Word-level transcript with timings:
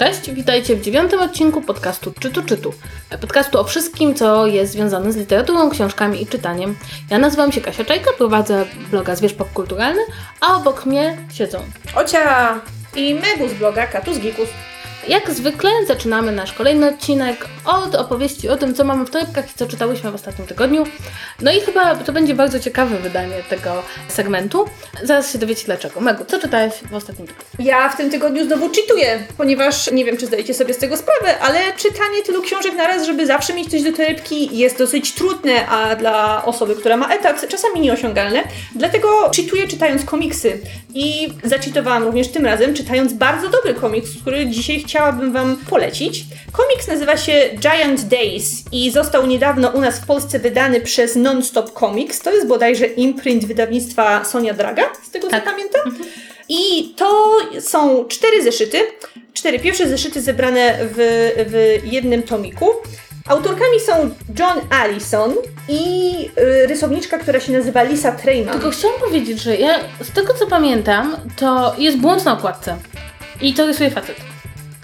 Cześć, 0.00 0.30
witajcie 0.30 0.76
w 0.76 0.80
dziewiątym 0.80 1.20
odcinku 1.20 1.62
podcastu 1.62 2.12
Czytu 2.20 2.42
Czytu. 2.42 2.72
Podcastu 3.20 3.60
o 3.60 3.64
wszystkim, 3.64 4.14
co 4.14 4.46
jest 4.46 4.72
związane 4.72 5.12
z 5.12 5.16
literaturą, 5.16 5.70
książkami 5.70 6.22
i 6.22 6.26
czytaniem. 6.26 6.76
Ja 7.10 7.18
nazywam 7.18 7.52
się 7.52 7.60
Kasia 7.60 7.84
Czajka, 7.84 8.10
prowadzę 8.18 8.66
bloga 8.90 9.16
Zwierz 9.16 9.34
Popkulturalny, 9.34 10.00
a 10.40 10.56
obok 10.56 10.86
mnie 10.86 11.16
siedzą 11.32 11.58
Ocia 11.94 12.60
i 12.96 13.14
Megu 13.14 13.48
z 13.48 13.54
bloga 13.54 13.86
Katus 13.86 14.18
Gikus. 14.18 14.48
Jak 15.08 15.30
zwykle 15.30 15.70
zaczynamy 15.86 16.32
nasz 16.32 16.52
kolejny 16.52 16.88
odcinek 16.88 17.48
od 17.64 17.94
opowieści 17.94 18.48
o 18.48 18.56
tym, 18.56 18.74
co 18.74 18.84
mamy 18.84 19.04
w 19.06 19.10
torebkach 19.10 19.50
i 19.50 19.54
co 19.58 19.66
czytałyśmy 19.66 20.10
w 20.10 20.14
ostatnim 20.14 20.46
tygodniu. 20.46 20.84
No 21.40 21.52
i 21.52 21.60
chyba 21.60 21.94
to 21.94 22.12
będzie 22.12 22.34
bardzo 22.34 22.60
ciekawe 22.60 22.98
wydanie 22.98 23.34
tego 23.48 23.82
segmentu. 24.08 24.64
Zaraz 25.02 25.32
się 25.32 25.38
dowiecie 25.38 25.64
dlaczego. 25.66 26.00
Megu, 26.00 26.24
co 26.24 26.38
czytałeś 26.38 26.72
w 26.90 26.94
ostatnim 26.94 27.28
tygodniu? 27.28 27.46
Ja 27.58 27.88
w 27.88 27.96
tym 27.96 28.10
tygodniu 28.10 28.44
znowu 28.44 28.70
czytuję, 28.70 29.18
ponieważ 29.36 29.92
nie 29.92 30.04
wiem, 30.04 30.16
czy 30.16 30.26
zdajecie 30.26 30.54
sobie 30.54 30.74
z 30.74 30.78
tego 30.78 30.96
sprawę, 30.96 31.38
ale 31.38 31.58
czytanie 31.76 32.22
tylu 32.26 32.42
książek 32.42 32.74
na 32.74 32.86
raz, 32.86 33.06
żeby 33.06 33.26
zawsze 33.26 33.54
mieć 33.54 33.70
coś 33.70 33.82
do 33.82 33.92
torebki 33.92 34.58
jest 34.58 34.78
dosyć 34.78 35.14
trudne, 35.14 35.68
a 35.68 35.96
dla 35.96 36.44
osoby, 36.44 36.74
która 36.74 36.96
ma 36.96 37.14
etat, 37.14 37.48
czasami 37.48 37.80
nieosiągalne. 37.80 38.42
Dlatego 38.74 39.30
czytuję 39.30 39.68
czytając 39.68 40.04
komiksy. 40.04 40.60
I 40.94 41.28
zaczytowałam 41.44 42.04
również 42.04 42.28
tym 42.28 42.46
razem, 42.46 42.74
czytając 42.74 43.12
bardzo 43.12 43.48
dobry 43.48 43.74
komiks, 43.74 44.10
który 44.22 44.46
dzisiaj 44.46 44.84
chciałabym 44.90 45.32
Wam 45.32 45.56
polecić. 45.56 46.24
Komiks 46.52 46.88
nazywa 46.88 47.16
się 47.16 47.50
Giant 47.58 48.00
Days 48.00 48.64
i 48.72 48.90
został 48.90 49.26
niedawno 49.26 49.68
u 49.68 49.80
nas 49.80 50.00
w 50.00 50.06
Polsce 50.06 50.38
wydany 50.38 50.80
przez 50.80 51.16
Nonstop 51.16 51.78
Comics. 51.80 52.18
To 52.18 52.30
jest 52.30 52.46
bodajże 52.48 52.86
imprint 52.86 53.44
wydawnictwa 53.44 54.24
Sonia 54.24 54.54
Draga, 54.54 54.82
z 55.08 55.10
tego 55.10 55.28
Tak. 55.28 55.44
co 55.44 55.50
pamiętam. 55.50 55.98
I 56.48 56.94
to 56.96 57.36
są 57.60 58.04
cztery 58.04 58.42
zeszyty. 58.42 58.78
Cztery 59.32 59.58
pierwsze 59.58 59.88
zeszyty 59.88 60.20
zebrane 60.20 60.78
w, 60.80 60.96
w 61.46 61.86
jednym 61.92 62.22
tomiku. 62.22 62.70
Autorkami 63.28 63.80
są 63.86 63.92
John 64.38 64.60
Allison 64.70 65.34
i 65.68 66.12
y, 66.38 66.66
rysowniczka, 66.66 67.18
która 67.18 67.40
się 67.40 67.52
nazywa 67.52 67.82
Lisa 67.82 68.12
Treyman. 68.12 68.54
Tylko 68.54 68.70
chciałam 68.70 69.00
powiedzieć, 69.00 69.42
że 69.42 69.56
ja 69.56 69.78
z 70.00 70.10
tego 70.10 70.34
co 70.34 70.46
pamiętam, 70.46 71.16
to 71.36 71.74
jest 71.78 71.98
błąd 71.98 72.24
na 72.24 72.32
okładce. 72.32 72.76
I 73.40 73.54
to 73.54 73.66
rysuje 73.66 73.90
facet. 73.90 74.16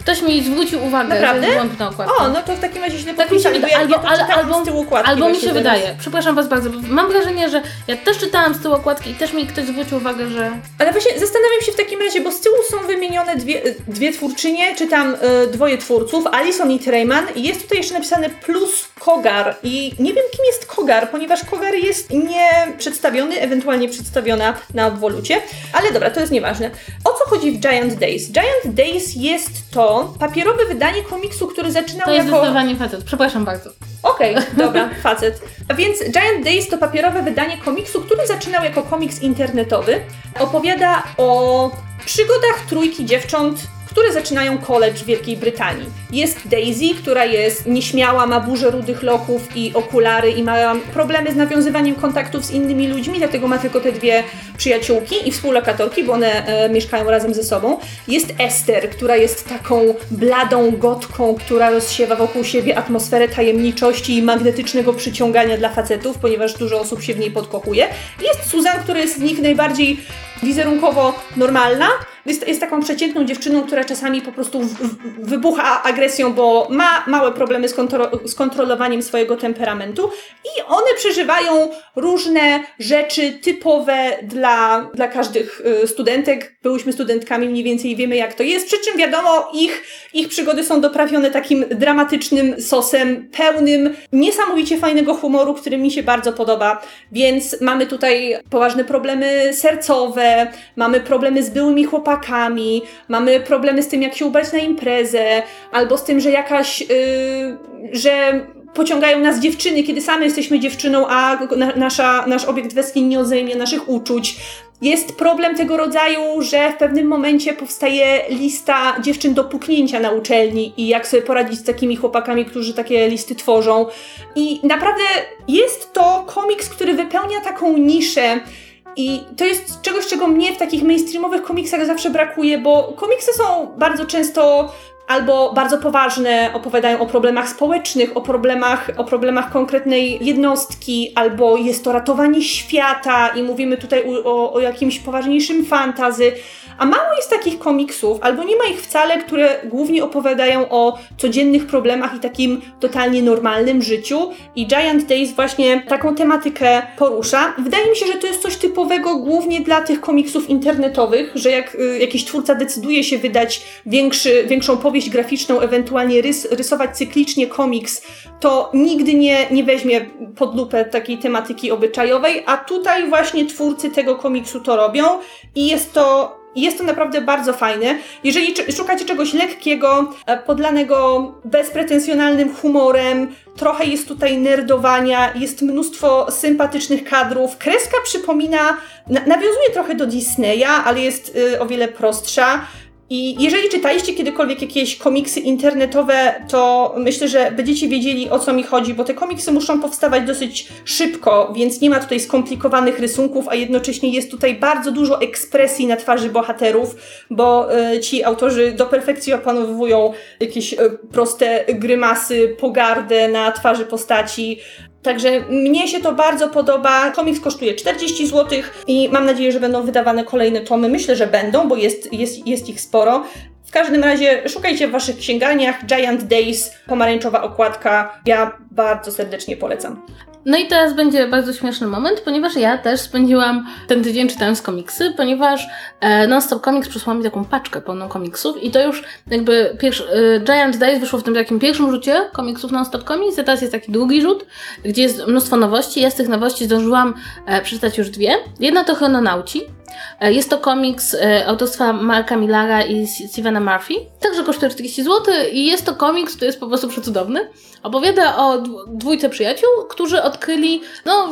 Ktoś 0.07 0.23
mi 0.23 0.45
zwrócił 0.45 0.85
uwagę, 0.85 1.09
Naprawdę? 1.09 1.47
że 1.47 1.53
błąd 1.53 1.79
na 1.79 1.89
okładce. 1.89 2.15
O, 2.15 2.29
no 2.29 2.43
to 2.43 2.57
w 2.57 2.61
takim 2.61 2.83
razie 2.83 2.99
źle 2.99 3.15
Tak 3.15 3.31
mi 3.31 3.41
się 3.41 3.51
wydaje, 3.51 3.77
albo, 3.77 3.95
ja 3.95 4.03
ale, 4.03 4.27
albo, 4.27 4.63
z 4.63 4.65
tyłu 4.65 4.81
okładki 4.81 5.11
albo 5.11 5.29
mi 5.29 5.41
się 5.41 5.53
wydaje. 5.53 5.95
Przepraszam 5.99 6.35
Was 6.35 6.49
bardzo, 6.49 6.71
bo 6.71 6.79
mam 6.89 7.09
wrażenie, 7.09 7.51
że 7.51 7.63
ja 7.89 7.97
też 7.97 8.19
czytałam 8.19 8.55
z 8.55 8.63
tyłu 8.63 8.75
okładki 8.75 9.11
i 9.11 9.15
też 9.15 9.33
mi 9.33 9.47
ktoś 9.47 9.65
zwrócił 9.65 9.97
uwagę, 9.97 10.29
że 10.29 10.51
Ale 10.79 10.93
właśnie 10.93 11.11
zastanawiam 11.19 11.61
się 11.67 11.73
w 11.73 11.77
takim 11.77 12.01
razie, 12.01 12.21
bo 12.21 12.33
z 12.33 12.41
tyłu 12.41 12.57
są 12.71 12.87
wymienione 12.87 13.37
dwie, 13.37 13.63
dwie 13.89 14.13
twórczynie, 14.13 14.75
czy 14.77 14.87
tam 14.87 15.15
y, 15.15 15.47
dwoje 15.47 15.79
twórców, 15.79 16.27
Alison 16.27 16.71
i 16.71 16.79
Treyman 16.79 17.27
i 17.35 17.43
jest 17.43 17.63
tutaj 17.63 17.79
jeszcze 17.79 17.95
napisane 17.95 18.31
plus 18.31 18.89
Kogar 19.01 19.57
i 19.63 19.93
nie 19.99 20.15
wiem 20.15 20.25
kim 20.33 20.45
jest 20.47 20.67
Kogar, 20.67 21.11
ponieważ 21.11 21.45
Kogar 21.45 21.75
jest 21.75 22.11
nie 22.11 22.75
przedstawiony, 22.79 23.41
ewentualnie 23.41 23.89
przedstawiona 23.89 24.55
na 24.75 24.87
obwolucie, 24.87 25.41
ale 25.73 25.93
dobra, 25.93 26.11
to 26.11 26.21
jest 26.21 26.33
nieważne. 26.33 26.71
O 27.05 27.13
co 27.13 27.31
chodzi 27.31 27.53
w 27.53 27.61
Giant 27.61 27.95
Days? 27.95 28.31
Giant 28.31 28.75
Days 28.75 29.15
jest 29.15 29.51
to 29.71 29.96
papierowe 30.05 30.67
wydanie 30.67 31.03
komiksu, 31.03 31.47
który 31.47 31.73
zaczynał 31.73 32.07
to 32.07 32.13
jest 32.15 32.27
jako... 32.27 32.39
zdecydowanie 32.39 32.77
facet. 32.77 33.05
Przepraszam 33.05 33.45
bardzo. 33.45 33.71
Okej, 34.03 34.37
dobra, 34.65 34.91
facet. 35.03 35.43
A 35.69 35.75
więc 35.75 35.99
Giant 35.99 36.45
Days 36.45 36.69
to 36.69 36.79
papierowe 36.79 37.23
wydanie 37.23 37.59
komiksu, 37.59 38.01
który 38.01 38.27
zaczynał 38.27 38.65
jako 38.65 38.83
komiks 38.83 39.23
internetowy. 39.23 40.01
Opowiada 40.41 41.03
o 41.17 41.71
przygodach 42.05 42.67
trójki 42.69 43.05
dziewcząt, 43.05 43.67
które 43.97 44.13
zaczynają 44.13 44.59
college 44.59 44.99
w 44.99 45.05
Wielkiej 45.05 45.37
Brytanii. 45.37 45.87
Jest 46.13 46.49
Daisy, 46.49 46.95
która 46.99 47.25
jest 47.25 47.67
nieśmiała, 47.67 48.27
ma 48.27 48.41
burzę 48.41 48.71
rudych 48.71 49.03
loków 49.03 49.57
i 49.57 49.73
okulary 49.75 50.31
i 50.31 50.43
ma 50.43 50.57
problemy 50.93 51.33
z 51.33 51.37
nawiązywaniem 51.37 51.95
kontaktów 51.95 52.45
z 52.45 52.51
innymi 52.51 52.89
ludźmi, 52.89 53.19
dlatego 53.19 53.49
ma 53.49 53.59
tylko 53.59 53.81
te 53.81 53.93
dwie 53.93 54.23
przyjaciółki 54.57 55.29
i 55.29 55.33
współlokatorki, 55.33 56.05
bo 56.05 56.13
one 56.13 56.47
e, 56.47 56.69
mieszkają 56.69 57.11
razem 57.11 57.35
ze 57.35 57.45
sobą. 57.45 57.79
Jest 58.09 58.35
Esther, 58.39 58.91
która 58.91 59.17
jest 59.17 59.49
taką 59.49 59.95
bladą 60.11 60.71
gotką, 60.71 61.35
która 61.35 61.71
rozsiewa 61.71 62.17
wokół 62.17 62.45
siebie 62.45 62.79
atmosferę 62.79 63.29
tajemniczości 63.29 64.17
i 64.17 64.23
magnetycznego 64.23 64.93
przyciągania 64.93 65.57
dla 65.57 65.69
facetów, 65.69 66.19
ponieważ 66.19 66.55
dużo 66.55 66.81
osób 66.81 67.03
się 67.03 67.15
w 67.15 67.19
niej 67.19 67.31
podkochuje. 67.31 67.89
Jest 68.23 68.51
Susan, 68.51 68.79
która 68.83 69.01
jest 69.01 69.17
z 69.17 69.21
nich 69.21 69.43
najbardziej 69.43 70.01
wizerunkowo 70.43 71.15
normalna. 71.37 71.89
Jest, 72.27 72.49
jest 72.49 72.61
taką 72.61 72.81
przeciętną 72.81 73.25
dziewczyną, 73.25 73.63
która 73.63 73.85
czasami 73.85 74.23
po 74.23 74.33
prostu 74.33 74.61
w, 74.61 74.73
w, 74.75 75.29
wybucha 75.29 75.83
agresją, 75.83 76.33
bo 76.33 76.67
ma 76.71 77.05
małe 77.07 77.33
problemy 77.33 77.69
z, 77.69 77.75
kontro, 77.75 78.11
z 78.25 78.35
kontrolowaniem 78.35 79.03
swojego 79.03 79.37
temperamentu 79.37 80.11
i 80.45 80.63
one 80.69 80.87
przeżywają 80.97 81.69
różne 81.97 82.61
rzeczy 82.79 83.33
typowe 83.33 84.19
dla, 84.23 84.91
dla 84.95 85.09
każdych 85.09 85.63
y, 85.85 85.87
studentek. 85.87 86.57
Byłyśmy 86.63 86.93
studentkami 86.93 87.49
mniej 87.49 87.65
więcej 87.65 87.97
wiemy 87.97 88.17
jak 88.17 88.35
to 88.35 88.43
jest, 88.43 88.67
przy 88.67 88.77
czym 88.79 88.99
wiadomo 88.99 89.51
ich, 89.55 89.83
ich 90.13 90.29
przygody 90.29 90.65
są 90.65 90.81
doprawione 90.81 91.31
takim 91.31 91.65
dramatycznym 91.71 92.63
sosem, 92.63 93.29
pełnym 93.37 93.95
niesamowicie 94.13 94.79
fajnego 94.79 95.15
humoru, 95.15 95.55
który 95.55 95.79
mi 95.79 95.91
się 95.91 96.03
bardzo 96.03 96.33
podoba, 96.33 96.83
więc 97.13 97.61
mamy 97.61 97.87
tutaj 97.87 98.37
poważne 98.51 98.85
problemy 98.85 99.51
sercowe, 99.53 100.53
mamy 100.77 101.01
problemy 101.01 101.43
z 101.43 101.51
byłymi 101.51 101.85
chłopakami, 101.85 102.16
mamy 103.09 103.41
problemy 103.41 103.83
z 103.83 103.89
tym, 103.89 104.03
jak 104.03 104.15
się 104.15 104.27
ubrać 104.27 104.53
na 104.53 104.59
imprezę, 104.59 105.43
albo 105.73 105.99
z 105.99 106.05
tym, 106.05 106.21
że 106.21 106.31
jakaś, 106.31 106.81
yy, 106.81 106.87
że 107.93 108.47
pociągają 108.75 109.19
nas 109.19 109.41
dziewczyny, 109.41 109.83
kiedy 109.83 110.01
same 110.01 110.25
jesteśmy 110.25 110.61
dziewczyną, 110.61 111.07
a 111.09 111.39
na, 111.57 111.77
nasza, 111.77 112.25
nasz 112.27 112.45
obiekt 112.45 112.75
westchnień 112.75 113.07
nie 113.07 113.21
odejmie 113.21 113.57
naszych 113.57 113.89
uczuć. 113.89 114.37
Jest 114.83 115.17
problem 115.17 115.57
tego 115.57 115.77
rodzaju, 115.77 116.43
że 116.43 116.73
w 116.73 116.77
pewnym 116.77 117.07
momencie 117.07 117.53
powstaje 117.53 118.23
lista 118.29 119.01
dziewczyn 119.01 119.35
do 119.35 119.45
puknięcia 119.45 120.01
na 120.01 120.11
uczelni 120.11 120.73
i 120.77 120.89
jak 120.89 121.09
sobie 121.09 121.23
poradzić 121.23 121.59
z 121.59 121.65
takimi 121.65 121.97
chłopakami, 121.97 122.45
którzy 122.45 122.75
takie 122.75 123.09
listy 123.09 123.35
tworzą. 123.35 123.87
I 124.35 124.61
naprawdę 124.63 125.03
jest 125.49 125.93
to 125.93 126.25
komiks, 126.27 126.69
który 126.69 126.95
wypełnia 126.95 127.41
taką 127.41 127.77
niszę, 127.77 128.41
i 128.97 129.25
to 129.37 129.45
jest 129.45 129.81
czegoś, 129.83 130.07
czego 130.07 130.27
mnie 130.27 130.55
w 130.55 130.59
takich 130.59 130.83
mainstreamowych 130.83 131.43
komiksach 131.43 131.87
zawsze 131.87 132.11
brakuje, 132.11 132.59
bo 132.59 132.93
komiksy 132.97 133.33
są 133.33 133.67
bardzo 133.79 134.07
często 134.07 134.73
albo 135.07 135.53
bardzo 135.53 135.79
poważne, 135.79 136.51
opowiadają 136.55 137.01
o 137.01 137.07
problemach 137.07 137.49
społecznych, 137.49 138.17
o 138.17 138.21
problemach, 138.21 138.91
o 138.97 139.05
problemach 139.05 139.53
konkretnej 139.53 140.27
jednostki, 140.27 141.13
albo 141.15 141.57
jest 141.57 141.85
to 141.85 141.93
ratowanie 141.93 142.43
świata 142.43 143.29
i 143.29 143.43
mówimy 143.43 143.77
tutaj 143.77 144.05
o, 144.25 144.53
o 144.53 144.61
jakimś 144.61 144.99
poważniejszym 144.99 145.65
fantazy. 145.65 146.33
A 146.79 146.87
mało 146.87 147.15
jest 147.17 147.31
takich 147.31 147.59
komiksów, 147.59 148.19
albo 148.21 148.45
nie 148.45 148.57
ma 148.57 148.65
ich 148.65 148.81
wcale, 148.83 149.19
które 149.19 149.61
głównie 149.65 150.05
opowiadają 150.05 150.69
o 150.69 150.99
codziennych 151.19 151.67
problemach 151.67 152.17
i 152.17 152.21
takim 152.21 152.61
totalnie 152.81 153.23
normalnym 153.23 153.83
życiu. 153.83 154.31
I 154.57 154.67
Giant 154.67 155.05
Days 155.05 155.33
właśnie 155.33 155.83
taką 155.89 156.15
tematykę 156.15 156.83
porusza. 156.99 157.55
Wydaje 157.59 157.91
mi 157.91 157.97
się, 157.97 158.07
że 158.07 158.13
to 158.13 158.27
jest 158.27 158.43
coś 158.43 158.57
typowego 158.57 159.17
głównie 159.17 159.61
dla 159.61 159.81
tych 159.81 160.01
komiksów 160.01 160.51
internetowych, 160.51 161.33
że 161.35 161.51
jak 161.51 161.75
y, 161.75 161.99
jakiś 161.99 162.25
twórca 162.25 162.55
decyduje 162.55 163.05
się 163.05 163.19
wydać 163.19 163.63
większy, 163.87 164.45
większą 164.47 164.77
powieść 164.77 164.96
graficzną, 165.05 165.61
ewentualnie 165.61 166.23
rys, 166.23 166.49
rysować 166.51 166.97
cyklicznie 166.97 167.47
komiks, 167.47 168.03
to 168.41 168.71
nigdy 168.75 169.15
nie, 169.15 169.51
nie 169.51 169.65
weźmie 169.65 170.01
pod 170.37 170.57
lupę 170.57 170.85
takiej 170.85 171.19
tematyki 171.19 171.71
obyczajowej, 171.71 172.43
a 172.47 172.57
tutaj 172.57 173.09
właśnie 173.09 173.47
twórcy 173.47 173.91
tego 173.91 174.17
komiksu 174.17 174.61
to 174.61 174.77
robią 174.77 175.05
i 175.55 175.67
jest 175.67 175.93
to 175.93 176.37
jest 176.57 176.79
to 176.79 176.85
naprawdę 176.85 177.21
bardzo 177.21 177.53
fajne. 177.53 177.99
Jeżeli 178.25 178.55
szukacie 178.77 179.05
czegoś 179.05 179.35
lekkiego, 179.35 180.13
e, 180.27 180.37
podlanego 180.39 181.33
bezpretensjonalnym 181.45 182.55
humorem, 182.55 183.35
trochę 183.57 183.85
jest 183.85 184.09
tutaj 184.09 184.39
nerdowania, 184.39 185.35
jest 185.35 185.63
mnóstwo 185.63 186.31
sympatycznych 186.31 187.05
kadrów. 187.05 187.57
Kreska 187.57 187.97
przypomina, 188.05 188.77
na, 189.07 189.21
nawiązuje 189.21 189.71
trochę 189.73 189.95
do 189.95 190.07
Disneya, 190.07 190.83
ale 190.85 191.01
jest 191.01 191.37
y, 191.37 191.61
o 191.61 191.67
wiele 191.67 191.89
prostsza. 191.89 192.67
I 193.11 193.43
jeżeli 193.45 193.69
czytaliście 193.69 194.15
kiedykolwiek 194.15 194.63
jakieś 194.63 194.97
komiksy 194.97 195.41
internetowe, 195.41 196.35
to 196.49 196.95
myślę, 196.99 197.29
że 197.29 197.51
będziecie 197.51 197.89
wiedzieli 197.89 198.31
o 198.31 198.39
co 198.39 198.53
mi 198.53 198.63
chodzi, 198.63 198.95
bo 198.95 199.05
te 199.05 199.15
komiksy 199.15 199.53
muszą 199.53 199.81
powstawać 199.81 200.27
dosyć 200.27 200.69
szybko, 200.85 201.53
więc 201.57 201.81
nie 201.81 201.91
ma 201.91 202.01
tutaj 202.01 202.21
skomplikowanych 202.21 202.99
rysunków, 202.99 203.49
a 203.49 203.55
jednocześnie 203.55 204.11
jest 204.11 204.31
tutaj 204.31 204.55
bardzo 204.55 204.93
dużo 204.93 205.21
ekspresji 205.21 205.87
na 205.87 205.97
twarzy 205.97 206.31
bohaterów, 206.31 206.97
bo 207.31 207.77
y, 207.95 208.01
ci 208.01 208.25
autorzy 208.25 208.73
do 208.73 208.87
perfekcji 208.87 209.33
opanowują 209.33 210.13
jakieś 210.41 210.73
y, 210.73 210.77
proste 211.13 211.65
grymasy, 211.75 212.57
pogardę 212.61 213.29
na 213.29 213.53
twarzy 213.53 213.85
postaci. 213.85 214.59
Także 215.07 215.41
mnie 215.41 215.89
się 215.89 216.01
to 216.01 216.13
bardzo 216.13 216.49
podoba. 216.49 217.11
Komiks 217.11 217.41
kosztuje 217.41 217.75
40 217.75 218.27
zł 218.27 218.59
i 218.87 219.09
mam 219.09 219.27
nadzieję, 219.27 219.53
że 219.53 219.61
będą 219.61 219.83
wydawane 219.83 220.25
kolejne 220.25 220.61
tomy. 220.61 220.89
Myślę, 220.89 221.17
że 221.17 221.27
będą, 221.27 221.69
bo 221.69 221.77
jest, 221.77 222.13
jest, 222.13 222.47
jest 222.47 222.69
ich 222.69 222.81
sporo. 222.81 223.25
W 223.65 223.71
każdym 223.71 224.05
razie 224.05 224.49
szukajcie 224.49 224.89
w 224.89 224.91
waszych 224.91 225.17
księgarniach 225.17 225.87
Giant 225.87 226.23
Days, 226.23 226.71
pomarańczowa 226.87 227.43
okładka. 227.43 228.21
Ja 228.27 228.59
bardzo 228.71 229.13
serdecznie 229.13 229.57
polecam. 229.57 230.03
No 230.47 230.59
i 230.59 230.67
teraz 230.67 230.95
będzie 230.95 231.27
bardzo 231.27 231.53
śmieszny 231.53 231.87
moment, 231.87 232.21
ponieważ 232.21 232.57
ja 232.57 232.79
też 232.79 233.01
spędziłam 233.01 233.67
ten 233.89 234.05
tydzień 234.05 234.29
czytając 234.29 234.63
komiksy, 234.63 235.13
ponieważ 235.17 235.67
e, 236.01 236.27
Non-Stop 236.27 236.65
Comics 236.65 236.89
przysłał 236.89 237.17
mi 237.17 237.25
taką 237.25 237.45
paczkę 237.45 237.81
pełną 237.81 238.09
komiksów 238.09 238.63
i 238.63 238.71
to 238.71 238.87
już 238.87 239.05
jakby 239.31 239.77
pierwszy, 239.81 240.05
e, 240.11 240.41
Giant 240.41 240.77
Days 240.77 241.01
wyszło 241.01 241.19
w 241.19 241.23
tym 241.23 241.35
takim 241.35 241.59
pierwszym 241.59 241.91
rzucie 241.91 242.31
komiksów 242.33 242.73
Non-Stop 242.73 243.05
Comics, 243.05 243.39
a 243.39 243.43
teraz 243.43 243.61
jest 243.61 243.73
taki 243.73 243.93
drugi 243.93 244.23
rzut, 244.23 244.47
gdzie 244.85 245.03
jest 245.03 245.27
mnóstwo 245.27 245.57
nowości. 245.57 246.01
Ja 246.01 246.11
z 246.11 246.15
tych 246.15 246.29
nowości 246.29 246.65
zdążyłam 246.65 247.15
e, 247.47 247.63
przeczytać 247.63 247.99
już 247.99 248.11
dwie. 248.11 248.35
Jedna 248.61 248.85
to 248.85 248.95
Chrononauci, 248.95 249.63
E, 250.21 250.33
Jest 250.33 250.51
to 250.51 250.59
komiks 250.59 251.15
e, 251.15 251.47
autorstwa 251.47 251.93
Marka 251.93 252.37
Millara 252.37 252.83
i 252.83 253.07
Stevena 253.07 253.61
Murphy. 253.61 253.95
Także 254.21 254.45
kosztuje 254.45 254.71
40 254.71 255.03
zł 255.03 255.35
i 255.53 255.67
jest 255.67 255.87
to 255.87 255.95
komiks, 255.95 256.35
który 256.35 256.47
jest 256.47 256.61
po 256.61 256.67
prostu 256.67 256.89
przecudowny. 256.89 257.51
Opowiada 257.83 258.37
o 258.37 258.59
dw- 258.59 258.85
dwójce 258.89 259.29
przyjaciół, 259.29 259.69
którzy 259.89 260.23
odkryli, 260.37 260.83
no, 261.05 261.29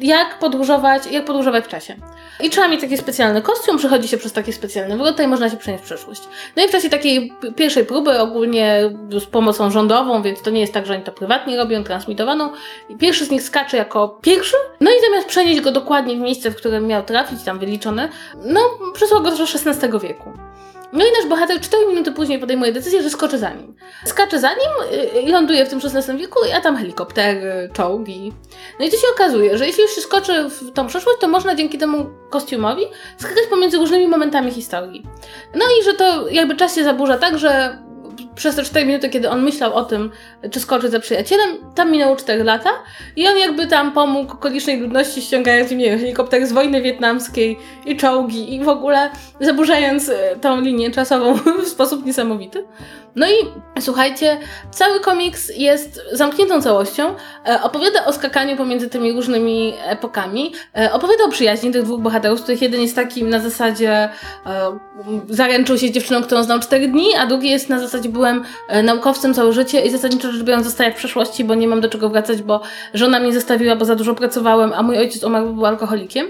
jak 0.00 0.38
podróżować, 0.38 1.06
jak 1.06 1.24
podróżować 1.24 1.64
w 1.64 1.68
czasie. 1.68 1.96
I 2.40 2.50
trzeba 2.50 2.68
mieć 2.68 2.80
taki 2.80 2.98
specjalny 2.98 3.42
kostium, 3.42 3.78
przechodzi 3.78 4.08
się 4.08 4.18
przez 4.18 4.32
takie 4.32 4.52
specjalne 4.52 4.96
wrota 4.96 5.22
i 5.22 5.26
można 5.26 5.50
się 5.50 5.56
przenieść 5.56 5.84
w 5.84 5.86
przeszłość. 5.86 6.22
No 6.56 6.64
i 6.64 6.68
w 6.68 6.70
czasie 6.70 6.90
takiej 6.90 7.32
pierwszej 7.56 7.84
próby, 7.84 8.18
ogólnie 8.18 8.90
z 9.20 9.24
pomocą 9.24 9.70
rządową, 9.70 10.22
więc 10.22 10.42
to 10.42 10.50
nie 10.50 10.60
jest 10.60 10.72
tak, 10.72 10.86
że 10.86 10.94
oni 10.94 11.02
to 11.02 11.12
prywatnie 11.12 11.56
robią, 11.56 11.84
transmitowaną, 11.84 12.50
pierwszy 12.98 13.24
z 13.24 13.30
nich 13.30 13.42
skacze 13.42 13.76
jako 13.76 14.08
pierwszy, 14.22 14.56
no 14.80 14.90
i 14.90 14.94
zamiast 15.10 15.28
przenieść 15.28 15.60
go 15.60 15.72
dokładnie 15.72 16.16
w 16.16 16.20
miejsce, 16.20 16.50
w 16.50 16.56
którym 16.56 16.86
miał 16.86 17.02
trafić, 17.02 17.42
tam 17.42 17.58
wyliczone, 17.58 18.08
no 18.44 18.60
przesłał 18.94 19.22
go 19.22 19.30
do 19.30 19.44
XVI 19.44 19.98
wieku. 20.02 20.47
No 20.92 21.04
i 21.06 21.12
nasz 21.12 21.26
bohater 21.28 21.60
4 21.60 21.86
minuty 21.88 22.12
później 22.12 22.38
podejmuje 22.38 22.72
decyzję, 22.72 23.02
że 23.02 23.10
skoczy 23.10 23.38
za 23.38 23.50
nim. 23.50 23.74
Skacze 24.04 24.40
za 24.40 24.48
nim 24.48 24.92
y, 25.16 25.20
i 25.20 25.28
ląduje 25.28 25.66
w 25.66 25.68
tym 25.68 25.80
XVI 25.84 26.18
wieku, 26.18 26.38
a 26.56 26.60
tam 26.60 26.76
helikoptery, 26.76 27.70
czołgi. 27.72 28.32
No 28.80 28.86
i 28.86 28.90
to 28.90 28.96
się 28.96 29.06
okazuje, 29.14 29.58
że 29.58 29.66
jeśli 29.66 29.82
już 29.82 29.94
się 29.94 30.00
skoczy 30.00 30.48
w 30.48 30.72
tą 30.72 30.86
przeszłość, 30.86 31.18
to 31.20 31.28
można 31.28 31.54
dzięki 31.54 31.78
temu 31.78 32.06
kostiumowi 32.30 32.82
skakać 33.16 33.46
pomiędzy 33.50 33.78
różnymi 33.78 34.08
momentami 34.08 34.50
historii. 34.50 35.06
No 35.54 35.64
i 35.80 35.84
że 35.84 35.94
to 35.94 36.28
jakby 36.28 36.56
czas 36.56 36.74
się 36.74 36.84
zaburza 36.84 37.18
tak, 37.18 37.38
że 37.38 37.78
przez 38.34 38.56
te 38.56 38.62
4 38.62 38.86
minuty, 38.86 39.08
kiedy 39.08 39.30
on 39.30 39.42
myślał 39.42 39.74
o 39.74 39.84
tym, 39.84 40.10
czy 40.50 40.60
skoczy 40.60 40.90
za 40.90 41.00
przyjacielem, 41.00 41.48
tam 41.74 41.92
minęło 41.92 42.16
4 42.16 42.44
lata 42.44 42.70
i 43.16 43.28
on 43.28 43.38
jakby 43.38 43.66
tam 43.66 43.92
pomógł 43.92 44.32
okolicznej 44.32 44.80
ludności 44.80 45.22
ściągając 45.22 45.72
im, 45.72 45.78
nie 45.78 45.90
wiem, 45.90 45.98
helikopter 45.98 46.46
z 46.46 46.52
wojny 46.52 46.82
wietnamskiej 46.82 47.58
i 47.86 47.96
czołgi 47.96 48.54
i 48.54 48.64
w 48.64 48.68
ogóle 48.68 49.10
zaburzając 49.40 50.08
e, 50.08 50.36
tą 50.40 50.60
linię 50.60 50.90
czasową 50.90 51.34
w 51.64 51.68
sposób 51.68 52.06
niesamowity. 52.06 52.64
No 53.16 53.26
i 53.26 53.34
słuchajcie, 53.80 54.38
cały 54.70 55.00
komiks 55.00 55.52
jest 55.56 56.00
zamkniętą 56.12 56.62
całością, 56.62 57.14
e, 57.46 57.62
opowiada 57.62 58.04
o 58.04 58.12
skakaniu 58.12 58.56
pomiędzy 58.56 58.88
tymi 58.88 59.12
różnymi 59.12 59.74
epokami, 59.84 60.52
e, 60.76 60.92
opowiada 60.92 61.24
o 61.24 61.28
przyjaźni 61.28 61.70
tych 61.70 61.82
dwóch 61.82 62.00
bohaterów, 62.00 62.38
z 62.38 62.42
których 62.42 62.62
jeden 62.62 62.80
jest 62.80 62.96
takim 62.96 63.30
na 63.30 63.40
zasadzie 63.40 64.08
zaręczył 65.28 65.78
się 65.78 65.88
z 65.88 65.90
dziewczyną, 65.90 66.22
którą 66.22 66.42
znał 66.42 66.60
4 66.60 66.88
dni, 66.88 67.14
a 67.14 67.26
drugi 67.26 67.50
jest 67.50 67.68
na 67.68 67.78
zasadzie 67.78 68.08
byłem 68.08 68.44
naukowcem 68.82 69.34
całe 69.34 69.52
życie 69.52 69.80
i 69.80 69.90
zasadniczo 69.90 70.27
rzecz 70.32 70.42
biorąc 70.42 70.66
zostaję 70.66 70.92
w 70.92 70.96
przeszłości, 70.96 71.44
bo 71.44 71.54
nie 71.54 71.68
mam 71.68 71.80
do 71.80 71.88
czego 71.88 72.08
wracać, 72.08 72.42
bo 72.42 72.60
żona 72.94 73.20
mnie 73.20 73.32
zostawiła, 73.32 73.76
bo 73.76 73.84
za 73.84 73.96
dużo 73.96 74.14
pracowałem, 74.14 74.72
a 74.72 74.82
mój 74.82 74.98
ojciec 74.98 75.24
umarł, 75.24 75.52
był 75.52 75.66
alkoholikiem. 75.66 76.26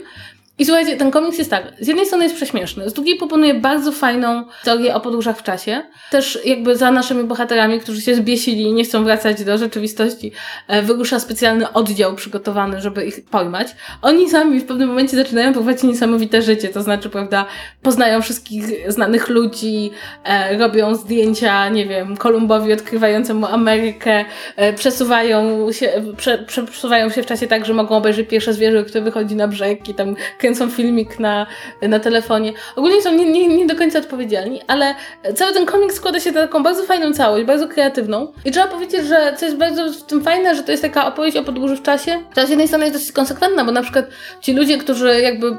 I 0.58 0.64
słuchajcie, 0.64 0.96
ten 0.96 1.10
komiks 1.10 1.38
jest 1.38 1.50
tak, 1.50 1.72
z 1.80 1.88
jednej 1.88 2.06
strony 2.06 2.24
jest 2.24 2.36
prześmieszny, 2.36 2.90
z 2.90 2.92
drugiej 2.92 3.16
proponuje 3.16 3.54
bardzo 3.54 3.92
fajną 3.92 4.44
historię 4.56 4.94
o 4.94 5.00
podróżach 5.00 5.38
w 5.38 5.42
czasie. 5.42 5.82
Też 6.10 6.38
jakby 6.44 6.76
za 6.76 6.90
naszymi 6.90 7.24
bohaterami, 7.24 7.80
którzy 7.80 8.00
się 8.00 8.14
zbiesili 8.14 8.62
i 8.62 8.72
nie 8.72 8.84
chcą 8.84 9.04
wracać 9.04 9.44
do 9.44 9.58
rzeczywistości, 9.58 10.32
e, 10.68 10.82
wyrusza 10.82 11.20
specjalny 11.20 11.72
oddział 11.72 12.14
przygotowany, 12.14 12.80
żeby 12.80 13.04
ich 13.04 13.24
pojmać. 13.24 13.68
Oni 14.02 14.30
sami 14.30 14.60
w 14.60 14.64
pewnym 14.64 14.88
momencie 14.88 15.16
zaczynają 15.16 15.52
prowadzić 15.52 15.82
niesamowite 15.82 16.42
życie, 16.42 16.68
to 16.68 16.82
znaczy, 16.82 17.10
prawda, 17.10 17.44
poznają 17.82 18.22
wszystkich 18.22 18.92
znanych 18.92 19.28
ludzi, 19.28 19.90
e, 20.24 20.58
robią 20.58 20.94
zdjęcia, 20.94 21.68
nie 21.68 21.86
wiem, 21.86 22.16
Kolumbowi 22.16 22.72
odkrywającemu 22.72 23.46
Amerykę, 23.46 24.24
e, 24.56 24.72
przesuwają 24.72 25.72
się, 25.72 25.92
prze, 26.16 26.38
przesuwają 26.46 27.10
się 27.10 27.22
w 27.22 27.26
czasie 27.26 27.46
tak, 27.46 27.66
że 27.66 27.74
mogą 27.74 27.96
obejrzeć 27.96 28.28
pierwsze 28.28 28.52
zwierzę, 28.52 28.84
które 28.84 29.04
wychodzi 29.04 29.36
na 29.36 29.48
brzeg 29.48 29.88
i 29.88 29.94
tam 29.94 30.16
kręcą 30.48 30.70
filmik 30.70 31.18
na, 31.18 31.46
na 31.82 32.00
telefonie. 32.00 32.52
Ogólnie 32.76 33.02
są 33.02 33.12
nie, 33.12 33.24
nie, 33.24 33.48
nie 33.48 33.66
do 33.66 33.76
końca 33.76 33.98
odpowiedzialni, 33.98 34.60
ale 34.66 34.94
cały 35.34 35.52
ten 35.52 35.66
komiks 35.66 35.96
składa 35.96 36.20
się 36.20 36.32
na 36.32 36.40
taką 36.40 36.62
bardzo 36.62 36.82
fajną 36.82 37.12
całość, 37.12 37.44
bardzo 37.44 37.68
kreatywną. 37.68 38.32
I 38.44 38.50
trzeba 38.50 38.66
powiedzieć, 38.66 39.06
że 39.06 39.34
co 39.36 39.44
jest 39.44 39.56
bardzo 39.56 39.92
w 39.92 40.02
tym 40.02 40.22
fajne, 40.22 40.54
że 40.54 40.62
to 40.62 40.70
jest 40.70 40.82
taka 40.82 41.06
opowieść 41.06 41.36
o 41.36 41.42
podróży 41.42 41.76
w 41.76 41.82
czasie, 41.82 42.22
która 42.30 42.46
z 42.46 42.48
jednej 42.48 42.68
strony 42.68 42.84
jest 42.84 42.96
dosyć 42.96 43.12
konsekwentna, 43.12 43.64
bo 43.64 43.72
na 43.72 43.82
przykład 43.82 44.04
ci 44.40 44.52
ludzie, 44.52 44.78
którzy 44.78 45.20
jakby 45.20 45.58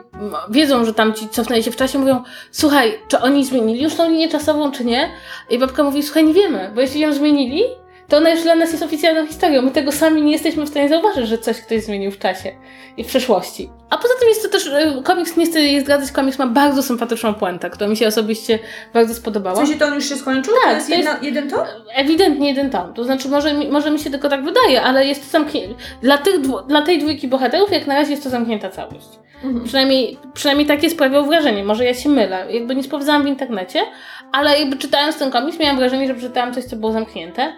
wiedzą, 0.50 0.86
że 0.86 0.94
tam 0.94 1.14
ci 1.14 1.30
cofnęli 1.30 1.64
się 1.64 1.72
w 1.72 1.76
czasie, 1.76 2.00
mówią, 2.00 2.24
słuchaj, 2.52 3.00
czy 3.08 3.20
oni 3.20 3.46
zmienili 3.46 3.84
już 3.84 3.96
tą 3.96 4.10
linię 4.10 4.30
czasową, 4.30 4.72
czy 4.72 4.86
nie? 4.86 5.10
I 5.50 5.60
babka 5.60 5.84
mówi, 5.84 6.04
słuchaj, 6.04 6.24
nie 6.24 6.34
wiemy, 6.34 6.72
bo 6.76 6.82
jeśli 6.82 7.00
ją 7.00 7.14
zmienili, 7.14 7.64
to 8.10 8.18
ona 8.18 8.30
już 8.30 8.42
dla 8.44 8.56
nas 8.56 8.72
jest 8.72 8.84
oficjalną 8.84 9.28
historią. 9.28 9.62
My 9.62 9.72
tego 9.72 9.92
sami 9.92 10.22
nie 10.22 10.32
jesteśmy 10.32 10.66
w 10.66 10.70
stanie 10.70 10.90
zauważyć, 10.90 11.28
że 11.28 11.38
coś 11.38 11.62
ktoś 11.62 11.84
zmienił 11.84 12.12
w 12.12 12.20
czasie 12.20 12.52
i 12.98 13.04
w 13.04 13.08
przeszłości. 13.08 13.70
A 13.90 13.98
poza 13.98 14.14
tym 14.20 14.30
jest 14.30 14.44
to 14.44 14.50
też, 14.50 14.68
y, 14.68 15.04
komiks, 15.04 15.38
nie 15.38 15.46
chcę 15.46 15.62
jej 15.62 15.82
zdradzać, 15.82 16.12
komiks 16.12 16.40
ma 16.40 16.48
bardzo 16.48 16.84
sympatyczną 16.84 17.34
puentę, 17.34 17.70
która 17.70 17.90
mi 17.90 17.98
się 17.98 18.08
osobiście 18.08 18.60
bardzo 18.94 19.14
W 19.14 19.18
spodobała. 19.18 19.56
sensie 19.56 19.76
to 19.80 19.86
on 19.86 19.94
już 19.94 20.10
się 20.10 20.16
skończył? 20.16 20.54
Tak, 20.54 20.72
to 20.72 20.76
jest, 20.76 20.88
to 20.90 20.94
jest- 20.96 21.08
jedna, 21.10 21.26
jeden 21.28 21.50
tom? 21.50 21.60
Ewidentnie 21.96 22.48
jeden 22.50 22.70
tom. 22.70 22.94
To 22.94 23.04
znaczy, 23.04 23.30
może 23.30 23.54
mi, 23.54 23.68
może 23.68 23.92
mi 23.92 24.00
się 24.00 24.10
tylko 24.10 24.30
tak 24.30 24.44
wydaje, 24.46 24.82
ale 24.82 25.06
jest 25.06 25.26
to 25.26 25.30
zamknięte. 25.32 25.76
Dla, 26.02 26.18
tych 26.18 26.40
dwu, 26.42 26.62
dla 26.62 26.82
tej 26.82 27.00
dwójki 27.00 27.28
bohaterów, 27.28 27.72
jak 27.72 27.88
na 27.88 27.96
razie 27.96 28.12
jest 28.12 28.24
to 28.24 28.30
zamknięta 28.30 28.70
całość. 28.70 29.08
Mhm. 29.44 29.64
Przynajmniej, 29.66 30.18
przynajmniej 30.34 30.68
takie 30.68 30.90
sprawiało 30.90 31.26
wrażenie. 31.26 31.64
Może 31.64 31.86
ja 31.86 31.94
się 31.94 32.10
mylę. 32.10 32.46
Jakby 32.50 32.76
nie 32.76 32.84
sprawdzałam 32.84 33.24
w 33.24 33.28
internecie, 33.28 33.82
ale 34.32 34.60
jakby 34.60 34.78
czytając 34.78 35.18
ten 35.18 35.32
komiks, 35.32 35.60
miałam 35.60 35.78
wrażenie, 35.78 36.08
że 36.08 36.14
przeczytałam 36.14 36.54
coś, 36.54 36.64
co 36.64 36.76
było 36.76 36.92
zamknięte. 36.92 37.54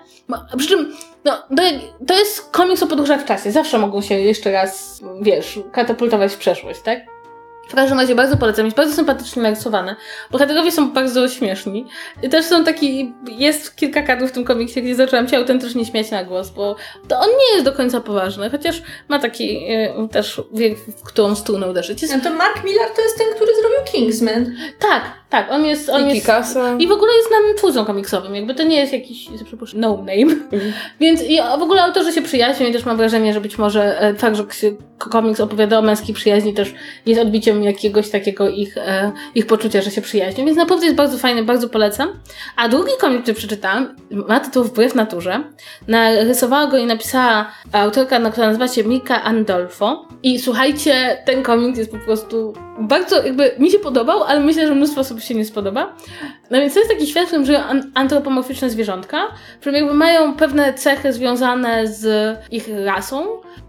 Przy 0.57 0.68
czym, 0.68 0.94
no, 1.25 1.31
to, 1.57 1.63
to 2.07 2.13
jest 2.13 2.51
komiks 2.51 2.83
o 2.83 2.88
podróżach 2.88 3.22
w 3.22 3.25
czasie. 3.25 3.51
Zawsze 3.51 3.80
mogą 3.80 4.01
się 4.01 4.16
jeszcze 4.16 4.51
raz, 4.51 5.01
wiesz, 5.22 5.60
katapultować 5.72 6.34
w 6.34 6.38
przeszłość, 6.38 6.82
tak? 6.82 7.11
W 7.70 7.75
każdym 7.75 8.00
razie 8.00 8.15
bardzo 8.15 8.38
polecam, 8.38 8.65
jest 8.65 8.77
bardzo 8.77 8.94
sympatycznie 8.96 9.41
narysowane. 9.41 9.96
Bohaterowie 10.32 10.72
są 10.72 10.91
bardzo 10.91 11.27
śmieszni. 11.27 11.86
I 12.24 12.30
też 12.30 12.46
są 12.46 12.63
taki, 12.63 13.13
jest 13.38 13.75
kilka 13.75 14.01
kadrów 14.01 14.30
w 14.30 14.34
tym 14.34 14.44
komiksie, 14.44 14.82
gdzie 14.82 14.96
zaczęłam 14.96 15.27
się 15.27 15.38
autentycznie 15.38 15.86
śmiać 15.86 16.12
na 16.12 16.24
głos, 16.24 16.50
bo 16.50 16.75
to 17.08 17.20
on 17.20 17.27
nie 17.27 17.53
jest 17.53 17.65
do 17.65 17.74
końca 17.74 18.01
poważny, 18.01 18.50
chociaż 18.50 18.82
ma 19.10 19.20
taki 19.20 19.65
e, 19.70 20.08
też 20.12 20.41
wie, 20.53 20.75
w 20.75 21.03
którą 21.03 21.36
stronę 21.36 21.70
uderzyć. 21.70 22.01
Jest, 22.01 22.15
No 22.15 22.22
to 22.24 22.36
Mark 22.36 22.63
Millar 22.63 22.89
to 22.96 23.01
jest 23.01 23.18
ten, 23.18 23.27
który 23.36 23.51
zrobił 23.56 23.80
Kingsman. 23.91 24.56
tak, 24.80 25.03
tak, 25.30 25.51
on 25.51 25.65
jest, 25.65 25.89
on 25.89 26.10
I 26.10 26.15
jest 26.15 26.27
i 26.80 26.88
w 26.88 26.91
ogóle 26.91 27.13
jest 27.13 27.32
nam 27.32 27.58
twórcą 27.58 27.86
komiksowym, 27.86 28.36
jakby 28.36 28.56
to 28.56 28.63
nie 28.63 28.80
jest 28.80 28.94
jakiś, 28.94 29.27
przepraszam, 29.46 29.80
no 29.80 29.98
name. 29.98 30.36
Więc 31.00 31.24
i 31.24 31.38
w 31.60 31.62
ogóle 31.62 31.84
autorzy 31.84 32.13
się 32.13 32.22
przyjaźnią 32.22 32.68
i 32.68 32.74
też 32.74 32.86
mam 32.86 32.98
wrażenie, 32.98 33.34
że 33.34 33.41
być 33.41 33.58
może 33.58 34.01
e, 34.01 34.36
że 34.36 34.44
komiks 35.10 35.39
opowiada 35.39 35.79
o 35.79 35.81
męskiej 35.81 36.15
przyjaźni 36.15 36.53
też 36.53 36.74
jest 37.05 37.22
odbiciem 37.22 37.63
jakiegoś 37.63 38.10
takiego 38.10 38.50
ich, 38.50 38.77
e, 38.77 39.12
ich 39.36 39.46
poczucia, 39.48 39.81
że 39.81 39.91
się 39.91 40.01
przyjaźnią. 40.01 40.46
Więc 40.46 40.58
naprawdę 40.58 40.86
jest 40.86 40.98
bardzo 40.98 41.17
fajny, 41.17 41.43
bardzo 41.43 41.70
polecam. 41.70 42.10
A 42.55 42.70
drugi 42.70 42.91
komiks, 43.00 43.22
który 43.22 43.36
przeczytałam, 43.36 43.96
ma 44.12 44.39
tytuł 44.39 44.63
Wbrew 44.63 44.96
naturze. 44.96 45.43
Narysowała 45.88 46.67
go 46.67 46.77
i 46.77 46.86
napisała 46.86 47.51
autorka, 47.72 48.20
na- 48.20 48.31
która 48.31 48.48
nazywa 48.48 48.67
się 48.67 48.84
Mika 48.84 49.24
Andolfo. 49.24 50.05
I 50.24 50.39
słuchajcie, 50.39 51.17
ten 51.25 51.43
komiks 51.43 51.79
jest 51.79 51.91
po 51.91 51.98
prostu 51.98 52.53
bardzo, 52.79 53.24
jakby 53.25 53.51
mi 53.60 53.72
się 53.72 53.79
podobał, 53.79 54.24
ale 54.24 54.39
myślę, 54.39 54.67
że 54.67 54.75
mnóstwo 54.75 55.01
osób 55.01 55.22
się 55.22 55.36
nie 55.36 55.46
spodoba. 55.46 55.96
No 56.51 56.58
więc 56.60 56.74
to 56.74 56.79
jest 56.79 56.91
taki 56.91 57.08
świat, 57.08 57.24
w 57.24 57.27
którym 57.27 57.46
żyją 57.46 57.60
an- 57.60 57.91
antropomorficzne 57.96 58.70
zwierzątka, 58.70 59.27
które 59.62 59.77
jakby 59.79 59.93
mają 59.93 60.34
pewne 60.36 60.74
cechy 60.74 61.13
związane 61.13 61.88
z 61.88 62.38
ich 62.51 62.70
rasą, 62.86 63.25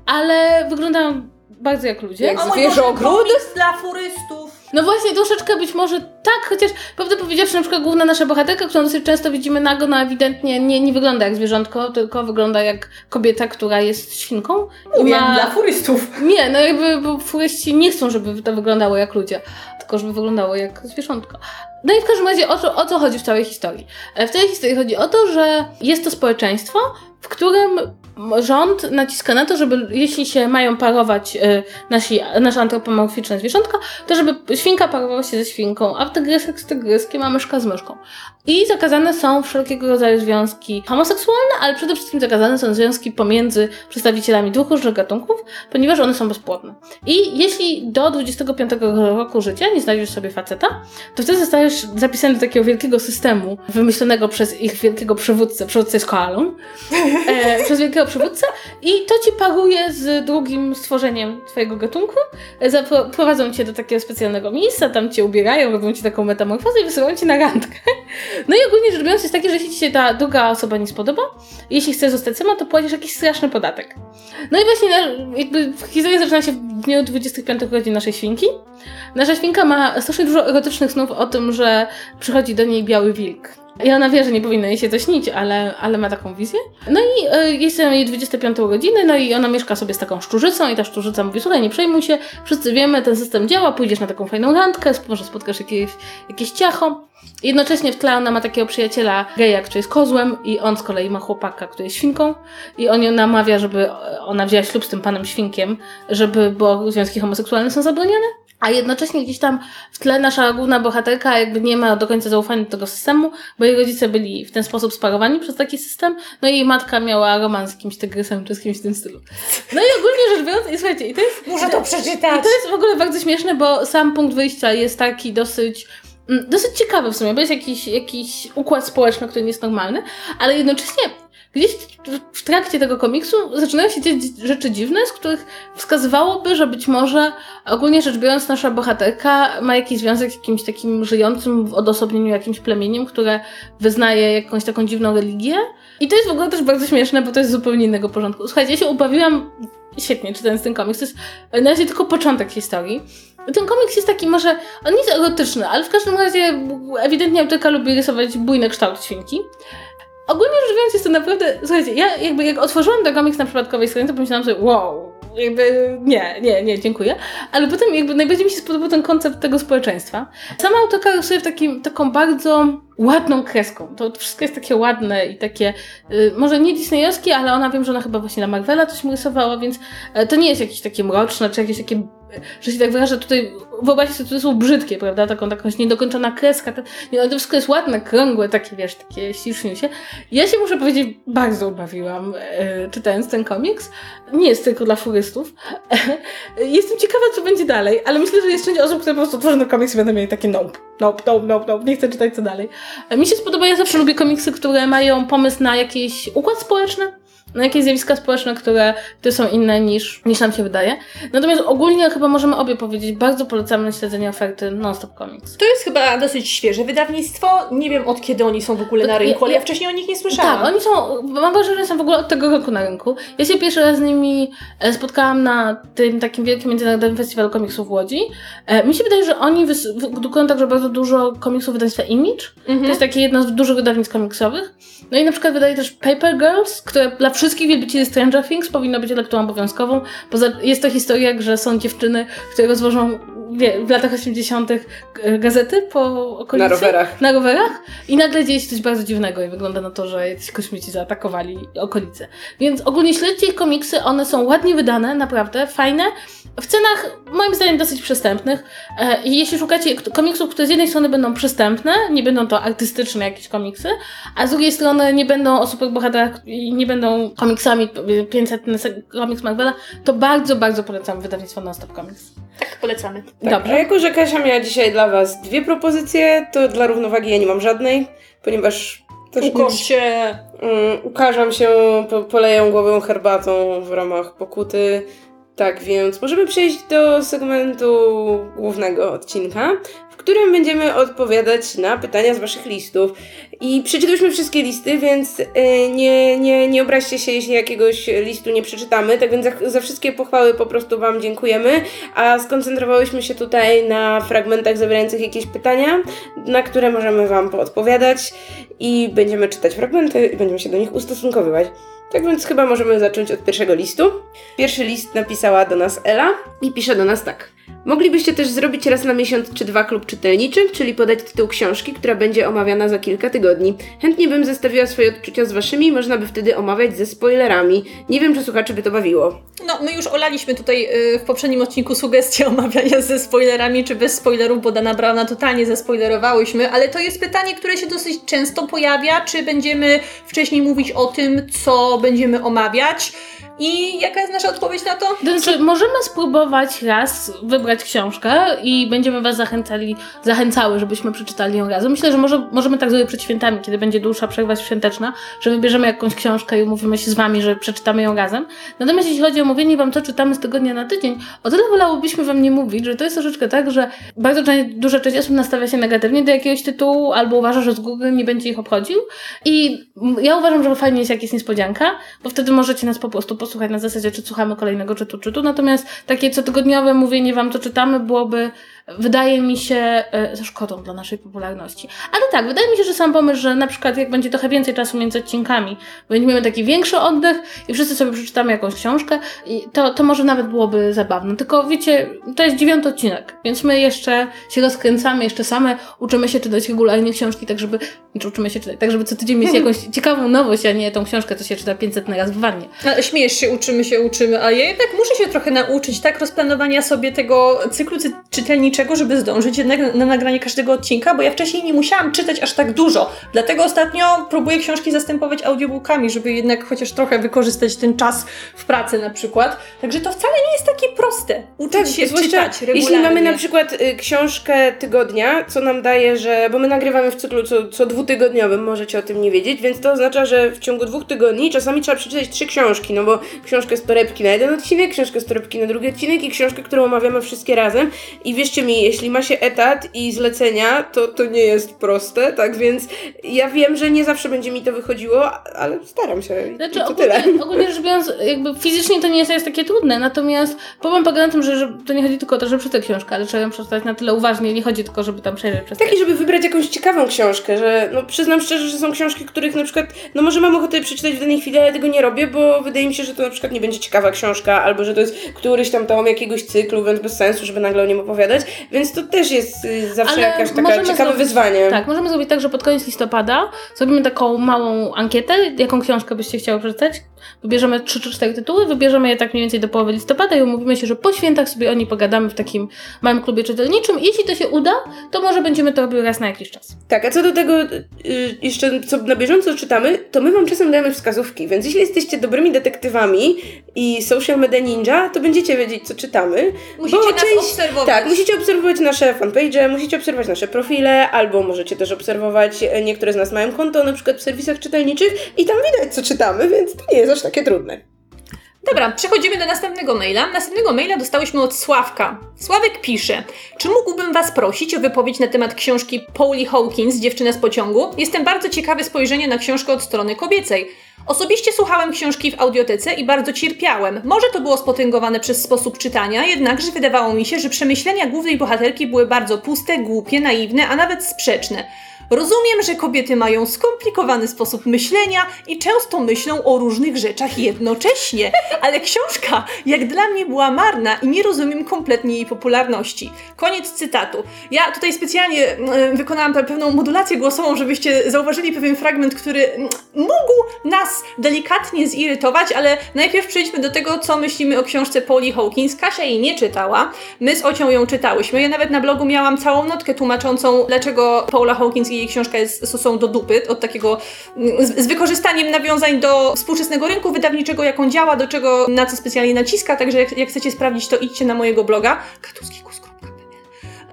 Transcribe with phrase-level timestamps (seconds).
[0.07, 2.25] ale wyglądają bardzo jak ludzie.
[2.25, 3.27] Jak zwierzogród?
[3.55, 4.53] Dla furystów.
[4.73, 8.85] No właśnie, troszeczkę być może tak, chociaż prawdę powiedziawszy, na przykład główna nasza bohaterka, którą
[8.85, 13.49] dosyć często widzimy nago, no ewidentnie nie, nie wygląda jak zwierzątko, tylko wygląda jak kobieta,
[13.49, 14.69] która jest świnką.
[14.97, 16.23] i Mówię, ma- dla furystów.
[16.23, 19.41] Nie, no jakby, bo furyści nie chcą, żeby to wyglądało jak ludzie,
[19.79, 21.39] tylko żeby wyglądało jak zwierzątko.
[21.85, 23.87] No i w każdym razie o co, o co chodzi w całej historii?
[24.15, 26.79] E, W tej historii chodzi o to, że jest to społeczeństwo,
[27.21, 27.71] w którym
[28.39, 34.15] rząd naciska na to, żeby jeśli się mają parować y, nasi, nasze antropomorficzne zwierzątka, to
[34.15, 37.97] żeby świnka parowała się ze świnką, a tygrysek z tygryskiem, a myszka z myszką.
[38.47, 44.51] I zakazane są wszelkiego rodzaju związki homoseksualne, ale przede wszystkim zakazane są związki pomiędzy przedstawicielami
[44.51, 46.75] dwóch różnych gatunków, ponieważ one są bezpłodne.
[47.07, 50.67] I jeśli do 25 roku życia nie znajdziesz sobie faceta,
[51.15, 56.07] to wtedy zostajesz zapisany do takiego wielkiego systemu wymyślonego przez ich wielkiego przywódcę, przywódcę jest
[56.07, 56.55] koalą,
[57.29, 58.47] e, przez wielkiego przywódcę
[58.83, 62.15] i to ci paruje z drugim stworzeniem twojego gatunku,
[62.61, 66.85] e, zaprowadzą cię do takiego specjalnego miejsca, tam cię ubierają, robią ci taką metamorfozę i
[66.85, 67.79] wysyłają cię na randkę.
[68.49, 70.87] No i ogólnie rzecz biorąc jest takie, że jeśli ci się ta druga osoba nie
[70.87, 71.23] spodoba,
[71.71, 73.95] jeśli chcesz zostać sama, to płacisz jakiś straszny podatek.
[74.51, 74.89] No i właśnie
[75.37, 78.47] jakby historia zaczyna się w dniu 25 urodzin naszej świnki.
[79.15, 81.87] Nasza świnka ma strasznie dużo erotycznych snów o tym, że
[82.21, 83.62] przychodzi do niej biały wilk.
[83.85, 86.61] I ona wie, że nie powinno jej się to śnić, ale, ale ma taką wizję.
[86.91, 90.69] No i y, jest jej 25 urodziny, no i ona mieszka sobie z taką szczurzycą
[90.69, 94.07] i ta szczurzyca mówi, słuchaj, nie przejmuj się, wszyscy wiemy, ten system działa, pójdziesz na
[94.07, 95.91] taką fajną randkę, może spotkasz jakieś,
[96.29, 97.13] jakieś ciacho.
[97.43, 101.11] Jednocześnie w tle ona ma takiego przyjaciela geja, który jest kozłem i on z kolei
[101.11, 102.35] ma chłopaka, który jest świnką
[102.79, 103.91] i on ją namawia, żeby
[104.27, 105.77] ona wzięła ślub z tym panem świnkiem,
[106.09, 108.27] żeby, bo związki homoseksualne są zabronione.
[108.63, 109.59] A jednocześnie gdzieś tam
[109.93, 113.65] w tle nasza główna bohaterka jakby nie ma do końca zaufania do tego systemu, bo
[113.65, 117.39] jej rodzice byli w ten sposób sparowani przez taki system, no i jej matka miała
[117.39, 119.21] romans z jakimś tygrysem czy z kimś w tym stylu.
[119.73, 121.47] No i ogólnie rzecz biorąc, i słuchajcie, i to jest...
[121.47, 122.41] Muszę to przeczytać!
[122.41, 125.87] I to jest w ogóle bardzo śmieszne, bo sam punkt wyjścia jest taki dosyć
[126.29, 130.03] mm, dosyć ciekawy w sumie, bo jest jakiś, jakiś układ społeczny, który nie jest normalny,
[130.39, 131.22] ale jednocześnie
[131.53, 131.71] gdzieś
[132.33, 137.33] w trakcie tego komiksu zaczynają się dziać rzeczy dziwne, z których wskazywałoby, że być może
[137.67, 142.61] ogólnie rzecz biorąc nasza bohaterka ma jakiś związek z jakimś takim żyjącym w odosobnieniu jakimś
[142.61, 143.41] plemieniem, które
[143.81, 145.57] wyznaje jakąś taką dziwną religię.
[146.01, 148.47] I to jest w ogóle też bardzo śmieszne, bo to jest zupełnie innego porządku.
[148.47, 149.51] Słuchajcie, ja się ubawiłam
[149.99, 150.99] świetnie czytając ten komiks.
[150.99, 151.17] To jest
[151.65, 153.03] na razie tylko początek historii.
[153.55, 156.61] Ten komiks jest taki może, on nie jest erotyczny, ale w każdym razie
[157.01, 159.41] ewidentnie autorka lubi rysować bujne kształty świnki.
[160.27, 163.89] Ogólnie rzecz biorąc jest to naprawdę, słuchajcie, ja jakby jak otworzyłam ten komiks na przypadkowej
[163.89, 167.17] stronie, to pomyślałam sobie, wow, jakby nie, nie, nie, dziękuję.
[167.53, 170.27] Ale potem jakby najbardziej mi się spodobał ten koncept tego społeczeństwa.
[170.59, 172.67] Sama autorka rysuje w takim, taką bardzo
[172.99, 173.97] ładną kreską.
[173.97, 175.75] To wszystko jest takie ładne i takie,
[176.13, 179.57] y, może nie disneyowskie, ale ona wiem, że ona chyba właśnie na Marvela coś rysowała,
[179.57, 179.77] więc
[180.23, 182.03] y, to nie jest jakieś takie mroczne, czy jakieś takie
[182.61, 186.73] że się tak wyrażę, tutaj wyobraźcie sobie, to są brzydkie, prawda, taką jakąś niedokończona kreska,
[186.73, 189.89] to, nie, to wszystko jest ładne, krągłe, takie, wiesz, takie się.
[190.33, 193.91] Ja się, muszę powiedzieć, bardzo ubawiłam e, czytając ten komiks.
[194.33, 195.55] Nie jest tylko dla furystów.
[196.59, 199.67] Jestem ciekawa, co będzie dalej, ale myślę, że jest część osób, które po prostu tworzą
[199.67, 202.69] komiks i będą mieli takie nope, nope, nope, nope, nope, nie chcę czytać co dalej.
[203.17, 207.13] Mi się spodoba, ja zawsze lubię komiksy, które mają pomysł na jakiś układ społeczny,
[207.55, 210.97] na jakieś zjawiska społeczne, które, które są inne niż, niż nam się wydaje.
[211.33, 215.57] Natomiast ogólnie chyba możemy obie powiedzieć, bardzo polecamy śledzenie oferty Nonstop Comics.
[215.57, 217.47] To jest chyba dosyć świeże wydawnictwo.
[217.71, 220.09] Nie wiem od kiedy oni są w ogóle na rynku, ale ja wcześniej o nich
[220.09, 220.59] nie słyszałam.
[220.59, 223.17] Tak, oni są, mam wrażenie, że są w ogóle od tego roku na rynku.
[223.39, 227.89] Ja się pierwszy raz z nimi e, spotkałam na tym takim wielkim międzynarodowym festiwalu komiksów
[227.89, 228.21] w Łodzi.
[228.67, 229.67] E, mi się wydaje, że oni
[229.97, 232.45] wydukują także bardzo dużo komiksów wydawnictwa Image.
[232.59, 232.81] Mhm.
[232.81, 234.75] To jest takie jedno z dużych wydawnictw komiksowych.
[235.11, 239.01] No i na przykład wydaje też Paper Girls, które dla wszystkich wielbicieli Stranger Things powinno
[239.01, 240.01] być lekturą obowiązkową.
[240.31, 243.19] Poza, jest to historia, że są dziewczyny, które rozwożą
[243.87, 244.71] w latach 80.
[245.39, 246.69] gazety po okolicy.
[246.69, 247.21] Na rowerach.
[247.21, 247.83] Na rowerach.
[248.09, 251.59] I nagle dzieje się coś bardzo dziwnego i wygląda na to, że jacyś kosmici zaatakowali
[251.81, 252.29] okolice.
[252.61, 256.05] Więc ogólnie śledźcie ich komiksy, one są ładnie wydane, naprawdę, fajne.
[256.61, 258.65] W cenach, moim zdaniem, dosyć przystępnych.
[258.99, 263.25] E, I jeśli szukacie komiksów, które z jednej strony będą przystępne, nie będą to artystyczne
[263.25, 263.89] jakieś komiksy,
[264.37, 267.89] a z drugiej strony nie będą o superbohaterach i nie będą komiksami
[268.31, 268.63] 500
[269.09, 272.33] komiks Marvela, to bardzo, bardzo polecam wydawnictwo Nonstop Comics.
[272.59, 273.23] Tak, polecamy.
[273.45, 273.75] Tak, Dobrze.
[273.75, 277.47] A jako, że Kasia miała dzisiaj dla Was dwie propozycje, to dla równowagi ja nie
[277.47, 278.07] mam żadnej,
[278.43, 280.03] ponieważ też Ukosz się.
[280.63, 280.73] Um,
[281.03, 281.69] ukażam się,
[282.11, 285.07] po, poleję głowę herbatą w ramach pokuty.
[285.57, 287.99] Tak, więc możemy przejść do segmentu
[288.57, 289.73] głównego odcinka,
[290.11, 293.13] w którym będziemy odpowiadać na pytania z Waszych listów.
[293.61, 295.47] I przeczytałyśmy wszystkie listy, więc y,
[295.95, 299.19] nie, nie, nie obraźcie się, jeśli jakiegoś listu nie przeczytamy.
[299.19, 301.81] Tak więc za, za wszystkie pochwały po prostu Wam dziękujemy,
[302.15, 306.03] a skoncentrowałyśmy się tutaj na fragmentach zawierających jakieś pytania,
[306.47, 308.35] na które możemy Wam poodpowiadać
[308.81, 311.69] i będziemy czytać fragmenty i będziemy się do nich ustosunkowywać.
[312.13, 314.13] Tak więc chyba możemy zacząć od pierwszego listu.
[314.57, 317.49] Pierwszy list napisała do nas Ela i pisze do nas tak.
[317.85, 322.15] Moglibyście też zrobić raz na miesiąc czy dwa klub czytelniczy, czyli podać tytuł książki, która
[322.15, 323.75] będzie omawiana za kilka tygodni.
[324.03, 327.85] Chętnie bym zestawiła swoje odczucia z waszymi, można by wtedy omawiać ze spoilerami.
[328.09, 329.41] Nie wiem, czy słuchaczy by to bawiło.
[329.67, 334.15] No, my już olaliśmy tutaj y, w poprzednim odcinku sugestie omawiania ze spoilerami, czy bez
[334.15, 339.21] spoilerów, bo Dana Browna totalnie zaspoilerowałyśmy, ale to jest pytanie, które się dosyć często pojawia,
[339.21, 343.13] czy będziemy wcześniej mówić o tym, co będziemy omawiać.
[343.59, 345.07] I jaka jest nasza odpowiedź na to?
[345.23, 351.93] Znaczy, możemy spróbować raz wybrać książkę i będziemy Was zachęcali, zachęcały, żebyśmy przeczytali ją razem.
[351.93, 355.87] Myślę, że może, możemy tak zrobić przed świętami, kiedy będzie dłuższa przerwa świąteczna, że wybierzemy
[355.87, 358.47] jakąś książkę i umówimy się z Wami, że przeczytamy ją razem.
[358.79, 362.25] Natomiast jeśli chodzi o mówienie Wam, co czytamy z tygodnia na tydzień, o tyle wolałybyśmy
[362.25, 365.77] Wam nie mówić, że to jest troszeczkę tak, że bardzo duża część osób nastawia się
[365.77, 368.99] negatywnie do jakiegoś tytułu albo uważa, że z Google nie będzie ich obchodził.
[369.45, 369.85] I
[370.23, 371.91] ja uważam, że fajnie jest, jak jest niespodzianka,
[372.25, 375.43] bo wtedy możecie nas po prostu posłuchać na zasadzie, czy słuchamy kolejnego czytu, czytu.
[375.43, 378.51] Natomiast takie cotygodniowe mówienie wam, co czytamy, byłoby,
[378.99, 379.77] wydaje mi się,
[380.13, 381.89] e, ze szkodą dla naszej popularności.
[382.13, 384.75] Ale tak, wydaje mi się, że sam pomysł, że na przykład jak będzie trochę więcej
[384.75, 385.77] czasu między odcinkami,
[386.09, 387.37] będziemy taki większy oddech
[387.69, 389.19] i wszyscy sobie przeczytamy jakąś książkę,
[389.73, 391.37] to, to może nawet byłoby zabawne.
[391.37, 396.41] Tylko wiecie, to jest dziewiąty odcinek, więc my jeszcze się rozkręcamy, jeszcze same uczymy się
[396.41, 397.79] czytać regularnie książki, tak żeby,
[398.21, 401.05] czy uczymy się czytać, tak żeby co tydzień mieć jakąś ciekawą nowość, a nie tą
[401.05, 402.67] książkę, co się czyta 500 raz w wannie.
[402.85, 406.83] Ale śmiejesz się, uczymy się, uczymy, a ja jednak muszę się trochę nauczyć, tak, rozplanowania
[406.83, 408.13] sobie tego cyklu cy-
[408.73, 412.41] czytelniczego, żeby zdążyć jednak na, na nagranie każdego odcinka, bo ja wcześniej nie musiałam czytać
[412.41, 413.11] aż tak dużo.
[413.33, 418.99] Dlatego ostatnio próbuję książki zastępować audiobookami, żeby jednak chociaż trochę wykorzystać ten czas w pracy
[418.99, 419.57] na przykład.
[419.81, 421.43] Także to wcale nie jest takie proste.
[421.59, 422.81] Uczyć się zwłaszcza czytać regularnie.
[422.81, 426.49] Jeśli mamy na przykład y, książkę tygodnia, co nam daje, że.
[426.53, 429.93] Bo my nagrywamy w cyklu co, co dwutygodniowym, możecie o tym nie wiedzieć, więc to
[429.93, 433.83] oznacza, że w ciągu dwóch tygodni czasami trzeba przeczytać trzy książki, no bo książkę z
[433.83, 437.55] torebki na jeden odcinek, książkę z torebki na drugi odcinek i książkę, którą omawiamy wszystkie
[437.55, 437.91] razem.
[438.25, 442.57] I wierzcie mi, jeśli ma się etat i zlecenia, to to nie jest proste, tak
[442.57, 442.85] więc
[443.25, 446.35] ja wiem, że nie zawsze będzie mi to wychodziło, ale staram się.
[446.53, 447.43] I Znaczy, to ogólnie, tyle.
[447.45, 451.33] ogólnie rzecz biorąc, jakby fizycznie to nie jest, jest takie trudne, natomiast problem polega na
[451.33, 453.51] tym, że, że to nie chodzi tylko o to, żeby przeczytać książkę, ale trzeba ją
[453.51, 456.67] przeczytać na tyle uważnie, nie chodzi tylko, żeby tam przejrzeć przez Takie, żeby wybrać jakąś
[456.69, 460.57] ciekawą książkę, że no przyznam szczerze, że są książki, których na przykład, no może mam
[460.57, 463.23] ochotę przeczytać w danej chwili, ale tego nie robię, bo wydaje mi się, że to
[463.23, 466.85] na przykład nie będzie ciekawa książka, albo że to jest któryś tam tom jakiegoś cyklu,
[466.85, 470.23] więc bez sensu, żeby nagle o nim opowiadać, więc to też jest y, zawsze Ale
[470.23, 471.69] jakaś taka ciekawe zrobić- wyzwanie.
[471.71, 476.39] Tak, możemy zrobić tak, że pod koniec listopada zrobimy taką małą ankietę, jaką książkę byście
[476.39, 476.93] chciały przeczytać.
[477.43, 480.77] Wybierzemy 3 czy 4 tytuły, wybierzemy je tak mniej więcej do połowy listopada i umówimy
[480.77, 482.69] się, że po świętach sobie o nich pogadamy w takim
[483.03, 484.01] małym klubie czytelniczym.
[484.01, 484.73] I jeśli to się uda,
[485.11, 486.69] to może będziemy to robili raz na jakiś czas.
[486.89, 487.79] Tak, a co do tego y,
[488.43, 492.53] jeszcze, co na bieżąco czytamy, to my wam czasem dajemy wskazówki, więc jeśli jesteście dobrymi
[492.53, 493.37] detektywami
[493.75, 496.53] i social media ninja, to będziecie wiedzieć, co czytamy.
[496.79, 497.87] Musicie bo nas część- obserwować.
[497.87, 503.13] Tak, musicie obserwować nasze fanpage, musicie obserwować nasze profile, albo możecie też obserwować, e, niektóre
[503.13, 506.77] z nas mają konto, na przykład w serwisach czytelniczych i tam widać, co czytamy, więc
[506.77, 507.81] to nie jest aż takie trudne.
[508.67, 510.27] Dobra, przechodzimy do następnego maila.
[510.27, 512.21] Następnego maila dostałyśmy od Sławka.
[512.41, 513.25] Sławek pisze:
[513.59, 517.91] Czy mógłbym Was prosić o wypowiedź na temat książki Pauli Hawkins, Dziewczyna z pociągu?
[517.99, 520.71] Jestem bardzo ciekawy spojrzenia na książkę od strony kobiecej.
[521.07, 524.01] Osobiście słuchałem książki w audiotece i bardzo cierpiałem.
[524.05, 528.87] Może to było spotęgowane przez sposób czytania, jednakże wydawało mi się, że przemyślenia głównej bohaterki
[528.87, 531.65] były bardzo puste, głupie, naiwne, a nawet sprzeczne.
[532.11, 538.81] Rozumiem, że kobiety mają skomplikowany sposób myślenia i często myślą o różnych rzeczach jednocześnie, ale
[538.81, 543.11] książka jak dla mnie była marna i nie rozumiem kompletnie jej popularności.
[543.37, 544.23] Koniec cytatu.
[544.51, 549.69] Ja tutaj specjalnie e, wykonałam pe- pewną modulację głosową, żebyście zauważyli pewien fragment, który mm,
[549.95, 550.33] mógł
[550.65, 555.77] nas delikatnie zirytować, ale najpierw przejdźmy do tego, co myślimy o książce Pauli Hawkins.
[555.77, 558.43] Kasia jej nie czytała, my z Ocią ją czytałyśmy.
[558.43, 562.99] Ja nawet na blogu miałam całą notkę tłumaczącą, dlaczego Paula Hawkins jej książka jest, są
[562.99, 563.99] do dupy, od takiego
[564.37, 568.87] mm, z, z wykorzystaniem nawiązań do współczesnego rynku wydawniczego, jak on działa, do czego, na
[568.87, 572.03] co specjalnie naciska, także jak, jak chcecie sprawdzić, to idźcie na mojego bloga.
[572.21, 572.82] Katuskikus.pl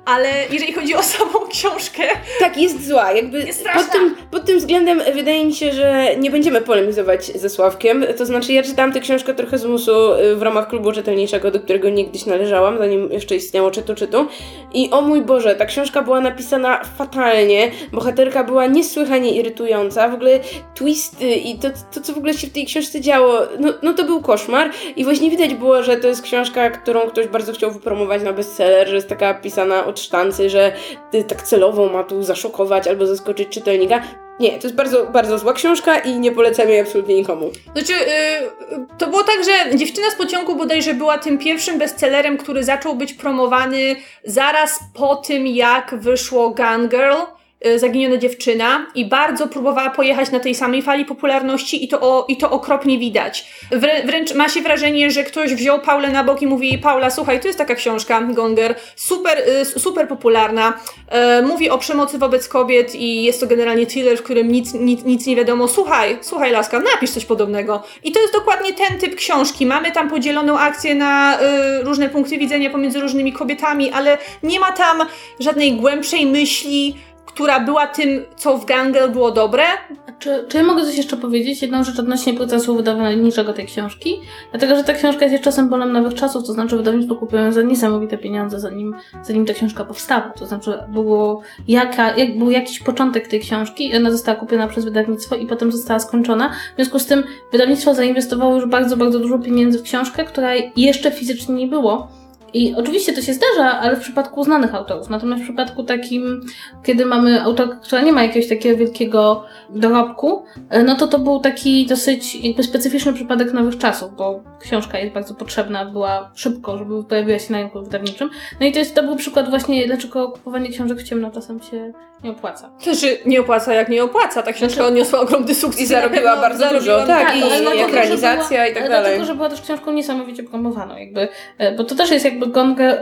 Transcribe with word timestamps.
ale 0.10 0.30
jeżeli 0.52 0.74
chodzi 0.74 0.96
o 0.96 1.04
samą 1.04 1.48
książkę, 1.52 2.04
Tak, 2.40 2.58
jest 2.58 2.88
zła. 2.88 3.12
Jakby 3.12 3.44
Jest 3.44 3.66
pod, 3.74 3.92
tym, 3.92 4.16
pod 4.32 4.46
tym 4.46 4.60
względem 4.60 5.02
wydaje 5.14 5.46
mi 5.46 5.54
się, 5.54 5.72
że 5.72 6.16
nie 6.18 6.32
będziemy 6.32 6.62
polemizować 6.62 7.26
ze 7.26 7.50
Sławkiem. 7.50 8.06
To 8.18 8.26
znaczy, 8.26 8.54
ja 8.54 8.64
czytałam 8.64 8.94
tę 8.94 9.00
książkę 9.00 9.34
trochę 9.34 9.58
z 9.58 9.66
musu 9.66 10.14
y, 10.14 10.36
w 10.36 10.42
ramach 10.42 10.70
klubu 10.70 10.92
czytelniczego, 10.92 11.52
do 11.52 11.60
którego 11.60 11.90
niegdyś 11.90 12.26
należałam, 12.26 12.78
zanim 12.78 13.12
jeszcze 13.12 13.36
istniało 13.36 13.72
czytu 13.72 13.96
czytu. 13.96 14.28
I 14.74 14.90
o 14.92 15.02
mój 15.02 15.22
Boże, 15.22 15.56
ta 15.56 15.66
książka 15.66 16.02
była 16.02 16.22
napisana 16.22 16.84
fatalnie. 16.98 17.72
Bohaterka 17.92 18.44
była 18.44 18.66
niesłychanie 18.66 19.36
irytująca. 19.36 20.10
W 20.10 20.14
ogóle 20.14 20.40
twisty 20.76 21.36
i 21.36 21.60
to, 21.60 21.68
to 21.94 22.02
co 22.02 22.14
w 22.14 22.18
ogóle 22.18 22.34
się 22.34 22.48
w 22.48 22.54
tej 22.54 22.66
książce 22.66 23.02
działo, 23.02 23.40
no, 23.60 23.74
no 23.84 23.94
to 23.94 24.04
był 24.04 24.22
koszmar. 24.22 24.72
I 24.96 25.04
właśnie 25.04 25.30
widać 25.30 25.54
było, 25.54 25.84
że 25.84 25.98
to 25.98 26.08
jest 26.08 26.22
książka, 26.22 26.70
którą 26.70 27.00
ktoś 27.00 27.28
bardzo 27.28 27.54
chciał 27.54 27.72
wypromować 27.72 28.24
na 28.24 28.34
bestseller, 28.34 28.88
że 28.88 28.96
jest 28.96 29.08
taka 29.08 29.34
pisana 29.34 29.86
od 30.00 30.06
sztancy, 30.06 30.50
że 30.50 30.72
tak 31.28 31.42
celowo 31.42 31.90
ma 31.90 32.04
tu 32.04 32.24
zaszokować 32.24 32.88
albo 32.88 33.08
zaskoczyć 33.08 33.50
czytelnika. 33.50 34.02
Nie, 34.40 34.50
to 34.60 34.68
jest 34.68 34.76
bardzo, 34.76 35.06
bardzo 35.06 35.38
zła 35.38 35.54
książka 35.54 36.00
i 36.00 36.20
nie 36.20 36.32
polecam 36.32 36.70
jej 36.70 36.80
absolutnie 36.80 37.16
nikomu. 37.16 37.52
Znaczy, 37.76 37.94
yy, 37.94 38.86
to 38.98 39.08
było 39.08 39.24
tak, 39.24 39.44
że 39.46 39.78
Dziewczyna 39.78 40.12
z 40.12 40.16
pociągu 40.16 40.56
bodajże 40.56 40.94
była 40.94 41.18
tym 41.18 41.38
pierwszym 41.38 41.80
bestsellerem, 41.80 42.38
który 42.38 42.64
zaczął 42.64 42.96
być 42.96 43.14
promowany 43.14 43.96
zaraz 44.24 44.80
po 44.94 45.16
tym, 45.16 45.48
jak 45.48 45.96
wyszło 46.00 46.50
Gun 46.50 46.90
Girl. 46.90 47.39
Y, 47.66 47.80
Zaginiona 47.80 48.18
dziewczyna 48.18 48.88
i 48.96 49.06
bardzo 49.06 49.48
próbowała 49.48 49.90
pojechać 49.90 50.32
na 50.32 50.40
tej 50.40 50.56
samej 50.56 50.82
fali 50.82 51.06
popularności 51.06 51.84
i 51.84 51.88
to, 51.88 52.02
o, 52.02 52.26
i 52.28 52.38
to 52.38 52.52
okropnie 52.52 53.00
widać. 53.00 53.46
Wrę, 53.72 54.04
wręcz 54.06 54.34
ma 54.34 54.50
się 54.50 54.62
wrażenie, 54.62 55.12
że 55.12 55.24
ktoś 55.24 55.54
wziął 55.54 55.80
Paulę 55.80 56.12
na 56.12 56.24
bok 56.24 56.42
i 56.42 56.48
mówi 56.48 56.78
Paula, 56.78 57.10
słuchaj, 57.10 57.40
tu 57.40 57.48
jest 57.48 57.60
taka 57.60 57.76
książka, 57.76 58.22
Gonger, 58.22 58.76
super, 58.96 59.38
y, 59.38 59.66
super 59.66 60.08
popularna, 60.08 60.74
e, 61.08 61.42
mówi 61.42 61.70
o 61.70 61.78
przemocy 61.78 62.18
wobec 62.18 62.48
kobiet 62.48 62.96
i 62.96 63.24
jest 63.24 63.40
to 63.40 63.48
generalnie 63.48 63.86
thriller, 63.86 64.18
w 64.18 64.24
którym 64.24 64.52
nic, 64.52 64.74
nic, 64.74 65.04
nic 65.04 65.26
nie 65.26 65.36
wiadomo. 65.36 65.68
Słuchaj, 65.68 66.18
słuchaj 66.22 66.52
laska, 66.52 66.80
napisz 66.80 67.12
coś 67.12 67.26
podobnego. 67.26 67.84
I 68.04 68.12
to 68.12 68.22
jest 68.22 68.34
dokładnie 68.34 68.74
ten 68.74 69.00
typ 69.00 69.16
książki. 69.16 69.66
Mamy 69.66 69.92
tam 69.92 70.10
podzieloną 70.10 70.60
akcję 70.60 70.96
na 70.96 71.40
y, 71.42 71.84
różne 71.84 72.10
punkty 72.10 72.38
widzenia 72.38 72.70
pomiędzy 72.70 73.00
różnymi 73.00 73.34
kobietami, 73.34 73.92
ale 73.92 74.18
nie 74.44 74.60
ma 74.60 74.72
tam 74.72 75.06
żadnej 75.40 75.74
głębszej 75.74 76.26
myśli, 76.26 76.96
która 77.34 77.60
była 77.60 77.88
tym, 77.88 78.26
co 78.36 78.58
w 78.58 78.66
Gangel 78.66 79.12
było 79.12 79.32
dobre. 79.32 79.64
Czy, 80.20 80.46
czy 80.48 80.58
ja 80.58 80.64
mogę 80.64 80.86
coś 80.86 80.98
jeszcze 80.98 81.18
powiedzieć? 81.18 81.62
Jedną 81.62 81.84
rzecz 81.84 82.00
odnośnie 82.00 82.34
procesu 82.34 82.76
wydawniczego 82.76 83.54
tej 83.54 83.66
książki. 83.66 84.20
Dlatego, 84.52 84.76
że 84.76 84.84
ta 84.84 84.94
książka 84.94 85.22
jest 85.22 85.34
jeszcze 85.34 85.52
symbolem 85.52 85.92
nowych 85.92 86.14
czasów, 86.14 86.48
to 86.48 86.54
znaczy 86.54 86.78
wydawnictwo 86.78 87.16
kupują 87.16 87.52
za 87.52 87.62
niesamowite 87.62 88.18
pieniądze, 88.18 88.60
zanim, 88.60 88.96
zanim 89.24 89.46
ta 89.46 89.54
książka 89.54 89.86
powstała. 89.86 90.34
To 90.40 90.46
znaczy 90.46 90.74
było 90.88 91.42
jaka, 91.68 92.18
jak, 92.18 92.38
był 92.38 92.52
jakiś 92.52 92.80
początek 92.80 93.28
tej 93.28 93.40
książki 93.40 93.90
i 93.90 93.98
ona 93.98 94.12
została 94.12 94.38
kupiona 94.38 94.68
przez 94.68 94.86
wydawnictwo 94.86 95.36
i 95.36 95.48
potem 95.48 95.72
została 95.72 96.00
skończona. 96.00 96.50
W 96.50 96.76
związku 96.76 97.00
z 97.00 97.06
tym 97.06 97.24
wydawnictwo 97.52 97.94
zainwestowało 97.94 98.56
już 98.56 98.66
bardzo, 98.66 98.98
bardzo 98.98 99.20
dużo 99.20 99.40
pieniędzy 99.40 99.80
w 99.80 99.84
książkę, 99.84 100.26
która 100.26 100.52
jeszcze 100.76 101.12
fizycznie 101.12 101.56
nie 101.56 101.68
było. 101.68 102.19
I 102.54 102.76
oczywiście 102.78 103.14
to 103.14 103.22
się 103.22 103.34
zdarza, 103.34 103.80
ale 103.80 103.96
w 103.96 104.00
przypadku 104.00 104.44
znanych 104.44 104.76
autorów. 104.76 105.10
Natomiast 105.10 105.42
w 105.42 105.46
przypadku 105.46 105.84
takim, 105.84 106.42
kiedy 106.84 107.06
mamy 107.06 107.42
autorkę, 107.42 107.78
która 107.84 108.02
nie 108.02 108.12
ma 108.12 108.24
jakiegoś 108.24 108.50
takiego 108.50 108.78
wielkiego 108.78 109.44
dorobku, 109.70 110.44
e, 110.70 110.84
no 110.84 110.96
to 110.96 111.08
to 111.08 111.20
był 111.20 111.40
taki 111.40 111.86
dosyć 111.86 112.36
jakby 112.36 112.64
specyficzny 112.64 113.14
przypadek 113.14 113.54
nowych 113.54 113.78
czasów, 113.78 114.16
bo 114.18 114.44
książka 114.62 115.00
jest 115.00 115.14
bardzo 115.14 115.34
potrzebna, 115.34 115.86
była 115.86 116.32
szybko, 116.36 116.78
żeby 116.78 117.04
pojawiła 117.04 117.40
się 117.40 117.54
na 117.54 117.60
rynku 117.60 117.82
wydawniczym. 117.84 118.30
No 118.60 118.66
i 118.68 118.72
to 118.72 118.80
jest 118.80 118.96
to 118.96 119.04
był 119.04 119.16
przykład 119.16 119.50
właśnie, 119.50 119.88
dlaczego 119.88 120.30
kupowanie 120.32 120.70
książek 120.70 120.98
w 121.00 121.04
ciemno 121.04 121.32
czasem 121.32 121.60
się 121.62 121.94
nie 122.24 122.32
opłaca. 122.32 122.70
To 122.78 122.84
znaczy, 122.96 123.18
nie 123.26 123.42
opłaca 123.42 123.74
jak 123.74 123.90
nie 123.90 124.04
opłaca. 124.04 124.44
Ta 124.44 124.54
książka 124.54 124.86
odniosła 124.86 125.20
ogromny 125.20 125.56
sukces. 125.56 125.82
I 125.82 125.86
zarobiła 125.86 126.22
pewno 126.22 126.42
bardzo 126.42 126.70
dużo, 126.70 127.06
tak, 127.08 127.28
bardzo 127.28 127.48
i- 127.48 127.50
że 127.80 127.86
ekranizacja 127.86 128.68
i 128.68 128.74
tak 128.74 128.84
ale 128.84 128.90
dalej. 128.92 129.04
Dlatego, 129.06 129.26
że 129.26 129.36
była 129.36 129.50
też 129.50 129.62
książką 129.62 129.92
niesamowicie 129.92 130.44
promowaną, 130.44 130.98
jakby, 130.98 131.28
e, 131.58 131.76
bo 131.76 131.84
to 131.84 131.96
też 131.96 132.12
jest 132.12 132.26
jakby 132.26 132.39
Gonga, 132.48 132.98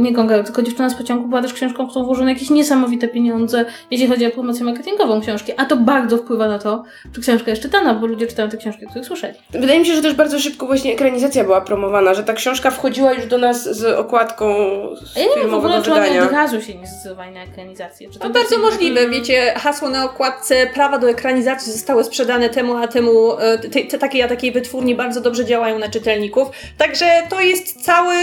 nie 0.00 0.12
Gonga, 0.12 0.42
tylko 0.42 0.62
Dziewczyna 0.62 0.90
z 0.90 0.94
pociągu 0.94 1.28
była 1.28 1.42
też 1.42 1.52
książką, 1.52 1.86
w 1.86 1.90
którą 1.90 2.04
włożono 2.04 2.30
jakieś 2.30 2.50
niesamowite 2.50 3.08
pieniądze, 3.08 3.64
jeśli 3.90 4.06
chodzi 4.06 4.26
o 4.26 4.30
promocję 4.30 4.64
marketingową 4.64 5.20
książki, 5.20 5.52
a 5.56 5.64
to 5.64 5.76
bardzo 5.76 6.16
wpływa 6.16 6.48
na 6.48 6.58
to, 6.58 6.82
czy 7.14 7.20
książka 7.20 7.50
jest 7.50 7.62
czytana, 7.62 7.94
bo 7.94 8.06
ludzie 8.06 8.26
czytają 8.26 8.48
te 8.48 8.56
książki, 8.56 8.86
o 8.86 8.88
których 8.88 9.06
słyszeli. 9.06 9.34
Wydaje 9.50 9.80
mi 9.80 9.86
się, 9.86 9.94
że 9.94 10.02
też 10.02 10.14
bardzo 10.14 10.40
szybko 10.40 10.66
właśnie 10.66 10.92
ekranizacja 10.92 11.44
była 11.44 11.60
promowana, 11.60 12.14
że 12.14 12.24
ta 12.24 12.32
książka 12.32 12.70
wchodziła 12.70 13.12
już 13.12 13.26
do 13.26 13.38
nas 13.38 13.76
z 13.76 13.84
okładką 13.84 14.54
z 15.02 15.16
ja 15.16 15.22
nie 15.22 15.42
wiem 15.42 15.50
w 15.50 15.54
ogóle, 15.54 15.82
czy 15.82 15.92
oni 15.92 16.20
od 16.20 16.32
razu 16.32 16.62
się 16.62 16.74
nie 16.74 16.86
zdecydowali 16.86 17.34
na 17.34 17.42
ekranizację. 17.42 18.10
Czy 18.10 18.18
To 18.18 18.24
też 18.24 18.32
bardzo 18.32 18.54
jakby- 18.54 18.70
możliwe, 18.70 19.08
wiecie, 19.08 19.52
hasło 19.56 19.88
na 19.88 20.04
okładce, 20.04 20.66
prawa 20.74 20.98
do 20.98 21.10
ekranizacji 21.10 21.72
zostały 21.72 22.04
sprzedane 22.04 22.48
temu, 22.48 22.76
a 22.76 22.88
temu, 22.88 23.38
e, 23.38 23.58
te, 23.58 23.80
te, 23.84 23.98
takiej, 23.98 24.22
a 24.22 24.28
takiej 24.28 24.52
wytwórni 24.52 24.94
bardzo 24.94 25.20
dobrze 25.20 25.44
działają 25.44 25.78
na 25.78 25.88
czytelników. 25.88 26.48
Także 26.78 27.06
to 27.30 27.40
jest 27.40 27.84
cały 27.84 28.14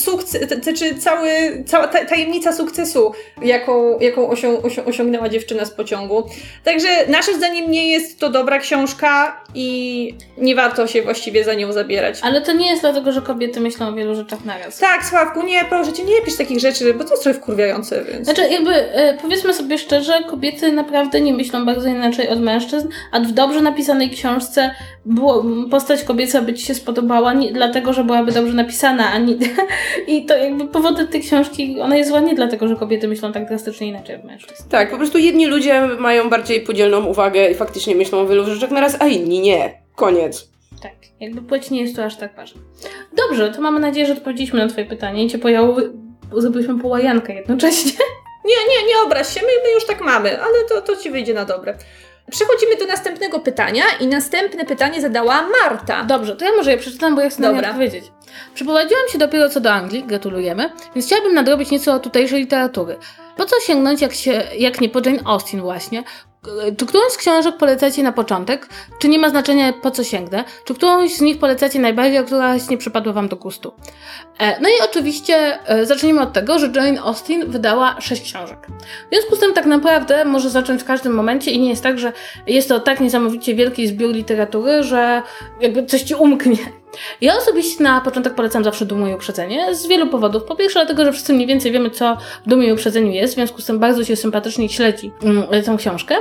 sukces, 0.00 0.48
te- 0.48 0.56
te- 0.56 0.72
czy 0.72 0.94
cały, 0.94 1.30
cała 1.66 1.88
ta- 1.88 2.04
tajemnica 2.04 2.52
sukcesu, 2.52 3.12
jaką, 3.42 3.98
jaką 3.98 4.28
osią, 4.28 4.62
osią, 4.62 4.84
osiągnęła 4.84 5.28
dziewczyna 5.28 5.64
z 5.64 5.70
pociągu. 5.70 6.22
Także 6.64 6.88
naszym 7.08 7.34
zdaniem 7.34 7.70
nie 7.70 7.90
jest 7.90 8.18
to 8.20 8.30
dobra 8.30 8.58
książka 8.58 9.40
i 9.54 10.14
nie 10.38 10.54
warto 10.54 10.86
się 10.86 11.02
właściwie 11.02 11.44
za 11.44 11.54
nią 11.54 11.72
zabierać. 11.72 12.18
Ale 12.22 12.40
to 12.40 12.52
nie 12.52 12.70
jest 12.70 12.82
dlatego, 12.82 13.12
że 13.12 13.22
kobiety 13.22 13.60
myślą 13.60 13.88
o 13.88 13.92
wielu 13.92 14.14
rzeczach 14.14 14.44
naraz. 14.44 14.78
Tak, 14.78 15.04
Sławku, 15.04 15.42
nie, 15.42 15.64
proszę 15.68 15.92
cię, 15.92 16.04
nie 16.04 16.20
pisz 16.24 16.36
takich 16.36 16.60
rzeczy, 16.60 16.94
bo 16.94 17.04
to 17.04 17.10
jest 17.10 17.22
trochę 17.22 17.38
wkurwiające, 17.38 18.04
więc... 18.04 18.24
Znaczy, 18.24 18.42
jakby 18.50 18.74
e, 18.74 19.18
powiedzmy 19.22 19.54
sobie 19.54 19.78
szczerze, 19.78 20.12
kobiety 20.30 20.72
naprawdę 20.72 21.20
nie 21.20 21.34
myślą 21.34 21.66
bardzo 21.66 21.88
inaczej 21.88 22.28
od 22.28 22.40
mężczyzn, 22.40 22.88
a 23.12 23.20
w 23.20 23.32
dobrze 23.32 23.60
napisanej 23.60 24.10
książce 24.10 24.74
było, 25.04 25.44
postać 25.70 26.04
kobieca 26.04 26.42
by 26.42 26.54
ci 26.54 26.66
się 26.66 26.74
spodobała 26.74 27.32
nie, 27.32 27.52
dlatego, 27.52 27.92
że 27.92 28.04
byłaby 28.04 28.32
dobrze 28.32 28.52
napisana, 28.54 29.12
a 29.12 29.18
nie, 29.18 29.34
i 30.06 30.24
to 30.24 30.36
jakby 30.36 30.66
powodem 30.66 31.08
tej 31.08 31.20
książki, 31.20 31.80
ona 31.80 31.96
jest 31.96 32.10
zła 32.10 32.20
nie 32.20 32.34
dlatego, 32.34 32.68
że 32.68 32.76
kobiety 32.76 33.08
myślą 33.08 33.32
tak 33.32 33.48
drastycznie 33.48 33.86
inaczej 33.86 34.16
od 34.16 34.24
mężczyzn. 34.24 34.68
Tak, 34.68 34.90
po 34.90 34.96
prostu 34.96 35.18
jedni 35.18 35.46
ludzie 35.46 35.88
mają 35.98 36.30
bardziej 36.30 36.60
podzielną 36.60 37.06
uwagę 37.06 37.50
i 37.50 37.54
faktycznie 37.54 37.96
myślą 37.96 38.18
o 38.18 38.26
wielu 38.26 38.44
rzeczach 38.44 38.70
naraz, 38.70 38.96
a 39.00 39.06
inni 39.06 39.40
nie. 39.40 39.82
Koniec. 39.94 40.50
Tak, 40.82 40.92
jakby 41.20 41.42
płeć 41.42 41.70
nie 41.70 41.82
jest 41.82 41.96
to 41.96 42.04
aż 42.04 42.16
tak 42.16 42.36
ważne. 42.36 42.60
Dobrze, 43.16 43.50
to 43.50 43.60
mamy 43.60 43.80
nadzieję, 43.80 44.06
że 44.06 44.12
odpowiedzieliśmy 44.12 44.58
na 44.58 44.68
twoje 44.68 44.86
pytanie 44.86 45.24
i 45.24 45.30
cię 45.30 45.38
pojały, 45.38 45.92
zrobiliśmy 46.36 46.78
połajankę 46.78 47.34
jednocześnie. 47.34 47.92
Nie, 48.44 48.56
nie, 48.56 48.88
nie 48.88 48.94
obraź 49.06 49.34
się, 49.34 49.40
my, 49.40 49.52
my 49.64 49.74
już 49.74 49.86
tak 49.86 50.00
mamy, 50.00 50.42
ale 50.42 50.54
to, 50.68 50.82
to 50.82 50.96
ci 50.96 51.10
wyjdzie 51.10 51.34
na 51.34 51.44
dobre. 51.44 51.78
Przechodzimy 52.30 52.76
do 52.76 52.86
następnego 52.86 53.40
pytania 53.40 53.84
i 54.00 54.06
następne 54.06 54.64
pytanie 54.64 55.00
zadała 55.00 55.42
Marta. 55.62 56.04
Dobrze, 56.04 56.36
to 56.36 56.44
ja 56.44 56.50
może 56.56 56.70
je 56.70 56.78
przeczytam, 56.78 57.14
bo 57.14 57.20
ja 57.20 57.30
chcę 57.30 57.42
Dobra. 57.42 57.68
odpowiedzieć. 57.68 58.04
Przeprowadziłam 58.54 59.08
się 59.08 59.18
dopiero 59.18 59.48
co 59.48 59.60
do 59.60 59.72
Anglii, 59.72 60.04
gratulujemy, 60.04 60.70
więc 60.94 61.06
chciałabym 61.06 61.34
nadrobić 61.34 61.70
nieco 61.70 61.98
tutejszej 61.98 62.40
literatury. 62.40 62.96
Po 63.36 63.44
co 63.44 63.60
sięgnąć, 63.60 64.00
jak, 64.00 64.14
się, 64.14 64.42
jak 64.58 64.80
nie 64.80 64.88
po 64.88 65.00
Jane 65.04 65.20
Austen 65.24 65.60
właśnie? 65.60 66.04
Czy 66.76 66.86
którąś 66.86 67.12
z 67.12 67.16
książek 67.16 67.56
polecacie 67.56 68.02
na 68.02 68.12
początek? 68.12 68.68
Czy 68.98 69.08
nie 69.08 69.18
ma 69.18 69.30
znaczenia, 69.30 69.72
po 69.72 69.90
co 69.90 70.04
sięgnę? 70.04 70.44
Czy 70.64 70.74
którąś 70.74 71.14
z 71.14 71.20
nich 71.20 71.38
polecacie 71.38 71.78
najbardziej, 71.78 72.18
a 72.18 72.22
któraś 72.22 72.68
nie 72.68 72.78
przypadła 72.78 73.12
Wam 73.12 73.28
do 73.28 73.36
gustu? 73.36 73.72
E, 74.38 74.60
no 74.60 74.68
i 74.68 74.72
oczywiście 74.84 75.58
e, 75.68 75.86
zacznijmy 75.86 76.20
od 76.20 76.32
tego, 76.32 76.58
że 76.58 76.70
Jane 76.74 77.00
Austen 77.00 77.50
wydała 77.50 78.00
sześć 78.00 78.22
książek. 78.22 78.66
W 79.10 79.14
związku 79.14 79.36
z 79.36 79.38
tym 79.38 79.54
tak 79.54 79.66
naprawdę 79.66 80.24
może 80.24 80.50
zacząć 80.50 80.82
w 80.82 80.84
każdym 80.84 81.12
momencie 81.12 81.50
i 81.50 81.58
nie 81.58 81.70
jest 81.70 81.82
tak, 81.82 81.98
że 81.98 82.12
jest 82.46 82.68
to 82.68 82.80
tak 82.80 83.00
niesamowicie 83.00 83.54
wielki 83.54 83.88
zbiór 83.88 84.14
literatury, 84.14 84.82
że 84.82 85.22
jakby 85.60 85.86
coś 85.86 86.02
Ci 86.02 86.14
umknie. 86.14 86.79
Ja 87.20 87.36
osobiście 87.36 87.84
na 87.84 88.00
początek 88.00 88.34
polecam 88.34 88.64
zawsze 88.64 88.86
Dumę 88.86 89.10
i 89.10 89.14
Uprzedzenie 89.14 89.74
z 89.74 89.86
wielu 89.86 90.06
powodów. 90.06 90.44
Po 90.44 90.56
pierwsze 90.56 90.80
dlatego, 90.80 91.04
że 91.04 91.12
wszyscy 91.12 91.32
mniej 91.32 91.46
więcej 91.46 91.72
wiemy, 91.72 91.90
co 91.90 92.16
w 92.46 92.48
Dumie 92.48 92.68
i 92.68 92.72
Uprzedzeniu 92.72 93.12
jest, 93.12 93.32
w 93.34 93.36
związku 93.36 93.60
z 93.60 93.66
tym 93.66 93.78
bardzo 93.78 94.04
się 94.04 94.16
sympatycznie 94.16 94.68
śledzi 94.68 95.12
mm, 95.22 95.64
tę 95.64 95.76
książkę. 95.78 96.14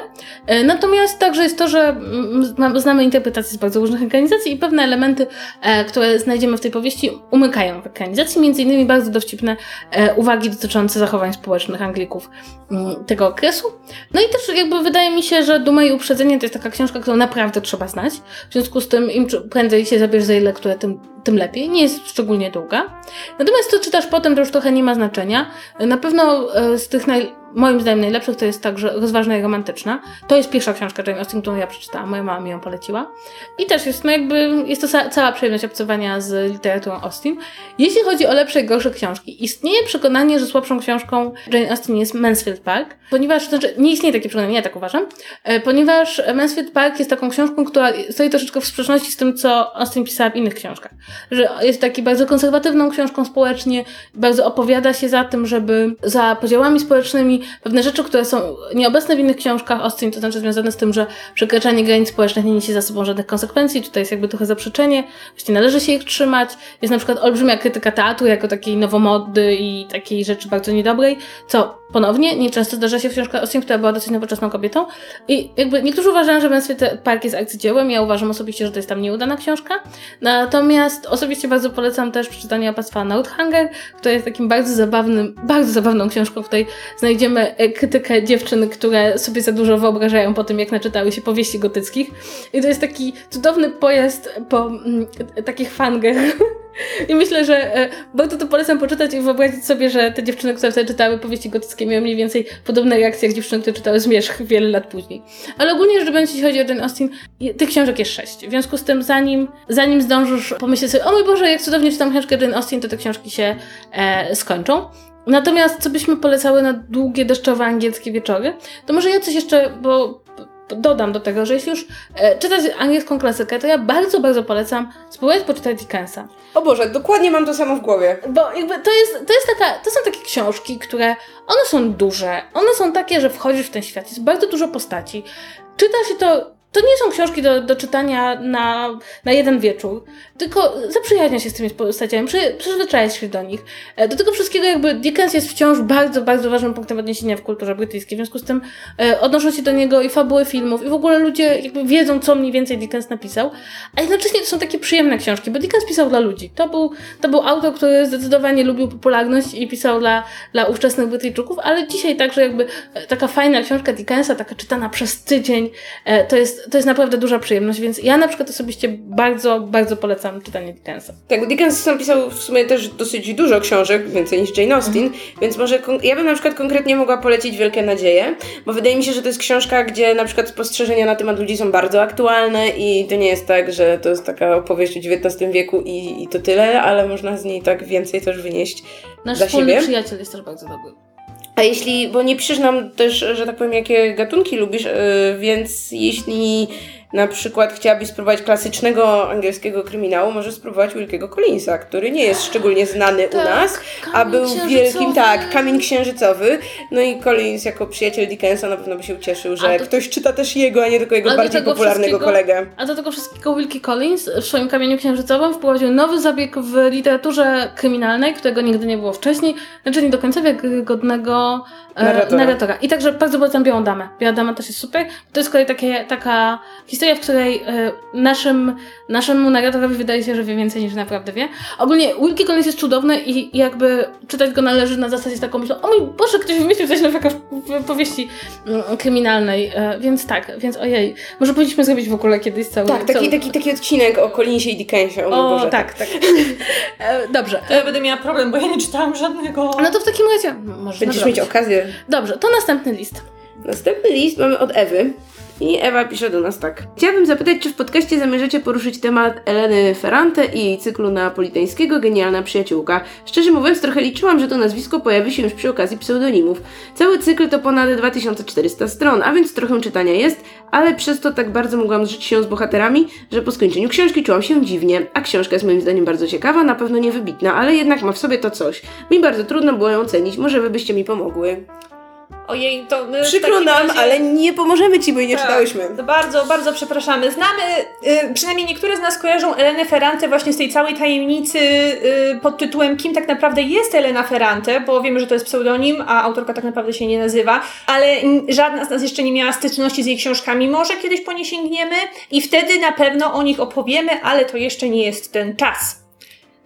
E, 0.48 0.64
Natomiast 0.64 1.20
także 1.20 1.44
jest 1.44 1.58
to, 1.58 1.68
że 1.68 1.80
mm, 1.88 2.80
znamy 2.80 3.04
interpretacje 3.04 3.52
z 3.52 3.58
bardzo 3.58 3.80
różnych 3.80 4.04
ekranizacji 4.04 4.54
i 4.54 4.58
pewne 4.58 4.84
elementy, 4.84 5.28
e, 5.62 5.86
które 5.86 6.20
znajdziemy 6.20 6.58
w 6.58 6.62
tej 6.62 6.72
powieści, 6.72 7.12
umykają 7.32 7.82
w 7.82 7.88
ekranizacji, 7.88 8.42
między 8.42 8.62
innymi 8.62 8.86
bardzo 8.86 9.12
dowcipne 9.12 9.58
e, 9.92 10.16
uwagi 10.16 10.50
dotyczące 10.50 11.00
zachowań 11.00 11.34
społecznych 11.34 11.82
Anglików 11.82 12.30
mm, 12.72 13.06
tego 13.06 13.28
okresu. 13.28 13.68
No 14.14 14.22
i 14.22 14.24
też 14.24 14.58
jakby 14.58 14.84
wydaje 14.84 15.16
mi 15.16 15.24
się, 15.24 15.44
że 15.44 15.60
Duma 15.60 15.84
i 15.84 15.92
Uprzedzenie 15.92 16.40
to 16.40 16.46
jest 16.46 16.54
taka 16.54 16.70
książka, 16.70 17.00
którą 17.00 17.18
naprawdę 17.18 17.62
trzeba 17.62 17.88
znać. 17.88 18.14
W 18.50 18.54
związku 18.54 18.82
z 18.82 18.88
tym 18.88 19.12
im 19.12 19.28
prędzej 19.52 19.86
się 19.86 20.00
zabierz 20.00 20.24
za 20.24 20.34
jej 20.34 20.42
lekturę, 20.60 20.78
tym, 20.78 21.00
tym 21.24 21.36
lepiej. 21.36 21.70
Nie 21.70 21.82
jest 21.82 22.10
szczególnie 22.10 22.52
długa. 22.52 23.02
Natomiast 23.40 23.72
to 23.72 23.80
czytasz 23.80 24.08
potem, 24.08 24.36
to 24.36 24.42
już 24.42 24.52
trochę 24.52 24.72
nie 24.72 24.84
ma 24.84 24.96
znaczenia. 24.96 25.52
Na 25.80 25.98
pewno 25.98 26.56
e, 26.56 26.78
z 26.78 26.88
tych 26.88 27.08
naj, 27.08 27.32
moim 27.56 27.82
zdaniem 27.82 28.02
najlepszych 28.02 28.36
to 28.36 28.46
jest 28.46 28.64
także 28.64 28.94
rozważna 28.94 29.38
i 29.38 29.42
romantyczna. 29.42 30.02
To 30.28 30.38
jest 30.38 30.50
pierwsza 30.50 30.74
książka 30.74 31.04
Jane 31.08 31.20
Austen, 31.20 31.42
którą 31.42 31.58
ja 31.58 31.68
przeczytałam. 31.68 32.10
Moja 32.10 32.24
mama 32.24 32.40
mi 32.40 32.50
ją 32.50 32.60
poleciła. 32.60 33.12
I 33.58 33.66
też 33.66 33.86
jest, 33.86 34.04
no 34.04 34.12
jakby, 34.12 34.64
jest 34.66 34.82
to 34.82 34.88
ca- 34.88 35.10
cała 35.10 35.32
przyjemność 35.32 35.66
obcowania 35.66 36.22
z 36.22 36.52
literaturą 36.52 37.02
Austen. 37.02 37.36
Jeśli 37.78 38.04
chodzi 38.04 38.28
o 38.28 38.34
lepsze 38.34 38.62
i 38.62 38.66
gorsze 38.66 38.92
książki, 38.92 39.44
istnieje 39.44 39.84
przekonanie, 39.84 40.40
że 40.40 40.46
słabszą 40.46 40.80
książką 40.80 41.32
Jane 41.52 41.72
Austen 41.72 41.98
jest 41.98 42.14
Mansfield 42.14 42.60
Park, 42.60 42.96
ponieważ, 43.10 43.50
znaczy, 43.50 43.74
nie 43.78 43.92
istnieje 43.92 44.14
takie 44.14 44.30
przekonanie, 44.30 44.56
ja 44.56 44.62
tak 44.62 44.76
uważam, 44.76 45.06
e, 45.44 45.60
ponieważ 45.60 46.22
Mansfield 46.36 46.72
Park 46.72 47.00
jest 47.00 47.10
taką 47.10 47.30
książką, 47.30 47.66
która 47.66 47.90
stoi 48.10 48.30
troszeczkę 48.30 48.62
w 48.62 48.66
sprzeczności 48.66 49.12
z 49.12 49.18
tym, 49.18 49.38
co 49.38 49.76
Austen 49.78 50.04
pisała 50.04 50.30
w 50.30 50.36
innych 50.36 50.54
książkach. 50.56 50.92
Że 51.32 51.50
jest 51.62 51.82
taki 51.82 52.02
bardzo 52.02 52.26
konserwatywną 52.26 52.92
książką 52.92 53.26
społecznie, 53.26 53.86
bardzo 54.14 54.46
opowiada 54.46 54.94
się 54.94 55.10
za 55.10 55.24
tym, 55.24 55.46
żeby 55.48 55.96
za 56.04 56.36
podziałami 56.42 56.80
społecznymi 56.80 57.39
pewne 57.64 57.84
rzeczy, 57.84 58.04
które 58.04 58.26
są 58.26 58.56
nieobecne 58.76 59.16
w 59.16 59.20
innych 59.20 59.38
książkach 59.38 59.82
Austin, 59.82 60.12
to 60.12 60.20
znaczy 60.20 60.40
związane 60.40 60.72
z 60.72 60.78
tym, 60.78 60.94
że 60.94 61.06
przekraczanie 61.36 61.84
granic 61.84 62.10
społecznych 62.10 62.46
nie 62.46 62.52
niesie 62.52 62.74
za 62.74 62.82
sobą 62.82 63.06
żadnych 63.06 63.26
konsekwencji. 63.26 63.82
Tutaj 63.82 64.02
jest 64.02 64.12
jakby 64.12 64.28
trochę 64.28 64.46
zaprzeczenie, 64.46 65.04
właśnie 65.36 65.54
należy 65.54 65.80
się 65.80 65.92
ich 65.92 66.04
trzymać. 66.04 66.50
Jest 66.82 66.92
na 66.92 66.98
przykład 66.98 67.18
olbrzymia 67.18 67.58
krytyka 67.58 67.92
teatru 67.92 68.28
jako 68.28 68.48
takiej 68.48 68.78
nowomody 68.78 69.56
i 69.56 69.86
takiej 69.92 70.26
rzeczy 70.26 70.50
bardzo 70.50 70.72
niedobrej, 70.72 71.18
co 71.48 71.80
ponownie 71.94 72.36
nieczęsto 72.36 72.76
zdarza 72.76 73.00
się 73.00 73.10
w 73.10 73.12
książkach 73.12 73.42
Austin, 73.42 73.62
która 73.62 73.78
była 73.78 73.94
dosyć 73.94 74.12
nowoczesną 74.12 74.50
kobietą. 74.50 74.86
I 75.28 75.52
jakby 75.58 75.84
niektórzy 75.84 76.10
uważają, 76.10 76.42
że 76.42 76.50
Męstwie 76.50 76.76
Park 77.04 77.24
jest 77.24 77.36
arcydziełem. 77.36 77.92
Ja 77.92 78.02
uważam 78.02 78.32
osobiście, 78.32 78.66
że 78.66 78.72
to 78.72 78.80
jest 78.80 78.90
tam 78.90 79.02
nieudana 79.02 79.38
książka. 79.38 79.84
Natomiast 80.22 81.06
osobiście 81.06 81.48
bardzo 81.48 81.70
polecam 81.70 82.12
też 82.12 82.28
przeczytanie 82.28 82.70
opactwa 82.70 83.06
Northanger, 83.06 83.70
która 83.98 84.14
jest 84.14 84.26
takim 84.26 84.48
bardzo 84.48 84.74
zabawnym, 84.74 85.36
bardzo 85.44 85.72
zabawną 85.72 86.10
książką, 86.10 86.44
w 86.44 86.46
której 86.46 86.68
znajdziemy 87.00 87.29
e, 87.38 87.70
krytykę 87.70 88.24
dziewczyn, 88.24 88.70
które 88.70 89.18
sobie 89.18 89.42
za 89.42 89.52
dużo 89.52 89.78
wyobrażają 89.78 90.34
po 90.34 90.44
tym, 90.44 90.60
jak 90.60 90.72
naczytały 90.72 91.12
się 91.12 91.22
powieści 91.22 91.60
gotyckich. 91.60 92.12
I 92.54 92.62
to 92.62 92.68
jest 92.68 92.82
taki 92.82 93.14
cudowny 93.30 93.70
pojazd 93.70 94.30
po 94.50 94.68
mm, 94.68 95.08
takich 95.46 95.72
fanger. 95.72 96.16
I 97.10 97.16
myślę, 97.16 97.46
że 97.46 97.76
e, 97.76 97.90
bardzo 98.14 98.38
to 98.38 98.48
polecam 98.48 98.80
poczytać 98.80 99.14
i 99.14 99.20
wyobrazić 99.20 99.66
sobie, 99.66 99.90
że 99.90 100.12
te 100.12 100.24
dziewczyny, 100.24 100.54
które 100.54 100.72
wtedy 100.72 100.88
czytały 100.88 101.18
powieści 101.18 101.50
gotyckie, 101.50 101.86
miały 101.86 102.02
mniej 102.02 102.16
więcej 102.16 102.46
podobne 102.66 102.98
reakcje 102.98 103.28
jak 103.28 103.36
dziewczyny, 103.36 103.62
które 103.62 103.76
czytały 103.76 104.00
Zmierzch 104.00 104.42
wiele 104.42 104.70
lat 104.70 104.88
później. 104.88 105.22
Ale 105.58 105.74
ogólnie 105.74 106.00
rzecz 106.00 106.10
biorąc, 106.10 106.30
jeśli 106.30 106.44
chodzi 106.44 106.60
o 106.60 106.64
Jane 106.64 106.84
Austen, 106.84 107.10
tych 107.58 107.70
książek 107.70 108.00
jest 108.00 108.12
sześć. 108.12 108.48
W 108.48 108.50
związku 108.50 108.78
z 108.78 108.84
tym, 108.84 109.04
zanim, 109.04 109.48
zanim 109.70 110.02
zdążysz 110.02 110.54
pomyśleć 110.60 110.92
sobie, 110.92 111.06
o 111.06 111.12
mój 111.12 111.24
Boże, 111.24 111.50
jak 111.50 111.62
cudownie 111.62 111.92
czytam 111.92 112.12
książkę 112.12 112.38
Jane 112.42 112.56
Austen, 112.56 112.82
to 112.82 112.88
te 112.88 112.98
książki 112.98 113.32
się 113.32 113.56
e, 113.92 114.36
skończą. 114.36 114.90
Natomiast 115.30 115.84
co 115.84 115.90
byśmy 115.90 116.18
polecały 116.18 116.62
na 116.62 116.74
długie, 116.74 117.26
deszczowe 117.26 117.66
angielskie 117.66 118.12
wieczory, 118.12 118.54
to 118.86 118.94
może 118.94 119.10
ja 119.10 119.20
coś 119.20 119.34
jeszcze, 119.34 119.70
bo 119.82 120.22
dodam 120.76 121.12
do 121.12 121.20
tego, 121.20 121.46
że 121.46 121.54
jeśli 121.54 121.70
już 121.70 121.86
e, 122.16 122.38
czytać 122.38 122.62
angielską 122.80 123.20
klasykę, 123.20 123.60
to 123.60 123.68
ja 123.68 123.78
bardzo, 123.78 124.20
bardzo 124.20 124.44
polecam 124.44 124.92
spróbować 125.10 125.44
poczytać 125.44 125.78
Dickensa. 125.78 126.28
O 126.54 126.62
Boże, 126.62 126.90
dokładnie 126.90 127.32
mam 127.32 127.46
to 127.46 127.54
samo 127.54 127.76
w 127.76 127.82
głowie. 127.82 128.18
Bo 128.30 128.52
jakby 128.52 128.80
to 128.80 128.92
jest, 128.92 129.14
to 129.28 129.34
jest 129.34 129.48
taka, 129.48 129.72
to 129.84 129.92
są 129.92 130.00
takie 130.06 130.22
książki, 130.22 130.80
które, 130.80 131.16
one 131.48 131.66
są 131.66 131.94
duże, 131.94 132.42
one 132.54 132.74
są 132.74 132.92
takie, 132.92 133.22
że 133.22 133.30
wchodzisz 133.30 133.68
w 133.68 133.70
ten 133.70 133.82
świat, 133.82 134.08
jest 134.08 134.24
bardzo 134.24 134.48
dużo 134.48 134.68
postaci. 134.68 135.24
Czyta 135.78 135.98
się 136.10 136.16
to, 136.16 136.52
to 136.72 136.80
nie 136.80 136.98
są 136.98 137.12
książki 137.12 137.42
do, 137.42 137.62
do 137.62 137.76
czytania 137.76 138.36
na, 138.42 138.90
na 139.26 139.32
jeden 139.32 139.60
wieczór, 139.60 140.04
tylko 140.40 140.74
zaprzyjaźnia 140.90 141.40
się 141.40 141.50
z 141.50 141.54
tymi 141.54 141.70
postaciami, 141.70 142.28
przy, 142.28 142.38
przyzwyczaja 142.58 143.10
się 143.10 143.28
do 143.28 143.44
nich. 143.44 143.62
E, 143.96 144.08
Do 144.08 144.16
tego 144.16 144.32
wszystkiego 144.32 144.66
jakby 144.66 144.94
Dickens 144.94 145.34
jest 145.34 145.50
wciąż 145.50 145.80
bardzo, 145.80 146.22
bardzo 146.22 146.50
ważnym 146.50 146.74
punktem 146.74 147.00
odniesienia 147.00 147.38
w 147.38 147.42
kulturze 147.42 147.76
brytyjskiej, 147.76 148.16
w 148.16 148.20
związku 148.20 148.40
z 148.40 148.44
tym 148.44 148.62
e, 149.00 149.20
odnoszą 149.22 149.52
się 149.52 149.62
do 149.62 149.72
niego 149.72 150.02
i 150.02 150.10
fabuły 150.10 150.46
filmów 150.46 150.86
i 150.86 150.90
w 150.90 150.94
ogóle 150.94 151.20
ludzie 151.20 151.60
jakby 151.60 151.86
wiedzą, 151.86 152.20
co 152.20 152.36
mniej 152.36 152.52
więcej 152.52 152.78
Dickens 152.78 153.10
napisał, 153.10 153.52
a 153.96 154.02
jednocześnie 154.02 154.40
to 154.40 154.46
są 154.46 154.60
takie 154.60 154.80
przyjemne 154.80 155.18
książki, 155.18 155.52
bo 155.52 155.60
Dickens 155.60 155.86
pisał 155.86 156.10
dla 156.10 156.20
ludzi. 156.20 156.50
To 156.56 156.70
był, 156.70 156.92
to 157.22 157.30
był 157.30 157.42
autor, 157.42 157.74
który 157.74 158.06
zdecydowanie 158.06 158.64
lubił 158.64 158.88
popularność 158.88 159.54
i 159.54 159.68
pisał 159.68 160.00
dla, 160.00 160.24
dla 160.54 160.66
ówczesnych 160.66 161.08
Brytyjczyków, 161.08 161.60
ale 161.64 161.88
dzisiaj 161.88 162.16
także 162.16 162.42
jakby 162.42 162.68
e, 162.94 163.08
taka 163.08 163.28
fajna 163.28 163.62
książka 163.62 163.94
Dickensa, 163.94 164.36
taka 164.36 164.56
czytana 164.56 164.90
przez 164.90 165.24
tydzień, 165.24 165.70
e, 166.06 166.26
to 166.26 166.36
jest, 166.36 166.72
to 166.72 166.78
jest 166.78 166.88
naprawdę 166.88 167.18
duża 167.18 167.40
przyjemność, 167.40 167.80
więc 167.80 167.98
ja 168.04 168.18
na 168.18 168.28
przykład 168.28 168.50
osobiście 168.50 168.90
bardzo, 168.98 169.60
bardzo 169.60 169.98
polecam 169.98 170.29
czytanie 170.42 170.74
Dickensa. 170.74 171.14
Tak, 171.28 171.40
bo 171.40 171.46
Dickens 171.46 171.86
napisał 171.86 172.30
w 172.30 172.40
sumie 172.40 172.66
też 172.66 172.88
dosyć 172.88 173.34
dużo 173.34 173.62
książek, 173.62 174.10
więcej 174.10 174.42
niż 174.42 174.58
Jane 174.58 174.76
Austen, 174.76 175.10
więc 175.42 175.58
może 175.58 175.80
ja 176.04 176.16
bym 176.16 176.26
na 176.26 176.34
przykład 176.34 176.56
konkretnie 176.56 176.96
mogła 176.96 177.18
polecić 177.18 177.58
Wielkie 177.58 177.82
Nadzieje, 177.82 178.36
bo 178.66 178.74
wydaje 178.74 178.96
mi 178.96 179.04
się, 179.04 179.14
że 179.14 179.22
to 179.22 179.28
jest 179.28 179.40
książka, 179.40 179.84
gdzie 179.84 180.16
na 180.16 180.26
przykład 180.26 180.50
spostrzeżenia 180.50 181.06
na 181.06 181.16
temat 181.16 181.40
ludzi 181.40 181.58
są 181.58 181.72
bardzo 181.72 182.02
aktualne 182.02 182.70
i 182.70 183.08
to 183.08 183.16
nie 183.16 183.28
jest 183.28 183.48
tak, 183.48 183.74
że 183.74 184.00
to 184.00 184.10
jest 184.10 184.26
taka 184.26 184.56
opowieść 184.56 184.98
o 184.98 185.00
XIX 185.00 185.52
wieku 185.52 185.82
i, 185.82 186.24
i 186.24 186.28
to 186.28 186.40
tyle, 186.40 186.82
ale 186.82 187.08
można 187.08 187.38
z 187.38 187.46
niej 187.46 187.62
tak 187.62 187.84
więcej 187.84 188.22
też 188.22 188.42
wynieść 188.42 188.84
Nasz 189.26 189.38
dla 189.38 189.50
siebie. 189.50 189.82
przyjaciel 189.82 190.20
jest 190.20 190.32
też 190.32 190.42
bardzo 190.42 190.68
dobry. 190.68 190.92
A 191.56 191.64
jeśli, 191.64 192.08
bo 192.08 192.22
nie 192.22 192.36
piszesz 192.36 192.60
nam 192.60 192.92
też, 192.92 193.26
że 193.34 193.46
tak 193.46 193.56
powiem, 193.56 193.74
jakie 193.74 194.14
gatunki 194.14 194.58
lubisz, 194.58 194.84
yy, 194.84 194.92
więc 195.40 195.92
jeśli 195.92 196.68
na 197.14 197.28
przykład 197.28 197.74
chciałabyś 197.74 198.08
spróbować 198.08 198.42
klasycznego 198.42 199.30
angielskiego 199.32 199.84
kryminału, 199.84 200.32
możesz 200.32 200.54
spróbować 200.54 200.94
Wilkiego 200.94 201.30
Collinsa, 201.30 201.78
który 201.78 202.12
nie 202.12 202.24
jest 202.24 202.44
szczególnie 202.44 202.86
znany 202.86 203.28
u 203.28 203.32
Tak, 203.32 203.46
nas, 203.46 203.80
a 204.14 204.26
był 204.26 204.46
wielkim, 204.68 205.14
tak, 205.14 205.50
kamień 205.50 205.80
księżycowy. 205.80 206.60
No 206.92 207.02
i 207.02 207.20
Collins 207.20 207.66
jako 207.66 207.88
przyjaciel 207.88 208.28
Dickensa 208.28 208.70
na 208.70 208.78
pewno 208.78 208.96
by 208.96 209.04
się 209.04 209.16
ucieszył, 209.16 209.58
że 209.58 209.80
ktoś 209.80 210.10
czyta 210.10 210.34
też 210.34 210.56
jego, 210.56 210.84
a 210.84 210.88
nie 210.88 211.00
tylko 211.00 211.16
jego 211.16 211.36
bardziej 211.36 211.64
popularnego 211.64 212.20
kolegę. 212.20 212.66
A 212.78 212.86
do 212.86 212.96
tego 212.96 213.12
wszystkiego 213.12 213.56
Wilkie 213.56 213.80
Collins 213.80 214.30
w 214.30 214.46
swoim 214.46 214.68
kamieniu 214.68 214.98
księżycowym 214.98 215.54
wprowadził 215.54 215.92
nowy 215.92 216.22
zabieg 216.22 216.60
w 216.60 216.92
literaturze 216.92 217.72
kryminalnej, 217.76 218.34
którego 218.34 218.62
nigdy 218.62 218.86
nie 218.86 218.98
było 218.98 219.14
wcześniej, 219.14 219.56
znaczy 219.84 220.02
nie 220.02 220.10
do 220.10 220.18
końca 220.18 220.42
wiarygodnego 220.42 221.66
e, 221.96 222.04
Narratora. 222.04 222.38
narratora. 222.38 222.76
I 222.76 222.88
także 222.88 223.12
bardzo 223.12 223.38
polecam 223.38 223.64
Białą 223.64 223.84
Damę. 223.84 224.10
Biała 224.20 224.34
Dama 224.34 224.54
też 224.54 224.68
jest 224.68 224.80
super. 224.80 225.06
To 225.34 225.40
jest 225.40 225.50
kolej 225.50 225.68
takie, 225.68 226.06
taka 226.10 226.60
historia, 226.88 226.99
w 227.16 227.20
której 227.20 227.64
e, 227.68 227.92
naszym, 228.14 228.76
naszemu 229.10 229.50
narratorowi 229.50 229.96
wydaje 229.96 230.24
się, 230.24 230.36
że 230.36 230.44
wie 230.44 230.56
więcej 230.56 230.84
niż 230.84 230.94
naprawdę 230.94 231.32
wie. 231.32 231.48
Ogólnie 231.78 232.14
Wilkie 232.22 232.46
Collins 232.46 232.66
jest 232.66 232.80
cudowny 232.80 233.22
i 233.22 233.58
jakby 233.58 234.06
czytać 234.28 234.52
go 234.52 234.62
należy 234.62 234.98
na 234.98 235.10
zasadzie 235.10 235.40
taką 235.40 235.60
myślą, 235.60 235.82
o 235.82 235.88
mój 235.88 236.08
Boże, 236.18 236.40
ktoś 236.40 236.60
wymyślił 236.60 236.88
coś 236.88 237.02
nowego 237.02 237.30
w, 237.52 237.84
powieści 237.84 238.28
mm, 238.68 238.98
kryminalnej, 238.98 239.72
e, 239.76 240.00
więc 240.00 240.28
tak, 240.28 240.52
więc 240.60 240.78
ojej, 240.78 241.16
może 241.40 241.54
powinniśmy 241.54 241.86
zrobić 241.86 242.10
w 242.10 242.14
ogóle 242.14 242.40
kiedyś 242.40 242.68
cały... 242.68 242.88
Tak, 242.88 243.00
taki, 243.00 243.14
cały... 243.14 243.30
taki, 243.30 243.52
taki 243.52 243.72
odcinek 243.72 244.18
o 244.18 244.30
Collinsie 244.30 244.70
i 244.70 244.78
Dickensie. 244.78 245.28
O, 245.28 245.30
O, 245.30 245.50
Boże, 245.50 245.70
tak, 245.70 245.94
tak. 245.94 246.08
E, 247.00 247.28
Dobrze. 247.28 247.62
To 247.68 247.74
ja 247.74 247.84
będę 247.84 248.02
miała 248.02 248.18
problem, 248.18 248.52
bo 248.52 248.58
ja 248.58 248.68
nie 248.68 248.78
czytałam 248.78 249.16
żadnego. 249.16 249.72
No 249.82 249.92
to 249.92 250.00
w 250.00 250.04
takim 250.04 250.26
razie 250.36 250.54
możesz 250.78 251.00
Będziesz 251.00 251.26
mieć 251.26 251.40
okazję 251.40 251.88
Dobrze, 252.10 252.38
to 252.38 252.52
następny 252.52 252.92
list. 252.92 253.24
Następny 253.66 254.10
list 254.10 254.38
mamy 254.38 254.60
od 254.60 254.72
Ewy. 254.74 255.14
I 255.62 255.78
Ewa 255.82 256.06
pisze 256.06 256.30
do 256.30 256.40
nas 256.40 256.60
tak. 256.60 256.84
Chciałabym 256.98 257.26
zapytać, 257.26 257.58
czy 257.60 257.70
w 257.70 257.76
podcaście 257.76 258.20
zamierzacie 258.20 258.60
poruszyć 258.60 259.00
temat 259.00 259.42
Eleny 259.46 259.96
Ferrante 259.96 260.46
i 260.46 260.66
jej 260.66 260.78
cyklu 260.78 261.12
napolitańskiego 261.12 262.00
Genialna 262.00 262.44
Przyjaciółka. 262.44 263.02
Szczerze 263.26 263.52
mówiąc, 263.52 263.82
trochę 263.82 264.02
liczyłam, 264.02 264.40
że 264.40 264.48
to 264.48 264.58
nazwisko 264.58 265.00
pojawi 265.00 265.32
się 265.32 265.44
już 265.44 265.54
przy 265.54 265.70
okazji 265.70 265.98
pseudonimów. 265.98 266.62
Cały 266.96 267.20
cykl 267.20 267.50
to 267.50 267.60
ponad 267.60 267.94
2400 267.94 268.88
stron, 268.88 269.24
a 269.24 269.34
więc 269.34 269.54
trochę 269.54 269.82
czytania 269.82 270.14
jest, 270.14 270.44
ale 270.72 270.96
przez 270.96 271.20
to 271.20 271.34
tak 271.34 271.52
bardzo 271.52 271.78
mogłam 271.78 272.06
zżyć 272.06 272.24
się 272.24 272.44
z 272.44 272.48
bohaterami, 272.48 273.08
że 273.32 273.42
po 273.42 273.52
skończeniu 273.52 273.90
książki 273.90 274.24
czułam 274.24 274.42
się 274.42 274.66
dziwnie. 274.66 275.06
A 275.14 275.22
książka 275.22 275.56
jest 275.56 275.66
moim 275.66 275.82
zdaniem 275.82 276.06
bardzo 276.06 276.28
ciekawa, 276.28 276.64
na 276.64 276.76
pewno 276.76 276.98
niewybitna, 276.98 277.56
ale 277.56 277.76
jednak 277.76 278.02
ma 278.02 278.12
w 278.12 278.18
sobie 278.18 278.38
to 278.38 278.52
coś. 278.52 278.82
Mi 279.12 279.20
bardzo 279.20 279.44
trudno 279.44 279.74
było 279.74 279.90
ją 279.90 280.00
ocenić, 280.00 280.38
może 280.38 280.62
wy 280.62 280.70
byście 280.70 280.94
mi 280.94 281.04
pomogły. 281.04 281.66
Ojej, 282.50 282.86
to 282.90 283.06
my 283.06 283.24
Przykro 283.24 283.60
nam, 283.60 283.88
razie- 283.88 284.00
ale 284.00 284.20
nie 284.20 284.54
pomożemy 284.54 285.00
ci, 285.00 285.14
bo 285.14 285.20
jej 285.20 285.30
nie 285.30 285.36
Tak, 285.36 285.46
czytałyśmy. 285.46 285.90
To 285.98 286.04
bardzo, 286.04 286.46
bardzo 286.46 286.74
przepraszamy. 286.74 287.32
Znamy, 287.32 287.62
y, 288.30 288.34
przynajmniej 288.34 288.68
niektóre 288.68 288.98
z 288.98 289.00
nas 289.00 289.18
kojarzą 289.18 289.56
Elenę 289.56 289.86
Ferrante 289.86 290.28
właśnie 290.28 290.54
z 290.54 290.58
tej 290.58 290.70
całej 290.70 290.96
tajemnicy 290.96 291.60
y, 291.60 292.40
pod 292.42 292.58
tytułem 292.58 292.98
Kim 292.98 293.14
tak 293.14 293.28
naprawdę 293.28 293.62
jest 293.62 293.96
Elena 293.96 294.24
Ferrante, 294.24 294.82
bo 294.82 295.02
wiemy, 295.02 295.20
że 295.20 295.28
to 295.28 295.34
jest 295.34 295.46
pseudonim, 295.46 296.04
a 296.08 296.24
autorka 296.24 296.54
tak 296.54 296.64
naprawdę 296.64 296.94
się 296.94 297.08
nie 297.08 297.20
nazywa, 297.20 297.62
ale 297.88 298.16
żadna 298.48 298.86
z 298.86 298.90
nas 298.90 299.02
jeszcze 299.02 299.24
nie 299.24 299.32
miała 299.32 299.54
styczności 299.54 300.04
z 300.04 300.06
jej 300.06 300.18
książkami. 300.18 300.68
Może 300.68 300.94
kiedyś 300.98 301.22
po 301.22 301.34
nie 301.34 301.46
sięgniemy 301.46 301.96
i 302.32 302.42
wtedy 302.42 302.80
na 302.80 302.92
pewno 302.92 303.34
o 303.34 303.44
nich 303.44 303.60
opowiemy, 303.60 304.12
ale 304.24 304.46
to 304.46 304.58
jeszcze 304.58 304.90
nie 304.90 305.04
jest 305.06 305.34
ten 305.34 305.56
czas. 305.56 305.99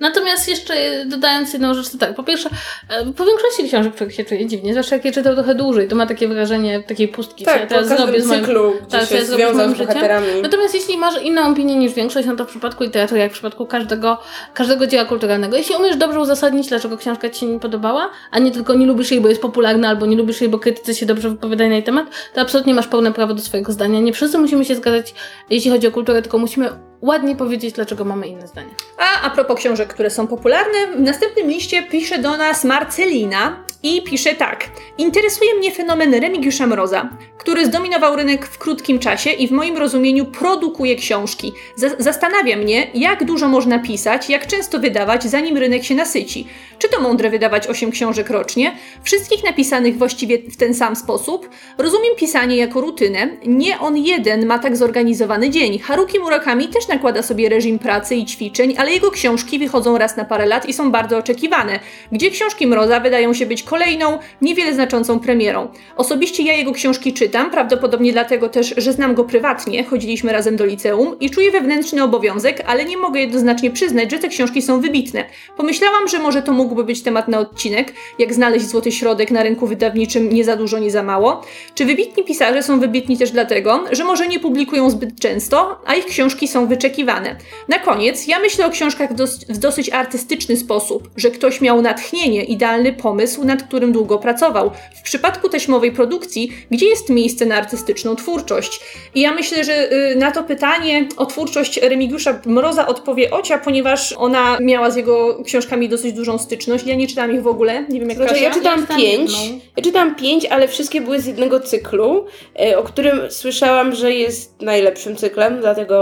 Natomiast 0.04 0.50
jeszcze 0.50 0.74
dodając 1.06 1.54
jedną 1.54 1.74
rzecz, 1.74 1.90
to 1.90 1.98
tak, 1.98 2.16
po 2.16 2.24
pierwsze, 2.24 2.50
e, 2.90 3.14
po 3.14 3.26
większości 3.26 3.68
książek 3.68 3.96
człowiek 3.96 4.16
się 4.16 4.26
czuje 4.26 4.48
dziwnie, 4.48 4.72
zwłaszcza 4.74 4.96
jak 4.96 5.06
je 5.06 5.12
czytał 5.12 5.36
trochę 5.36 5.56
dłużej, 5.56 5.88
to 5.88 5.96
ma 5.96 6.06
takie 6.06 6.28
wrażenie 6.28 6.84
takiej 6.84 7.08
pustki, 7.08 7.46
co 7.46 7.52
ja 7.52 7.60
Tak, 7.60 7.70
teraz 7.70 7.88
zrobię 7.88 8.22
z 8.22 8.26
moim... 8.26 8.42
cyklu, 8.42 8.74
tak, 8.90 9.08
co 9.08 9.16
ja 9.16 9.26
zrobię 9.26 9.54
z 9.54 9.58
moim 9.58 9.76
życiem. 9.76 9.98
Natomiast 10.42 10.76
jeśli 10.76 10.98
masz 10.98 11.22
inną 11.22 11.52
opinię 11.52 11.76
niż 11.76 11.94
większość, 11.94 12.28
no 12.28 12.36
to 12.36 12.46
w 12.46 12.48
przypadku 12.48 12.84
literatury, 12.84 13.20
jak 13.20 13.32
w 13.32 13.34
przypadku 13.34 13.66
każdego, 13.66 14.18
każdego 14.54 14.88
dzieła 14.88 15.06
kulturalnego, 15.06 15.58
jeśli 15.58 15.76
umiesz 15.76 15.98
dobrze 15.98 16.20
uzasadnić, 16.20 16.68
dlaczego 16.68 16.98
książka 16.98 17.30
ci 17.30 17.40
się 17.40 17.46
nie 17.46 17.60
podobała, 17.60 18.10
a 18.32 18.40
nie 18.40 18.52
tylko 18.52 18.74
nie 18.74 18.86
lubisz 18.86 19.12
jej, 19.12 19.22
bo 19.22 19.30
jest 19.30 19.42
popularna, 19.42 19.90
albo 19.90 20.06
nie 20.06 20.18
lubisz 20.18 20.42
jej, 20.42 20.50
bo 20.50 20.60
krytycy 20.60 20.96
się 20.96 21.06
dobrze 21.06 21.30
wypowiadają 21.30 21.70
na 21.70 21.76
jej 21.76 21.84
temat, 21.84 22.08
to 22.34 22.42
absolutnie 22.42 22.74
masz 22.74 22.88
pełne 22.88 23.14
prawo 23.14 23.34
do 23.34 23.42
swojego 23.42 23.72
zdania. 23.72 24.00
Nie 24.00 24.14
wszyscy 24.14 24.38
musimy 24.38 24.66
się 24.66 24.76
zgadzać, 24.76 25.14
jeśli 25.50 25.72
chodzi 25.72 25.88
o 25.88 25.92
kulturę, 25.92 26.22
tylko 26.22 26.38
musimy 26.38 26.70
ładnie 27.02 27.36
powiedzieć, 27.36 27.74
dlaczego 27.74 28.06
mamy 28.06 28.28
inne 28.28 28.48
zdanie. 28.48 28.70
A 28.98 29.14
a 29.24 29.30
propos 29.30 29.58
książek, 29.58 29.93
które 29.94 30.10
są 30.10 30.28
popularne, 30.28 30.88
w 30.96 31.00
następnym 31.00 31.50
liście 31.50 31.84
pisze 31.84 32.18
do 32.20 32.38
nas 32.38 32.64
Marcelina 32.64 33.66
i 33.84 34.02
pisze 34.02 34.36
tak. 34.36 34.66
Interesuje 34.98 35.56
mnie 35.56 35.72
fenomen 35.72 36.14
Remigiusza 36.14 36.68
Mroza. 36.68 37.10
który 37.44 37.66
zdominował 37.66 38.16
rynek 38.16 38.46
w 38.46 38.58
krótkim 38.58 39.00
czasie 39.00 39.30
i 39.30 39.48
w 39.48 39.52
moim 39.52 39.78
rozumieniu 39.78 40.26
produkuje 40.26 40.96
książki. 40.96 41.54
Zastanawia 42.00 42.58
mnie, 42.58 42.88
jak 42.94 43.24
dużo 43.24 43.48
można 43.48 43.80
pisać, 43.80 44.30
jak 44.30 44.48
często 44.48 44.80
wydawać, 44.80 45.24
zanim 45.24 45.58
rynek 45.58 45.84
się 45.84 45.96
nasyci. 45.96 46.48
Czy 46.80 46.90
to 46.90 47.02
mądre 47.02 47.30
wydawać 47.30 47.68
8 47.68 47.92
książek 47.92 48.30
rocznie? 48.30 48.78
Wszystkich 49.04 49.44
napisanych 49.44 49.98
właściwie 49.98 50.38
w 50.38 50.58
ten 50.58 50.74
sam 50.74 50.96
sposób? 50.96 51.50
Rozumiem 51.78 52.16
pisanie 52.18 52.58
jako 52.58 52.82
rutynę. 52.82 53.30
Nie 53.46 53.80
on 53.80 53.98
jeden 53.98 54.46
ma 54.46 54.60
tak 54.60 54.78
zorganizowany 54.78 55.50
dzień. 55.50 55.80
Haruki 55.80 56.20
Murakami 56.20 56.68
też 56.68 56.88
nakłada 56.88 57.22
sobie 57.22 57.50
reżim 57.50 57.80
pracy 57.80 58.16
i 58.16 58.26
ćwiczeń, 58.26 58.76
ale 58.78 58.92
jego 58.92 59.12
książki 59.12 59.60
wychodzą 59.60 59.73
raz 59.98 60.18
na 60.18 60.26
parę 60.26 60.46
lat 60.46 60.70
i 60.70 60.74
są 60.74 60.92
bardzo 60.92 61.18
oczekiwane. 61.18 61.80
Gdzie 62.12 62.32
książki 62.32 62.68
Mroza 62.68 63.00
wydają 63.00 63.34
się 63.34 63.46
być 63.46 63.64
kolejną, 63.64 64.20
niewiele 64.42 64.74
znaczącą 64.74 65.20
premierą. 65.20 65.68
Osobiście 65.98 66.44
ja 66.44 66.54
jego 66.54 66.72
książki 66.72 67.14
czytam, 67.14 67.52
prawdopodobnie 67.52 68.14
dlatego 68.14 68.50
też, 68.50 68.74
że 68.78 68.94
znam 68.94 69.16
go 69.16 69.24
prywatnie, 69.24 69.84
chodziliśmy 69.84 70.32
razem 70.32 70.56
do 70.56 70.66
liceum 70.66 71.20
i 71.20 71.30
czuję 71.30 71.52
wewnętrzny 71.52 72.04
obowiązek, 72.04 72.64
ale 72.68 72.86
nie 72.86 72.98
mogę 72.98 73.20
jednoznacznie 73.20 73.72
przyznać, 73.72 74.12
że 74.12 74.20
te 74.20 74.28
książki 74.28 74.62
są 74.62 74.82
wybitne. 74.82 75.26
Pomyślałam, 75.58 76.08
że 76.08 76.20
może 76.20 76.42
to 76.42 76.54
mógłby 76.54 76.84
być 76.84 77.04
temat 77.04 77.28
na 77.28 77.40
odcinek, 77.40 77.94
jak 78.20 78.34
znaleźć 78.34 78.68
złoty 78.68 78.92
środek 78.92 79.32
na 79.32 79.44
rynku 79.44 79.68
wydawniczym 79.68 80.34
nie 80.34 80.44
za 80.44 80.56
dużo, 80.56 80.80
nie 80.80 80.92
za 80.92 81.04
mało. 81.04 81.42
Czy 81.76 81.86
wybitni 81.86 82.24
pisarze 82.24 82.64
są 82.64 82.80
wybitni 82.80 83.18
też 83.18 83.32
dlatego, 83.32 83.84
że 83.92 84.04
może 84.04 84.28
nie 84.28 84.40
publikują 84.40 84.90
zbyt 84.90 85.20
często, 85.20 85.82
a 85.86 85.96
ich 85.96 86.06
książki 86.06 86.48
są 86.48 86.68
wyczekiwane. 86.68 87.36
Na 87.68 87.80
koniec, 87.80 88.28
ja 88.28 88.40
myślę 88.40 88.66
o 88.66 88.70
książkach 88.70 89.14
w 89.50 89.58
dosyć 89.64 89.90
artystyczny 89.90 90.58
sposób, 90.58 91.10
że 91.18 91.32
ktoś 91.32 91.62
miał 91.62 91.82
natchnienie, 91.82 92.44
idealny 92.44 92.94
pomysł, 92.94 93.44
nad 93.44 93.64
którym 93.64 93.92
długo 93.92 94.18
pracował. 94.18 94.72
W 94.96 95.02
przypadku 95.02 95.50
taśmowej 95.50 95.92
produkcji, 95.92 96.52
gdzie 96.72 96.86
jest 96.86 97.10
miejsce 97.10 97.46
na 97.46 97.56
artystyczną 97.56 98.16
twórczość? 98.16 98.80
I 99.16 99.22
ja 99.22 99.32
myślę, 99.34 99.64
że 99.64 99.94
y, 99.94 100.16
na 100.16 100.32
to 100.32 100.44
pytanie 100.44 101.08
o 101.18 101.26
twórczość 101.26 101.78
Remigiusza 101.82 102.42
Mroza 102.46 102.88
odpowie 102.88 103.32
Ocia, 103.32 103.58
ponieważ 103.58 104.14
ona 104.18 104.58
miała 104.62 104.92
z 104.92 104.96
jego 104.96 105.44
książkami 105.44 105.90
dosyć 105.90 106.14
dużą 106.14 106.38
styczność. 106.38 106.86
Ja 106.86 106.96
nie 106.96 107.08
czytałam 107.08 107.32
ich 107.32 107.42
w 107.42 107.48
ogóle, 107.48 107.86
nie 107.90 108.00
wiem 108.00 108.10
jak 108.10 108.18
Kasia. 108.18 108.38
ja 108.38 108.52
czytałam 108.52 108.82
czytałam 108.82 109.02
pięć. 109.02 109.32
jedną. 109.32 109.60
Ja 109.78 109.84
czytałam 109.84 110.16
pięć, 110.16 110.46
ale 110.46 110.68
wszystkie 110.68 111.02
były 111.02 111.20
z 111.20 111.26
jednego 111.26 111.60
cyklu, 111.60 112.26
e, 112.60 112.78
o 112.78 112.84
którym 112.84 113.32
słyszałam, 113.32 113.96
że 113.96 114.12
jest 114.12 114.62
najlepszym 114.62 115.16
cyklem, 115.16 115.60
dlatego 115.62 115.96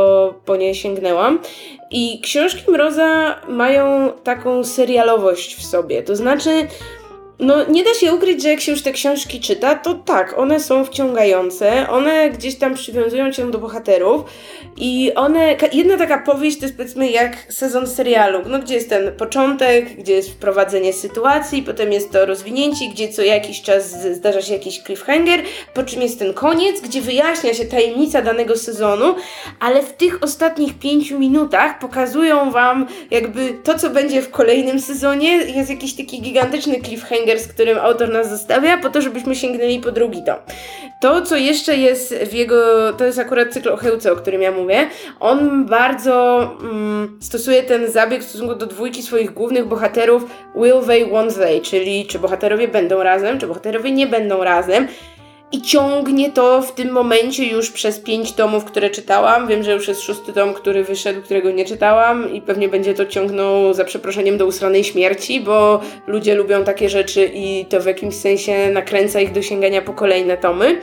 po 0.45 0.56
nie 0.56 0.76
sięgnęłam. 0.76 1.39
I 1.91 2.19
książki 2.23 2.71
Mroza 2.71 3.41
mają 3.47 4.12
taką 4.23 4.63
serialowość 4.63 5.56
w 5.56 5.65
sobie. 5.65 6.04
To 6.04 6.15
znaczy, 6.15 6.67
no 7.41 7.65
nie 7.69 7.84
da 7.84 7.93
się 7.93 8.13
ukryć, 8.13 8.43
że 8.43 8.49
jak 8.49 8.62
się 8.62 8.71
już 8.71 8.82
te 8.82 8.91
książki 8.91 9.39
czyta, 9.39 9.75
to 9.75 9.93
tak, 9.93 10.38
one 10.38 10.60
są 10.60 10.86
wciągające, 10.86 11.89
one 11.89 12.30
gdzieś 12.30 12.56
tam 12.56 12.73
przywiązują 12.73 13.32
cię 13.32 13.51
do 13.51 13.58
bohaterów 13.58 14.21
i 14.77 15.12
one, 15.15 15.56
jedna 15.73 15.97
taka 15.97 16.17
powieść 16.17 16.60
to 16.60 16.65
jest 16.65 16.77
powiedzmy 16.77 17.12
jak 17.12 17.38
sezon 17.49 17.88
serialu, 17.88 18.39
no 18.45 18.60
gdzie 18.60 18.73
jest 18.73 18.89
ten 18.89 19.15
początek, 19.15 19.95
gdzie 19.95 20.13
jest 20.13 20.32
wprowadzenie 20.32 20.93
sytuacji, 20.93 21.63
potem 21.63 21.91
jest 21.91 22.12
to 22.12 22.25
rozwinięcie, 22.25 22.86
gdzie 22.93 23.10
co 23.10 23.21
jakiś 23.21 23.62
czas 23.62 24.04
zdarza 24.13 24.41
się 24.41 24.54
jakiś 24.54 24.84
cliffhanger, 24.84 25.39
po 25.73 25.84
czym 25.84 26.01
jest 26.01 26.19
ten 26.19 26.34
koniec, 26.34 26.82
gdzie 26.82 27.01
wyjaśnia 27.01 27.54
się 27.54 27.65
tajemnica 27.65 28.21
danego 28.21 28.58
sezonu, 28.58 29.15
ale 29.60 29.84
w 29.84 29.93
tych 29.93 30.23
ostatnich 30.23 30.80
pięciu 30.80 31.19
minutach 31.19 31.80
pokazują 31.80 32.51
wam 32.51 32.88
jakby 33.12 33.54
to, 33.63 33.80
co 33.80 33.89
będzie 33.89 34.21
w 34.21 34.32
kolejnym 34.32 34.80
sezonie, 34.80 35.38
jest 35.38 35.69
jakiś 35.69 35.95
taki 35.95 36.21
gigantyczny 36.21 36.82
cliffhanger, 36.82 37.31
z 37.39 37.48
którym 37.48 37.78
autor 37.78 38.10
nas 38.10 38.30
zostawia, 38.30 38.78
po 38.78 38.89
to, 38.89 39.02
żebyśmy 39.02 39.36
sięgnęli 39.36 39.80
po 39.80 39.91
drugi 39.91 40.24
tom. 40.24 40.36
To, 41.02 41.22
co 41.22 41.36
jeszcze 41.36 41.78
jest 41.78 42.15
w 42.15 42.34
jego, 42.34 42.94
to 42.94 43.06
jest 43.06 43.20
akurat 43.20 43.54
cykl 43.54 43.70
o 43.70 43.78
Chełce, 43.78 44.12
o 44.12 44.15
którym 44.15 44.41
ja 44.41 44.52
mówię, 44.52 44.88
on 45.20 45.65
bardzo 45.65 46.44
mm, 46.62 47.17
stosuje 47.22 47.63
ten 47.63 47.91
zabieg 47.91 48.22
w 48.22 48.30
stosunku 48.30 48.56
do 48.56 48.65
dwójki 48.65 49.04
swoich 49.04 49.34
głównych 49.34 49.65
bohaterów 49.65 50.26
will 50.56 50.82
they, 50.88 51.06
won't 51.06 51.34
they, 51.34 51.62
czyli 51.62 52.06
czy 52.06 52.20
bohaterowie 52.20 52.67
będą 52.67 53.04
razem, 53.04 53.39
czy 53.39 53.48
bohaterowie 53.48 53.91
nie 53.91 54.08
będą 54.08 54.44
razem. 54.44 54.88
I 55.52 55.62
ciągnie 55.62 56.32
to 56.32 56.62
w 56.62 56.72
tym 56.72 56.92
momencie 56.92 57.48
już 57.48 57.72
przez 57.72 58.00
pięć 58.00 58.32
tomów, 58.32 58.66
które 58.66 58.90
czytałam. 58.90 59.48
Wiem, 59.48 59.64
że 59.64 59.74
już 59.74 59.88
jest 59.88 60.02
szósty 60.02 60.34
tom, 60.34 60.54
który 60.54 60.84
wyszedł, 60.84 61.22
którego 61.22 61.52
nie 61.52 61.66
czytałam 61.66 62.34
i 62.34 62.42
pewnie 62.42 62.70
będzie 62.70 62.94
to 62.94 63.06
ciągnął 63.06 63.74
za 63.74 63.86
przeproszeniem 63.86 64.38
do 64.38 64.46
usranej 64.46 64.84
śmierci, 64.84 65.42
bo 65.42 65.82
ludzie 66.08 66.36
lubią 66.36 66.64
takie 66.64 66.90
rzeczy 66.90 67.32
i 67.34 67.66
to 67.66 67.80
w 67.82 67.86
jakimś 67.86 68.16
sensie 68.16 68.72
nakręca 68.72 69.20
ich 69.20 69.32
do 69.32 69.42
sięgania 69.42 69.82
po 69.82 69.94
kolejne 69.94 70.38
tomy. 70.38 70.82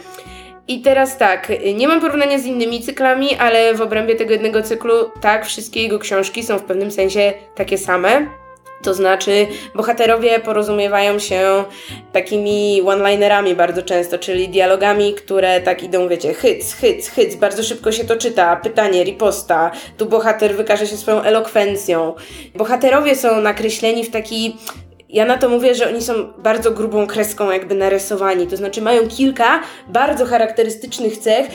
I 0.69 0.81
teraz 0.81 1.19
tak, 1.19 1.53
nie 1.75 1.89
mam 1.89 2.01
porównania 2.01 2.39
z 2.39 2.47
innymi 2.47 2.81
cyklami, 2.81 3.35
ale 3.35 3.75
w 3.75 3.81
obrębie 3.81 4.15
tego 4.15 4.33
jednego 4.33 4.63
cyklu, 4.63 4.93
tak, 5.21 5.47
wszystkie 5.47 5.83
jego 5.83 5.99
książki 5.99 6.43
są 6.43 6.59
w 6.59 6.65
pewnym 6.65 6.91
sensie 6.91 7.33
takie 7.55 7.79
same. 7.79 8.27
To 8.83 8.95
znaczy, 8.95 9.47
bohaterowie 9.75 10.41
porozumiewają 10.41 11.19
się 11.19 11.65
takimi 12.13 12.83
one-linerami 12.83 13.55
bardzo 13.55 13.83
często, 13.83 14.19
czyli 14.19 14.49
dialogami, 14.49 15.15
które 15.15 15.61
tak 15.61 15.83
idą, 15.83 16.09
wiecie, 16.09 16.35
hyc, 16.35 16.75
hyc, 16.75 17.09
hyc, 17.09 17.35
bardzo 17.35 17.63
szybko 17.63 17.93
się 17.93 18.05
to 18.05 18.17
czyta, 18.17 18.57
pytanie, 18.57 19.05
riposta, 19.05 19.71
tu 19.97 20.07
bohater 20.07 20.57
wykaże 20.57 20.87
się 20.87 20.97
swoją 20.97 21.23
elokwencją. 21.23 22.15
Bohaterowie 22.55 23.17
są 23.17 23.41
nakreśleni 23.41 24.05
w 24.05 24.11
taki 24.11 24.57
ja 25.11 25.25
na 25.25 25.39
to 25.39 25.49
mówię, 25.49 25.75
że 25.75 25.89
oni 25.89 26.03
są 26.03 26.15
bardzo 26.39 26.71
grubą 26.71 27.07
kreską 27.07 27.51
jakby 27.51 27.75
narysowani, 27.75 28.47
to 28.47 28.57
znaczy 28.57 28.83
mają 28.83 29.09
kilka 29.09 29.63
bardzo 29.89 30.27
charakterystycznych 30.27 31.19
cech, 31.19 31.47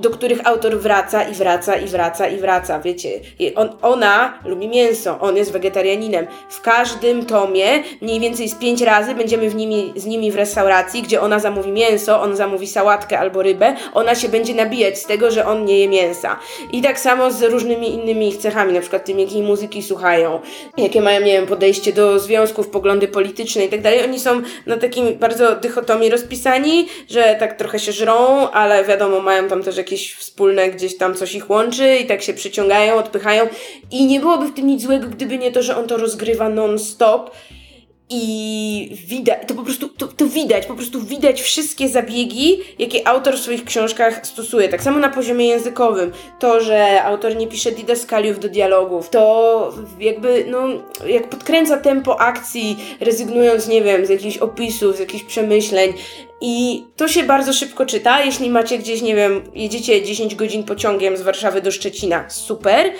do 0.00 0.10
których 0.10 0.46
autor 0.46 0.78
wraca 0.78 1.22
i 1.22 1.34
wraca 1.34 1.76
i 1.76 1.86
wraca 1.86 2.28
i 2.28 2.36
wraca, 2.36 2.80
wiecie. 2.80 3.20
On, 3.56 3.68
ona 3.82 4.38
lubi 4.44 4.68
mięso, 4.68 5.20
on 5.20 5.36
jest 5.36 5.52
wegetarianinem. 5.52 6.26
W 6.48 6.60
każdym 6.60 7.26
tomie 7.26 7.66
mniej 8.00 8.20
więcej 8.20 8.48
z 8.48 8.54
pięć 8.54 8.82
razy 8.82 9.14
będziemy 9.14 9.50
w 9.50 9.54
nimi, 9.54 9.92
z 9.96 10.06
nimi 10.06 10.32
w 10.32 10.36
restauracji, 10.36 11.02
gdzie 11.02 11.20
ona 11.20 11.38
zamówi 11.38 11.72
mięso, 11.72 12.22
on 12.22 12.36
zamówi 12.36 12.66
sałatkę 12.66 13.18
albo 13.18 13.42
rybę, 13.42 13.76
ona 13.94 14.14
się 14.14 14.28
będzie 14.28 14.54
nabijać 14.54 14.98
z 14.98 15.06
tego, 15.06 15.30
że 15.30 15.46
on 15.46 15.64
nie 15.64 15.78
je 15.78 15.88
mięsa. 15.88 16.38
I 16.72 16.82
tak 16.82 17.00
samo 17.00 17.30
z 17.30 17.42
różnymi 17.42 17.94
innymi 17.94 18.28
ich 18.28 18.36
cechami, 18.36 18.72
na 18.72 18.80
przykład 18.80 19.04
tym, 19.04 19.18
jakiej 19.18 19.42
muzyki 19.42 19.82
słuchają, 19.82 20.40
jakie 20.76 21.00
mają, 21.00 21.20
nie 21.20 21.32
wiem, 21.32 21.46
podejście 21.46 21.92
do 21.92 22.18
związków, 22.18 22.68
poglądy 23.00 23.08
polityczne 23.08 23.64
i 23.64 23.68
tak 23.68 23.82
dalej. 23.82 24.04
Oni 24.04 24.20
są 24.20 24.42
na 24.66 24.76
takim 24.76 25.18
bardzo 25.18 25.56
dychotomii 25.56 26.10
rozpisani, 26.10 26.86
że 27.10 27.36
tak 27.38 27.58
trochę 27.58 27.78
się 27.78 27.92
żrą, 27.92 28.48
ale 28.50 28.84
wiadomo, 28.84 29.20
mają 29.20 29.48
tam 29.48 29.62
też 29.62 29.76
jakieś 29.76 30.14
wspólne, 30.14 30.70
gdzieś 30.70 30.96
tam 30.96 31.14
coś 31.14 31.34
ich 31.34 31.50
łączy 31.50 31.96
i 31.96 32.06
tak 32.06 32.22
się 32.22 32.34
przyciągają, 32.34 32.94
odpychają. 32.94 33.48
I 33.90 34.06
nie 34.06 34.20
byłoby 34.20 34.46
w 34.46 34.54
tym 34.54 34.66
nic 34.66 34.82
złego, 34.82 35.08
gdyby 35.08 35.38
nie 35.38 35.52
to, 35.52 35.62
że 35.62 35.76
on 35.76 35.86
to 35.88 35.96
rozgrywa 35.96 36.48
non-stop. 36.48 37.30
I 38.12 38.96
widać, 39.06 39.38
to 39.46 39.54
po 39.54 39.62
prostu, 39.62 39.88
to, 39.88 40.06
to 40.06 40.26
widać, 40.26 40.66
po 40.66 40.74
prostu 40.74 41.00
widać 41.00 41.42
wszystkie 41.42 41.88
zabiegi, 41.88 42.60
jakie 42.78 43.08
autor 43.08 43.34
w 43.34 43.40
swoich 43.40 43.64
książkach 43.64 44.26
stosuje. 44.26 44.68
Tak 44.68 44.82
samo 44.82 44.98
na 44.98 45.08
poziomie 45.08 45.46
językowym. 45.46 46.12
To, 46.38 46.60
że 46.60 47.02
autor 47.02 47.36
nie 47.36 47.46
pisze 47.46 47.72
didaskaliów 47.72 48.40
do 48.40 48.48
dialogów, 48.48 49.10
to 49.10 49.74
jakby, 50.00 50.44
no, 50.48 50.68
jak 51.06 51.28
podkręca 51.28 51.76
tempo 51.76 52.20
akcji, 52.20 52.76
rezygnując, 53.00 53.68
nie 53.68 53.82
wiem, 53.82 54.06
z 54.06 54.08
jakichś 54.08 54.38
opisów, 54.38 54.96
z 54.96 55.00
jakichś 55.00 55.24
przemyśleń. 55.24 55.92
I 56.40 56.84
to 56.96 57.08
się 57.08 57.22
bardzo 57.22 57.52
szybko 57.52 57.86
czyta. 57.86 58.22
Jeśli 58.24 58.50
macie 58.50 58.78
gdzieś, 58.78 59.02
nie 59.02 59.14
wiem, 59.14 59.42
jedziecie 59.54 60.02
10 60.02 60.34
godzin 60.34 60.64
pociągiem 60.64 61.16
z 61.16 61.22
Warszawy 61.22 61.62
do 61.62 61.70
Szczecina, 61.70 62.30
super 62.30 62.92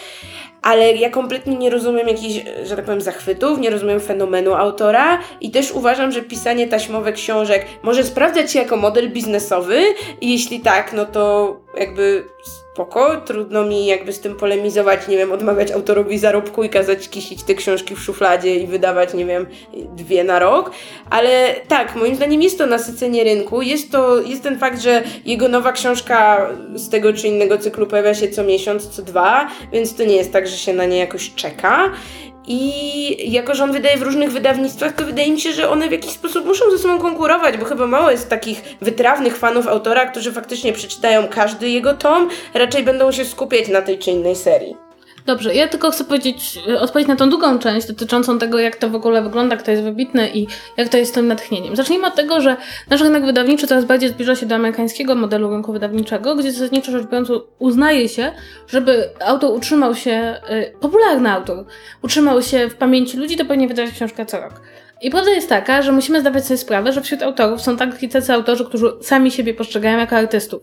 ale 0.62 0.94
ja 0.94 1.10
kompletnie 1.10 1.56
nie 1.56 1.70
rozumiem 1.70 2.08
jakichś, 2.08 2.44
że 2.64 2.76
tak 2.76 2.84
powiem, 2.84 3.00
zachwytów, 3.00 3.58
nie 3.58 3.70
rozumiem 3.70 4.00
fenomenu 4.00 4.54
autora 4.54 5.18
i 5.40 5.50
też 5.50 5.72
uważam, 5.72 6.12
że 6.12 6.22
pisanie 6.22 6.68
taśmowych 6.68 7.14
książek 7.14 7.66
może 7.82 8.04
sprawdzać 8.04 8.52
się 8.52 8.58
jako 8.58 8.76
model 8.76 9.10
biznesowy 9.10 9.82
i 10.20 10.32
jeśli 10.32 10.60
tak, 10.60 10.92
no 10.92 11.06
to 11.06 11.56
jakby 11.76 12.24
spoko, 12.74 13.16
trudno 13.16 13.64
mi 13.64 13.86
jakby 13.86 14.12
z 14.12 14.20
tym 14.20 14.34
polemizować, 14.34 15.08
nie 15.08 15.16
wiem, 15.16 15.32
odmawiać 15.32 15.70
autorowi 15.70 16.18
zarobku 16.18 16.64
i 16.64 16.68
kazać 16.68 17.08
kisić 17.08 17.42
te 17.42 17.54
książki 17.54 17.94
w 17.94 18.00
szufladzie 18.00 18.56
i 18.56 18.66
wydawać, 18.66 19.14
nie 19.14 19.26
wiem, 19.26 19.46
dwie 19.96 20.24
na 20.24 20.38
rok, 20.38 20.70
ale 21.10 21.54
tak, 21.68 21.96
moim 21.96 22.16
zdaniem 22.16 22.42
jest 22.42 22.58
to 22.58 22.66
nasycenie 22.66 23.24
rynku, 23.24 23.62
jest 23.62 23.92
to, 23.92 24.20
jest 24.20 24.42
ten 24.42 24.58
fakt, 24.58 24.80
że 24.80 25.02
jego 25.24 25.48
nowa 25.48 25.72
książka 25.72 26.48
z 26.74 26.88
tego 26.88 27.12
czy 27.12 27.28
innego 27.28 27.58
cyklu 27.58 27.86
pojawia 27.86 28.14
się 28.14 28.28
co 28.28 28.44
miesiąc, 28.44 28.88
co 28.88 29.02
dwa, 29.02 29.48
więc 29.72 29.94
to 29.94 30.04
nie 30.04 30.16
jest 30.16 30.32
tak, 30.32 30.48
że 30.48 30.56
się 30.56 30.72
na 30.72 30.84
nie 30.84 30.98
jakoś 30.98 31.34
czeka. 31.34 31.90
I 32.52 33.32
jako, 33.32 33.54
że 33.54 33.64
on 33.64 33.72
wydaje 33.72 33.96
w 33.96 34.02
różnych 34.02 34.32
wydawnictwach, 34.32 34.92
to 34.92 35.04
wydaje 35.04 35.32
mi 35.32 35.40
się, 35.40 35.52
że 35.52 35.70
one 35.70 35.88
w 35.88 35.92
jakiś 35.92 36.10
sposób 36.10 36.46
muszą 36.46 36.70
ze 36.70 36.78
sobą 36.78 36.98
konkurować, 36.98 37.56
bo 37.56 37.64
chyba 37.64 37.86
mało 37.86 38.10
jest 38.10 38.28
takich 38.28 38.62
wytrawnych 38.80 39.36
fanów 39.36 39.68
autora, 39.68 40.06
którzy 40.06 40.32
faktycznie 40.32 40.72
przeczytają 40.72 41.28
każdy 41.28 41.68
jego 41.68 41.94
tom, 41.94 42.28
raczej 42.54 42.82
będą 42.82 43.12
się 43.12 43.24
skupiać 43.24 43.68
na 43.68 43.82
tej 43.82 43.98
czy 43.98 44.10
innej 44.10 44.36
serii. 44.36 44.89
Dobrze, 45.30 45.54
ja 45.54 45.68
tylko 45.68 45.90
chcę 45.90 46.04
powiedzieć, 46.04 46.58
e, 46.68 46.80
odpowiedzieć 46.80 47.08
na 47.08 47.16
tą 47.16 47.30
drugą 47.30 47.58
część 47.58 47.86
dotyczącą 47.86 48.38
tego, 48.38 48.58
jak 48.58 48.76
to 48.76 48.90
w 48.90 48.94
ogóle 48.94 49.22
wygląda, 49.22 49.56
kto 49.56 49.70
jest 49.70 49.82
wybitny 49.82 50.30
i 50.34 50.46
jak 50.76 50.88
to 50.88 50.96
jest 50.96 51.14
tym 51.14 51.26
natchnieniem. 51.26 51.76
Zacznijmy 51.76 52.06
od 52.06 52.14
tego, 52.14 52.40
że 52.40 52.56
nasz 52.90 53.00
rynek 53.00 53.26
wydawniczy 53.26 53.66
coraz 53.66 53.84
bardziej 53.84 54.08
zbliża 54.08 54.34
się 54.34 54.46
do 54.46 54.54
amerykańskiego 54.54 55.14
modelu 55.14 55.50
rynku 55.50 55.72
wydawniczego, 55.72 56.36
gdzie 56.36 56.52
zasadniczo 56.52 56.92
rzecz 56.92 57.06
biorąc 57.06 57.28
uznaje 57.58 58.08
się, 58.08 58.32
żeby 58.68 59.08
autor 59.26 59.50
utrzymał 59.56 59.94
się, 59.94 60.40
y, 60.50 60.78
popularny 60.80 61.30
autor, 61.30 61.64
utrzymał 62.02 62.42
się 62.42 62.68
w 62.68 62.74
pamięci 62.74 63.16
ludzi, 63.16 63.36
to 63.36 63.44
powinien 63.44 63.68
wydawać 63.68 63.94
książkę 63.94 64.26
co 64.26 64.40
rok. 64.40 64.60
I 65.02 65.10
prawda 65.10 65.30
jest 65.30 65.48
taka, 65.48 65.82
że 65.82 65.92
musimy 65.92 66.20
zdawać 66.20 66.46
sobie 66.46 66.58
sprawę, 66.58 66.92
że 66.92 67.02
wśród 67.02 67.22
autorów 67.22 67.62
są 67.62 67.76
tak 67.76 67.98
tacy 68.12 68.32
autorzy, 68.32 68.64
którzy 68.64 68.92
sami 69.00 69.30
siebie 69.30 69.54
postrzegają 69.54 69.98
jako 69.98 70.16
artystów. 70.16 70.62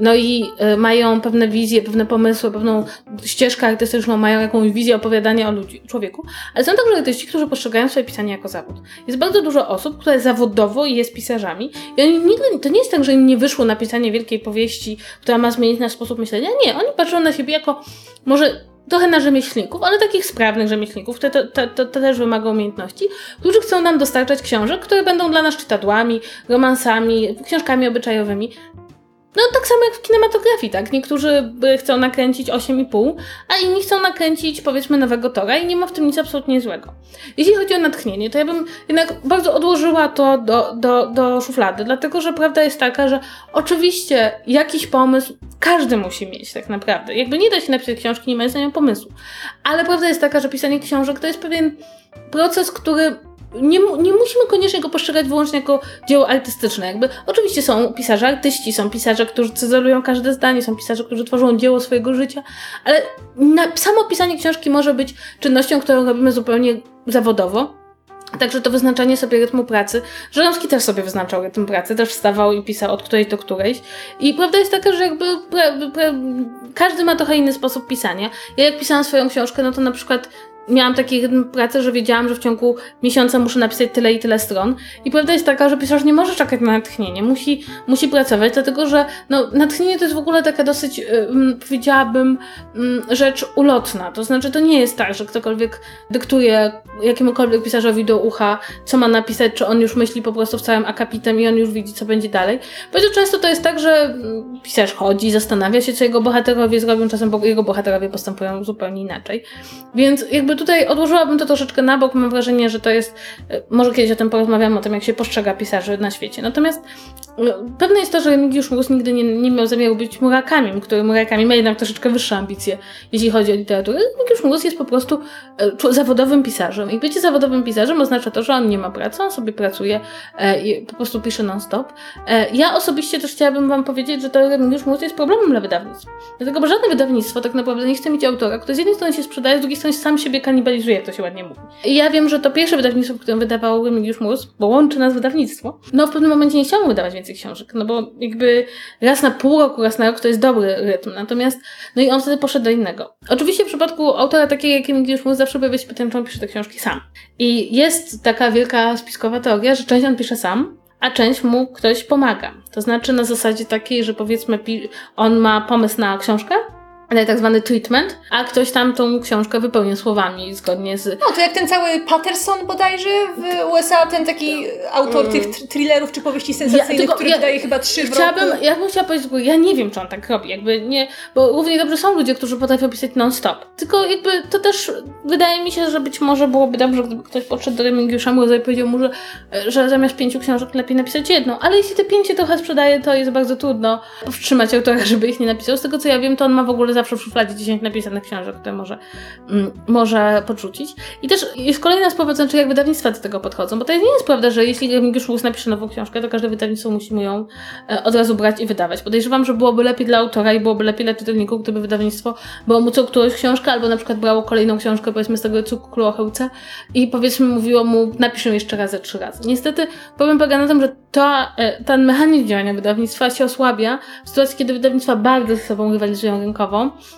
No 0.00 0.14
i 0.14 0.44
y, 0.74 0.76
mają 0.76 1.20
pewne 1.20 1.48
wizje, 1.48 1.82
pewne 1.82 2.06
pomysły, 2.06 2.50
pewną 2.50 2.84
ścieżkę 3.24 3.66
artystyczną, 3.66 4.16
mają 4.16 4.40
jakąś 4.40 4.72
wizję 4.72 4.96
opowiadania 4.96 5.48
o 5.48 5.52
ludzi, 5.52 5.82
człowieku. 5.86 6.26
Ale 6.54 6.64
są 6.64 6.72
także 6.72 6.96
artyści, 6.96 7.26
którzy 7.26 7.46
postrzegają 7.46 7.88
swoje 7.88 8.04
pisanie 8.04 8.32
jako 8.32 8.48
zawód. 8.48 8.76
Jest 9.06 9.18
bardzo 9.18 9.42
dużo 9.42 9.68
osób, 9.68 9.98
które 9.98 10.20
zawodowo 10.20 10.86
jest 10.86 11.14
pisarzami 11.14 11.70
i 11.96 12.02
oni 12.02 12.18
nigdy, 12.18 12.58
to 12.62 12.68
nie 12.68 12.78
jest 12.78 12.90
tak, 12.90 13.04
że 13.04 13.12
im 13.12 13.26
nie 13.26 13.36
wyszło 13.36 13.64
napisanie 13.64 14.12
wielkiej 14.12 14.38
powieści, 14.38 14.96
która 15.20 15.38
ma 15.38 15.50
zmienić 15.50 15.80
nasz 15.80 15.92
sposób 15.92 16.18
myślenia. 16.18 16.48
Nie, 16.64 16.74
oni 16.74 16.88
patrzą 16.96 17.20
na 17.20 17.32
siebie 17.32 17.52
jako 17.52 17.84
może 18.24 18.60
trochę 18.88 19.06
na 19.06 19.20
rzemieślników, 19.20 19.82
ale 19.82 19.98
takich 19.98 20.26
sprawnych 20.26 20.68
rzemieślników, 20.68 21.18
to, 21.18 21.30
to, 21.30 21.46
to, 21.46 21.84
to, 21.86 22.00
też 22.00 22.18
wymaga 22.18 22.50
umiejętności, 22.50 23.04
którzy 23.40 23.60
chcą 23.60 23.82
nam 23.82 23.98
dostarczać 23.98 24.42
książek, 24.42 24.80
które 24.80 25.02
będą 25.02 25.30
dla 25.30 25.42
nas 25.42 25.56
czytadłami, 25.56 26.20
romansami, 26.48 27.36
książkami 27.46 27.88
obyczajowymi. 27.88 28.52
No 29.38 29.44
tak 29.54 29.66
samo 29.66 29.84
jak 29.84 29.94
w 29.94 30.02
kinematografii, 30.02 30.72
tak? 30.72 30.92
Niektórzy 30.92 31.52
chcą 31.78 31.96
nakręcić 31.96 32.50
8,5, 32.50 33.14
a 33.48 33.56
inni 33.56 33.82
chcą 33.82 34.00
nakręcić 34.00 34.60
powiedzmy 34.60 34.98
nowego 34.98 35.30
Tora 35.30 35.56
i 35.56 35.66
nie 35.66 35.76
ma 35.76 35.86
w 35.86 35.92
tym 35.92 36.06
nic 36.06 36.18
absolutnie 36.18 36.60
złego. 36.60 36.92
Jeśli 37.36 37.54
chodzi 37.54 37.74
o 37.74 37.78
natchnienie, 37.78 38.30
to 38.30 38.38
ja 38.38 38.44
bym 38.44 38.66
jednak 38.88 39.14
bardzo 39.24 39.54
odłożyła 39.54 40.08
to 40.08 40.38
do, 40.38 40.72
do, 40.76 41.06
do 41.06 41.40
szuflady, 41.40 41.84
dlatego 41.84 42.20
że 42.20 42.32
prawda 42.32 42.62
jest 42.62 42.80
taka, 42.80 43.08
że 43.08 43.20
oczywiście 43.52 44.32
jakiś 44.46 44.86
pomysł 44.86 45.36
każdy 45.60 45.96
musi 45.96 46.26
mieć 46.26 46.52
tak 46.52 46.68
naprawdę. 46.68 47.14
Jakby 47.14 47.38
nie 47.38 47.50
da 47.50 47.60
się 47.60 47.72
napisać 47.72 47.98
książki, 47.98 48.30
nie 48.30 48.36
mając 48.36 48.54
na 48.54 48.60
nią 48.60 48.72
pomysłu. 48.72 49.10
Ale 49.64 49.84
prawda 49.84 50.08
jest 50.08 50.20
taka, 50.20 50.40
że 50.40 50.48
pisanie 50.48 50.80
książek 50.80 51.20
to 51.20 51.26
jest 51.26 51.40
pewien 51.40 51.76
proces, 52.30 52.70
który 52.70 53.27
nie, 53.54 53.78
nie 53.78 54.12
musimy 54.12 54.46
koniecznie 54.48 54.80
go 54.80 54.88
postrzegać 54.88 55.28
wyłącznie 55.28 55.58
jako 55.58 55.80
dzieło 56.08 56.28
artystyczne. 56.28 56.86
Jakby, 56.86 57.08
oczywiście 57.26 57.62
są 57.62 57.92
pisarze 57.92 58.28
artyści, 58.28 58.72
są 58.72 58.90
pisarze, 58.90 59.26
którzy 59.26 59.52
cyzelują 59.52 60.02
każde 60.02 60.34
zdanie, 60.34 60.62
są 60.62 60.76
pisarze, 60.76 61.04
którzy 61.04 61.24
tworzą 61.24 61.56
dzieło 61.56 61.80
swojego 61.80 62.14
życia, 62.14 62.42
ale 62.84 63.02
na, 63.36 63.76
samo 63.76 64.04
pisanie 64.04 64.38
książki 64.38 64.70
może 64.70 64.94
być 64.94 65.14
czynnością, 65.40 65.80
którą 65.80 66.04
robimy 66.04 66.32
zupełnie 66.32 66.80
zawodowo. 67.06 67.78
Także 68.38 68.60
to 68.60 68.70
wyznaczanie 68.70 69.16
sobie 69.16 69.38
rytmu 69.38 69.64
pracy. 69.64 70.02
Żeromski 70.32 70.68
też 70.68 70.82
sobie 70.82 71.02
wyznaczał 71.02 71.42
rytm 71.42 71.66
pracy, 71.66 71.96
też 71.96 72.08
wstawał 72.08 72.52
i 72.52 72.62
pisał 72.62 72.92
od 72.92 73.02
którejś 73.02 73.26
do 73.26 73.38
którejś. 73.38 73.82
I 74.20 74.34
prawda 74.34 74.58
jest 74.58 74.70
taka, 74.70 74.92
że 74.92 75.02
jakby 75.02 75.24
pra, 75.50 75.62
pra, 75.94 76.04
każdy 76.74 77.04
ma 77.04 77.16
trochę 77.16 77.36
inny 77.36 77.52
sposób 77.52 77.86
pisania. 77.86 78.30
Ja 78.56 78.64
jak 78.64 78.78
pisałam 78.78 79.04
swoją 79.04 79.28
książkę, 79.28 79.62
no 79.62 79.72
to 79.72 79.80
na 79.80 79.92
przykład 79.92 80.28
miałam 80.70 80.94
taki 80.94 81.22
rytm 81.22 81.44
pracy, 81.44 81.82
że 81.82 81.92
wiedziałam, 81.92 82.28
że 82.28 82.34
w 82.34 82.38
ciągu 82.38 82.76
miesiąca 83.02 83.38
muszę 83.38 83.58
napisać 83.58 83.88
tyle 83.92 84.12
i 84.12 84.18
tyle 84.18 84.38
stron. 84.38 84.76
I 85.04 85.10
prawda 85.10 85.32
jest 85.32 85.46
taka, 85.46 85.68
że 85.68 85.76
pisarz 85.76 86.04
nie 86.04 86.12
może 86.12 86.34
czekać 86.34 86.60
na 86.60 86.72
natchnienie, 86.72 87.22
musi, 87.22 87.64
musi 87.86 88.08
pracować, 88.08 88.52
dlatego 88.54 88.86
że 88.86 89.04
no, 89.30 89.48
natchnienie 89.52 89.98
to 89.98 90.04
jest 90.04 90.14
w 90.14 90.18
ogóle 90.18 90.42
taka 90.42 90.64
dosyć, 90.64 91.00
um, 91.28 91.58
powiedziałabym, 91.68 92.38
rzecz 93.10 93.44
ulotna. 93.56 94.12
To 94.12 94.24
znaczy, 94.24 94.50
to 94.50 94.60
nie 94.60 94.80
jest 94.80 94.96
tak, 94.96 95.14
że 95.14 95.26
ktokolwiek 95.26 95.80
dyktuje 96.10 96.72
jakiemukolwiek 97.02 97.62
pisarzowi 97.62 98.04
do 98.04 98.18
ucha, 98.18 98.58
co 98.84 98.96
ma 98.96 99.08
napisać, 99.08 99.52
czy 99.54 99.66
on 99.66 99.80
już 99.80 99.96
myśli 99.96 100.22
po 100.22 100.32
prostu 100.32 100.58
w 100.58 100.62
całym 100.62 100.84
akapitem 100.84 101.40
i 101.40 101.48
on 101.48 101.56
już 101.56 101.70
widzi, 101.70 101.92
co 101.92 102.04
będzie 102.04 102.28
dalej. 102.28 102.58
Bardzo 102.92 103.08
często 103.14 103.38
to 103.38 103.48
jest 103.48 103.62
tak, 103.62 103.80
że 103.80 104.14
pisarz 104.62 104.94
chodzi, 104.94 105.30
zastanawia 105.30 105.80
się, 105.80 105.92
co 105.92 106.04
jego 106.04 106.20
bohaterowie 106.20 106.80
zrobią, 106.80 107.08
czasem 107.08 107.32
jego 107.42 107.62
bohaterowie 107.62 108.08
postępują 108.08 108.64
zupełnie 108.64 109.02
inaczej. 109.02 109.44
Więc 109.94 110.24
jakby 110.32 110.56
tutaj 110.58 110.86
odłożyłabym 110.86 111.38
to 111.38 111.46
troszeczkę 111.46 111.82
na 111.82 111.98
bok. 111.98 112.14
Mam 112.14 112.30
wrażenie, 112.30 112.70
że 112.70 112.80
to 112.80 112.90
jest. 112.90 113.14
E, 113.50 113.62
może 113.70 113.92
kiedyś 113.92 114.10
o 114.10 114.16
tym 114.16 114.30
porozmawiamy, 114.30 114.78
o 114.78 114.82
tym, 114.82 114.94
jak 114.94 115.02
się 115.02 115.14
postrzega 115.14 115.54
pisarzy 115.54 115.98
na 115.98 116.10
świecie. 116.10 116.42
Natomiast 116.42 116.82
e, 117.38 117.42
pewne 117.78 118.00
jest 118.00 118.12
to, 118.12 118.20
że 118.20 118.30
Remigiusz 118.30 118.70
Mróz 118.70 118.90
nigdy 118.90 119.12
nie, 119.12 119.24
nie 119.24 119.50
miał 119.50 119.66
zamiaru 119.66 119.96
być 119.96 120.20
Murakami, 120.20 120.80
który 120.80 121.04
Murakami 121.04 121.46
ma 121.46 121.54
jednak 121.54 121.76
troszeczkę 121.76 122.10
wyższe 122.10 122.36
ambicje, 122.36 122.78
jeśli 123.12 123.30
chodzi 123.30 123.52
o 123.52 123.54
literaturę. 123.54 123.98
Remigiusz 123.98 124.44
Mróz 124.44 124.64
jest 124.64 124.78
po 124.78 124.84
prostu 124.84 125.20
e, 125.88 125.92
zawodowym 125.92 126.42
pisarzem. 126.42 126.90
I 126.90 126.98
bycie 126.98 127.20
zawodowym 127.20 127.62
pisarzem 127.62 128.00
oznacza 128.00 128.30
to, 128.30 128.42
że 128.42 128.54
on 128.54 128.68
nie 128.68 128.78
ma 128.78 128.90
pracy, 128.90 129.22
on 129.22 129.30
sobie 129.30 129.52
pracuje 129.52 130.00
i 130.64 130.86
po 130.86 130.94
prostu 130.96 131.20
pisze 131.20 131.42
non-stop. 131.42 131.92
Ja 132.52 132.76
osobiście 132.76 133.20
też 133.20 133.32
chciałabym 133.32 133.68
Wam 133.68 133.84
powiedzieć, 133.84 134.22
że 134.22 134.30
to 134.30 134.48
Remigiusz 134.48 134.86
Mróz 134.86 135.02
jest 135.02 135.16
problemem 135.16 135.50
dla 135.50 135.60
wydawnictw. 135.60 136.06
Dlatego, 136.38 136.60
bo 136.60 136.66
żadne 136.66 136.88
wydawnictwo 136.88 137.40
tak 137.40 137.54
naprawdę 137.54 137.86
nie 137.86 137.94
chce 137.94 138.10
mieć 138.10 138.24
autora, 138.24 138.58
który 138.58 138.74
z 138.74 138.78
jednej 138.78 138.94
strony 138.94 139.12
się 139.12 139.22
sprzedaje, 139.22 139.58
z 139.58 139.60
drugiej 139.60 139.76
strony 139.76 139.96
sam 139.96 140.18
siebie 140.18 140.37
kanibalizuje, 140.40 140.96
jak 140.96 141.06
to 141.06 141.12
się 141.12 141.22
ładnie 141.22 141.44
mówi. 141.44 141.60
I 141.84 141.94
ja 141.94 142.10
wiem, 142.10 142.28
że 142.28 142.40
to 142.40 142.50
pierwsze 142.50 142.76
wydawnictwo, 142.76 143.14
w 143.14 143.20
którym 143.20 143.40
wydawał 143.40 143.84
Remigiusz 143.84 144.20
Mus, 144.20 144.44
bo 144.58 144.66
łączy 144.66 144.98
nas 144.98 145.14
wydawnictwo, 145.14 145.80
no 145.92 146.06
w 146.06 146.10
pewnym 146.10 146.30
momencie 146.30 146.58
nie 146.58 146.64
chciało 146.64 146.86
wydawać 146.86 147.14
więcej 147.14 147.34
książek, 147.34 147.72
no 147.74 147.84
bo 147.84 148.12
jakby 148.20 148.66
raz 149.00 149.22
na 149.22 149.30
pół 149.30 149.60
roku, 149.60 149.82
raz 149.82 149.98
na 149.98 150.10
rok 150.10 150.20
to 150.20 150.28
jest 150.28 150.40
dobry 150.40 150.76
rytm, 150.76 151.10
natomiast, 151.14 151.60
no 151.96 152.02
i 152.02 152.10
on 152.10 152.20
wtedy 152.20 152.36
poszedł 152.36 152.64
do 152.64 152.70
innego. 152.70 153.14
Oczywiście 153.28 153.64
w 153.64 153.68
przypadku 153.68 154.16
autora 154.16 154.46
takiego 154.46 154.74
jak 154.74 154.88
Remigiusz 154.88 155.24
Mus 155.24 155.36
zawsze 155.36 155.58
pojawia 155.58 155.78
się 155.78 155.88
pytanie, 155.88 156.10
czy 156.10 156.18
on 156.18 156.24
pisze 156.24 156.38
te 156.38 156.46
książki 156.46 156.78
sam. 156.78 157.00
I 157.38 157.76
jest 157.76 158.24
taka 158.24 158.50
wielka 158.50 158.96
spiskowa 158.96 159.40
teoria, 159.40 159.74
że 159.74 159.84
część 159.84 160.06
on 160.06 160.16
pisze 160.16 160.36
sam, 160.36 160.78
a 161.00 161.10
część 161.10 161.42
mu 161.42 161.66
ktoś 161.66 162.04
pomaga. 162.04 162.54
To 162.72 162.80
znaczy 162.80 163.12
na 163.12 163.24
zasadzie 163.24 163.64
takiej, 163.64 164.04
że 164.04 164.14
powiedzmy 164.14 164.58
on 165.16 165.36
ma 165.36 165.60
pomysł 165.60 166.00
na 166.00 166.18
książkę, 166.18 166.54
tak 167.26 167.38
zwany 167.38 167.62
treatment, 167.62 168.18
a 168.30 168.44
ktoś 168.44 168.70
tam 168.70 168.94
tą 168.94 169.20
książkę 169.20 169.60
wypełnia 169.60 169.96
słowami 169.96 170.54
zgodnie 170.54 170.98
z... 170.98 171.20
No, 171.20 171.26
to 171.34 171.40
jak 171.40 171.52
ten 171.52 171.68
cały 171.68 172.00
Patterson 172.00 172.66
bodajże 172.66 173.08
w 173.36 173.72
USA, 173.72 174.06
ten 174.06 174.26
taki 174.26 174.66
autor 174.92 175.26
mm. 175.26 175.32
tych 175.32 175.68
thrillerów 175.68 176.12
czy 176.12 176.20
powieści 176.20 176.54
sensacyjnych, 176.54 177.08
ja, 177.08 177.14
który 177.14 177.30
ja, 177.30 177.36
wydaje 177.36 177.60
chyba 177.60 177.78
trzy 177.78 178.04
w 178.04 178.10
chciałabym, 178.10 178.48
roku. 178.48 178.64
Ja 178.64 178.76
bym 178.76 178.88
chciała 178.88 179.06
powiedzieć, 179.06 179.28
bo 179.28 179.38
ja 179.38 179.56
nie 179.56 179.74
wiem, 179.74 179.90
czy 179.90 180.00
on 180.00 180.08
tak 180.08 180.28
robi, 180.28 180.48
jakby 180.48 180.80
nie, 180.80 181.08
bo 181.34 181.48
równie 181.48 181.78
dobrze 181.78 181.96
są 181.96 182.14
ludzie, 182.14 182.34
którzy 182.34 182.56
potrafią 182.56 182.90
pisać 182.90 183.10
non-stop. 183.14 183.66
Tylko 183.76 184.06
jakby 184.06 184.30
to 184.50 184.58
też 184.58 184.92
wydaje 185.24 185.64
mi 185.64 185.72
się, 185.72 185.90
że 185.90 186.00
być 186.00 186.20
może 186.20 186.48
byłoby 186.48 186.78
dobrze, 186.78 187.02
gdyby 187.02 187.22
ktoś 187.22 187.44
podszedł 187.44 187.76
do 187.76 187.82
Remigiusza 187.82 188.34
i 188.58 188.60
powiedział 188.60 188.88
mu, 188.88 188.98
że, 188.98 189.10
że 189.66 189.88
zamiast 189.88 190.16
pięciu 190.16 190.40
książek 190.40 190.74
lepiej 190.74 190.96
napisać 190.96 191.30
jedną. 191.30 191.58
Ale 191.58 191.76
jeśli 191.76 191.96
te 191.96 192.04
pięć 192.04 192.26
się 192.26 192.34
trochę 192.34 192.58
sprzedaje, 192.58 193.00
to 193.00 193.14
jest 193.14 193.30
bardzo 193.30 193.56
trudno 193.56 194.00
powstrzymać 194.24 194.74
autora, 194.74 195.04
żeby 195.12 195.28
ich 195.28 195.40
nie 195.40 195.46
napisał. 195.46 195.76
Z 195.76 195.80
tego 195.80 195.98
co 195.98 196.08
ja 196.08 196.18
wiem, 196.18 196.36
to 196.36 196.44
on 196.44 196.52
ma 196.52 196.64
w 196.64 196.70
ogóle 196.70 196.94
zawsze 196.98 197.16
w 197.16 197.22
szufladzie 197.22 197.54
10 197.54 197.82
napisanych 197.82 198.22
książek, 198.22 198.54
które 198.54 198.72
może, 198.72 198.98
mm, 199.50 199.70
może 199.88 200.42
podrzucić. 200.46 200.90
I 201.22 201.28
też 201.28 201.46
jest 201.56 201.80
kolejna 201.80 202.10
sprawa, 202.10 202.34
znaczy 202.34 202.56
jak 202.56 202.68
wydawnictwa 202.68 203.10
do 203.10 203.20
tego 203.20 203.40
podchodzą, 203.40 203.78
bo 203.78 203.84
to 203.84 203.92
nie 203.92 204.12
jest 204.12 204.26
prawda, 204.26 204.50
że 204.50 204.64
jeśli 204.64 204.94
Remigiusz 204.94 205.28
Łus 205.28 205.42
napisze 205.42 205.70
nową 205.70 205.88
książkę, 205.88 206.20
to 206.20 206.28
każde 206.28 206.48
wydawnictwo 206.48 206.90
musi 206.90 207.14
mu 207.14 207.20
ją 207.20 207.46
e, 207.90 208.04
od 208.04 208.14
razu 208.14 208.34
brać 208.34 208.60
i 208.60 208.66
wydawać. 208.66 209.02
Podejrzewam, 209.02 209.44
że 209.44 209.54
byłoby 209.54 209.82
lepiej 209.82 210.06
dla 210.06 210.18
autora 210.18 210.52
i 210.52 210.60
byłoby 210.60 210.84
lepiej 210.84 211.06
dla 211.06 211.14
czytelników, 211.14 211.62
gdyby 211.62 211.80
wydawnictwo 211.80 212.34
było 212.66 212.80
mu 212.80 212.90
co 212.90 213.04
którąś 213.04 213.34
książkę, 213.34 213.72
albo 213.72 213.88
na 213.88 213.96
przykład 213.96 214.18
brało 214.18 214.42
kolejną 214.42 214.78
książkę, 214.78 215.12
powiedzmy 215.12 215.36
z 215.36 215.42
tego 215.42 215.62
cyklu 215.62 216.04
o 216.04 216.12
chełce 216.12 216.50
i 216.94 217.08
powiedzmy 217.08 217.46
mówiło 217.46 217.84
mu, 217.84 218.12
napiszę 218.18 218.54
jeszcze 218.54 218.76
raz, 218.76 218.96
trzy 219.02 219.18
razy. 219.18 219.48
Niestety 219.48 219.86
problem 220.16 220.38
polega 220.38 220.58
na 220.58 220.66
tym, 220.68 220.80
że 220.80 220.96
ta, 221.12 221.52
e, 221.56 221.84
ten 221.84 222.04
mechanizm 222.04 222.48
działania 222.48 222.74
wydawnictwa 222.74 223.30
się 223.30 223.44
osłabia 223.44 223.98
w 224.24 224.28
sytuacji, 224.28 224.58
kiedy 224.58 224.72
wydawnictwa 224.72 225.16
bardzo 225.16 225.56
ze 225.56 225.62
sobą 225.62 225.92
rywalizują 225.92 226.42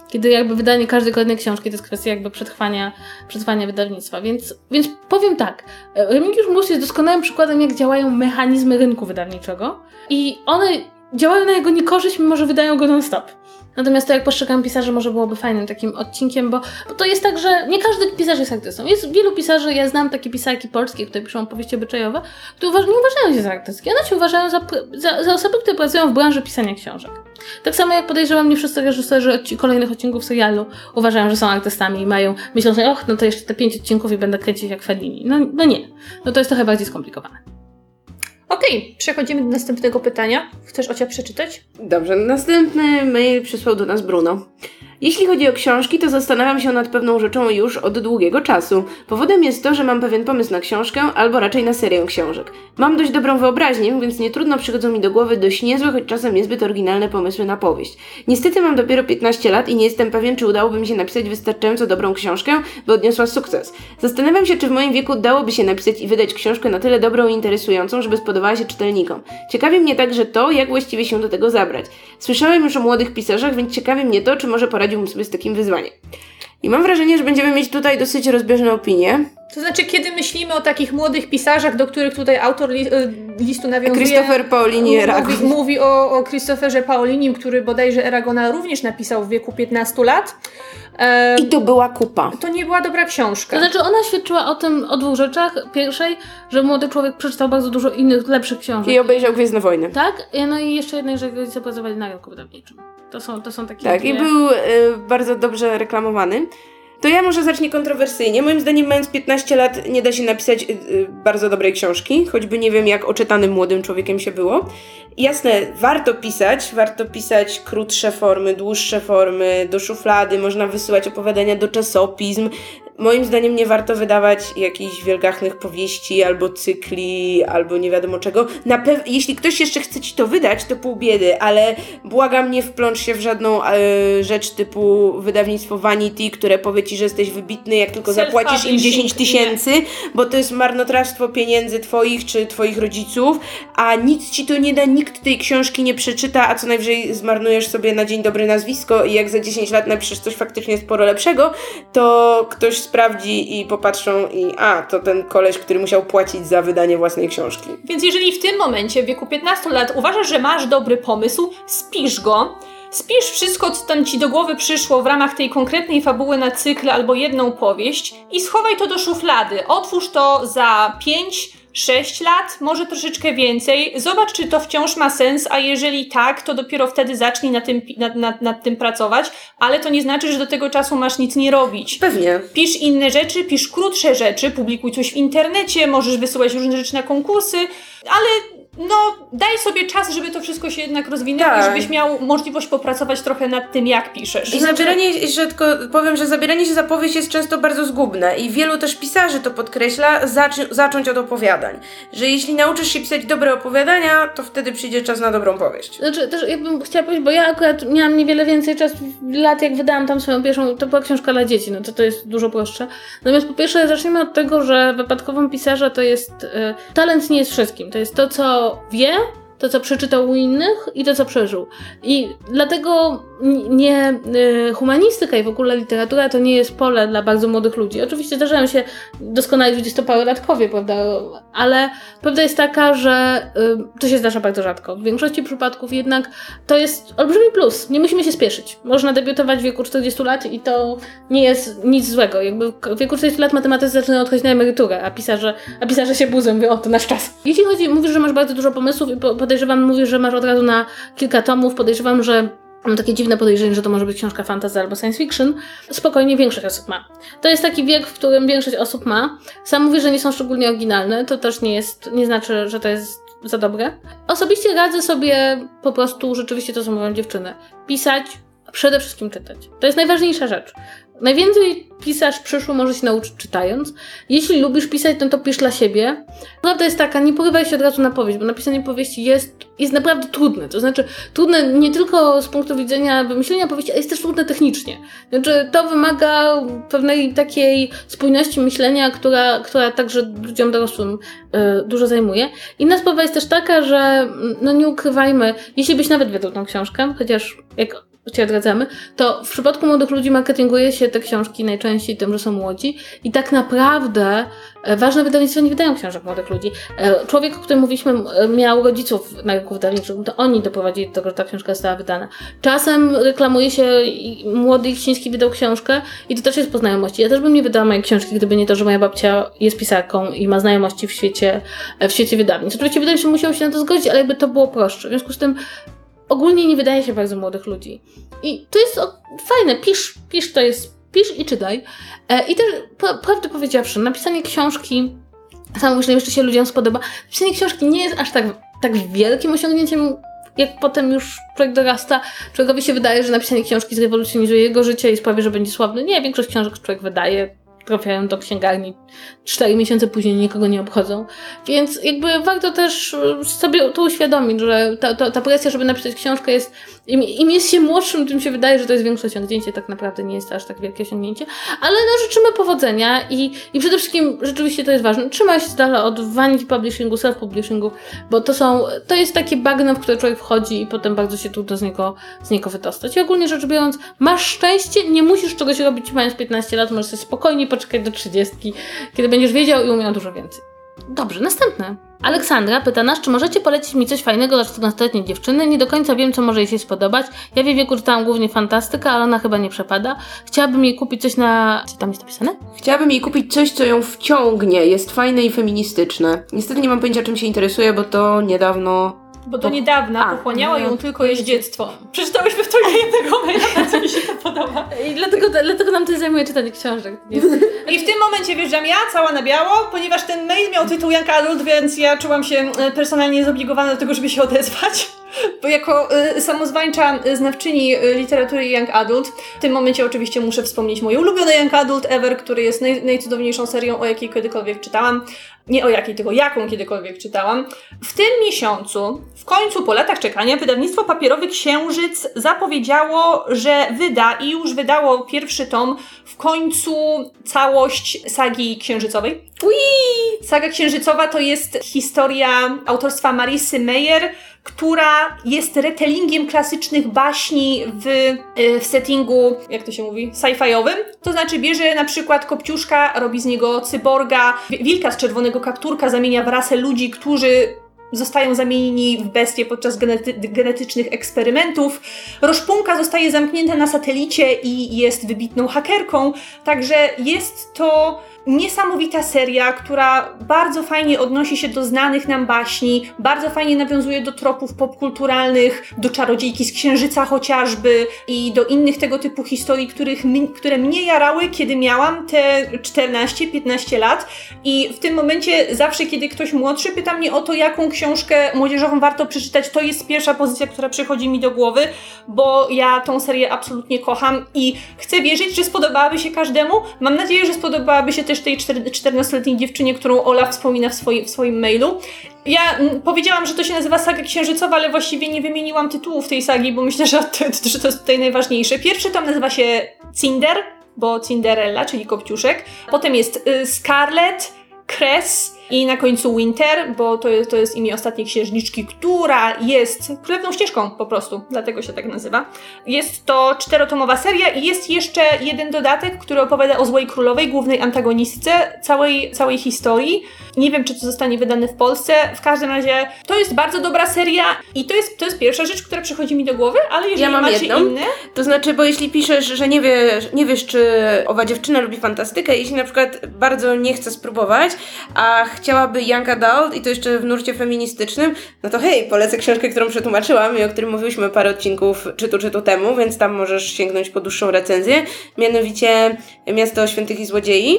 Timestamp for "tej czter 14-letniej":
498.41-499.57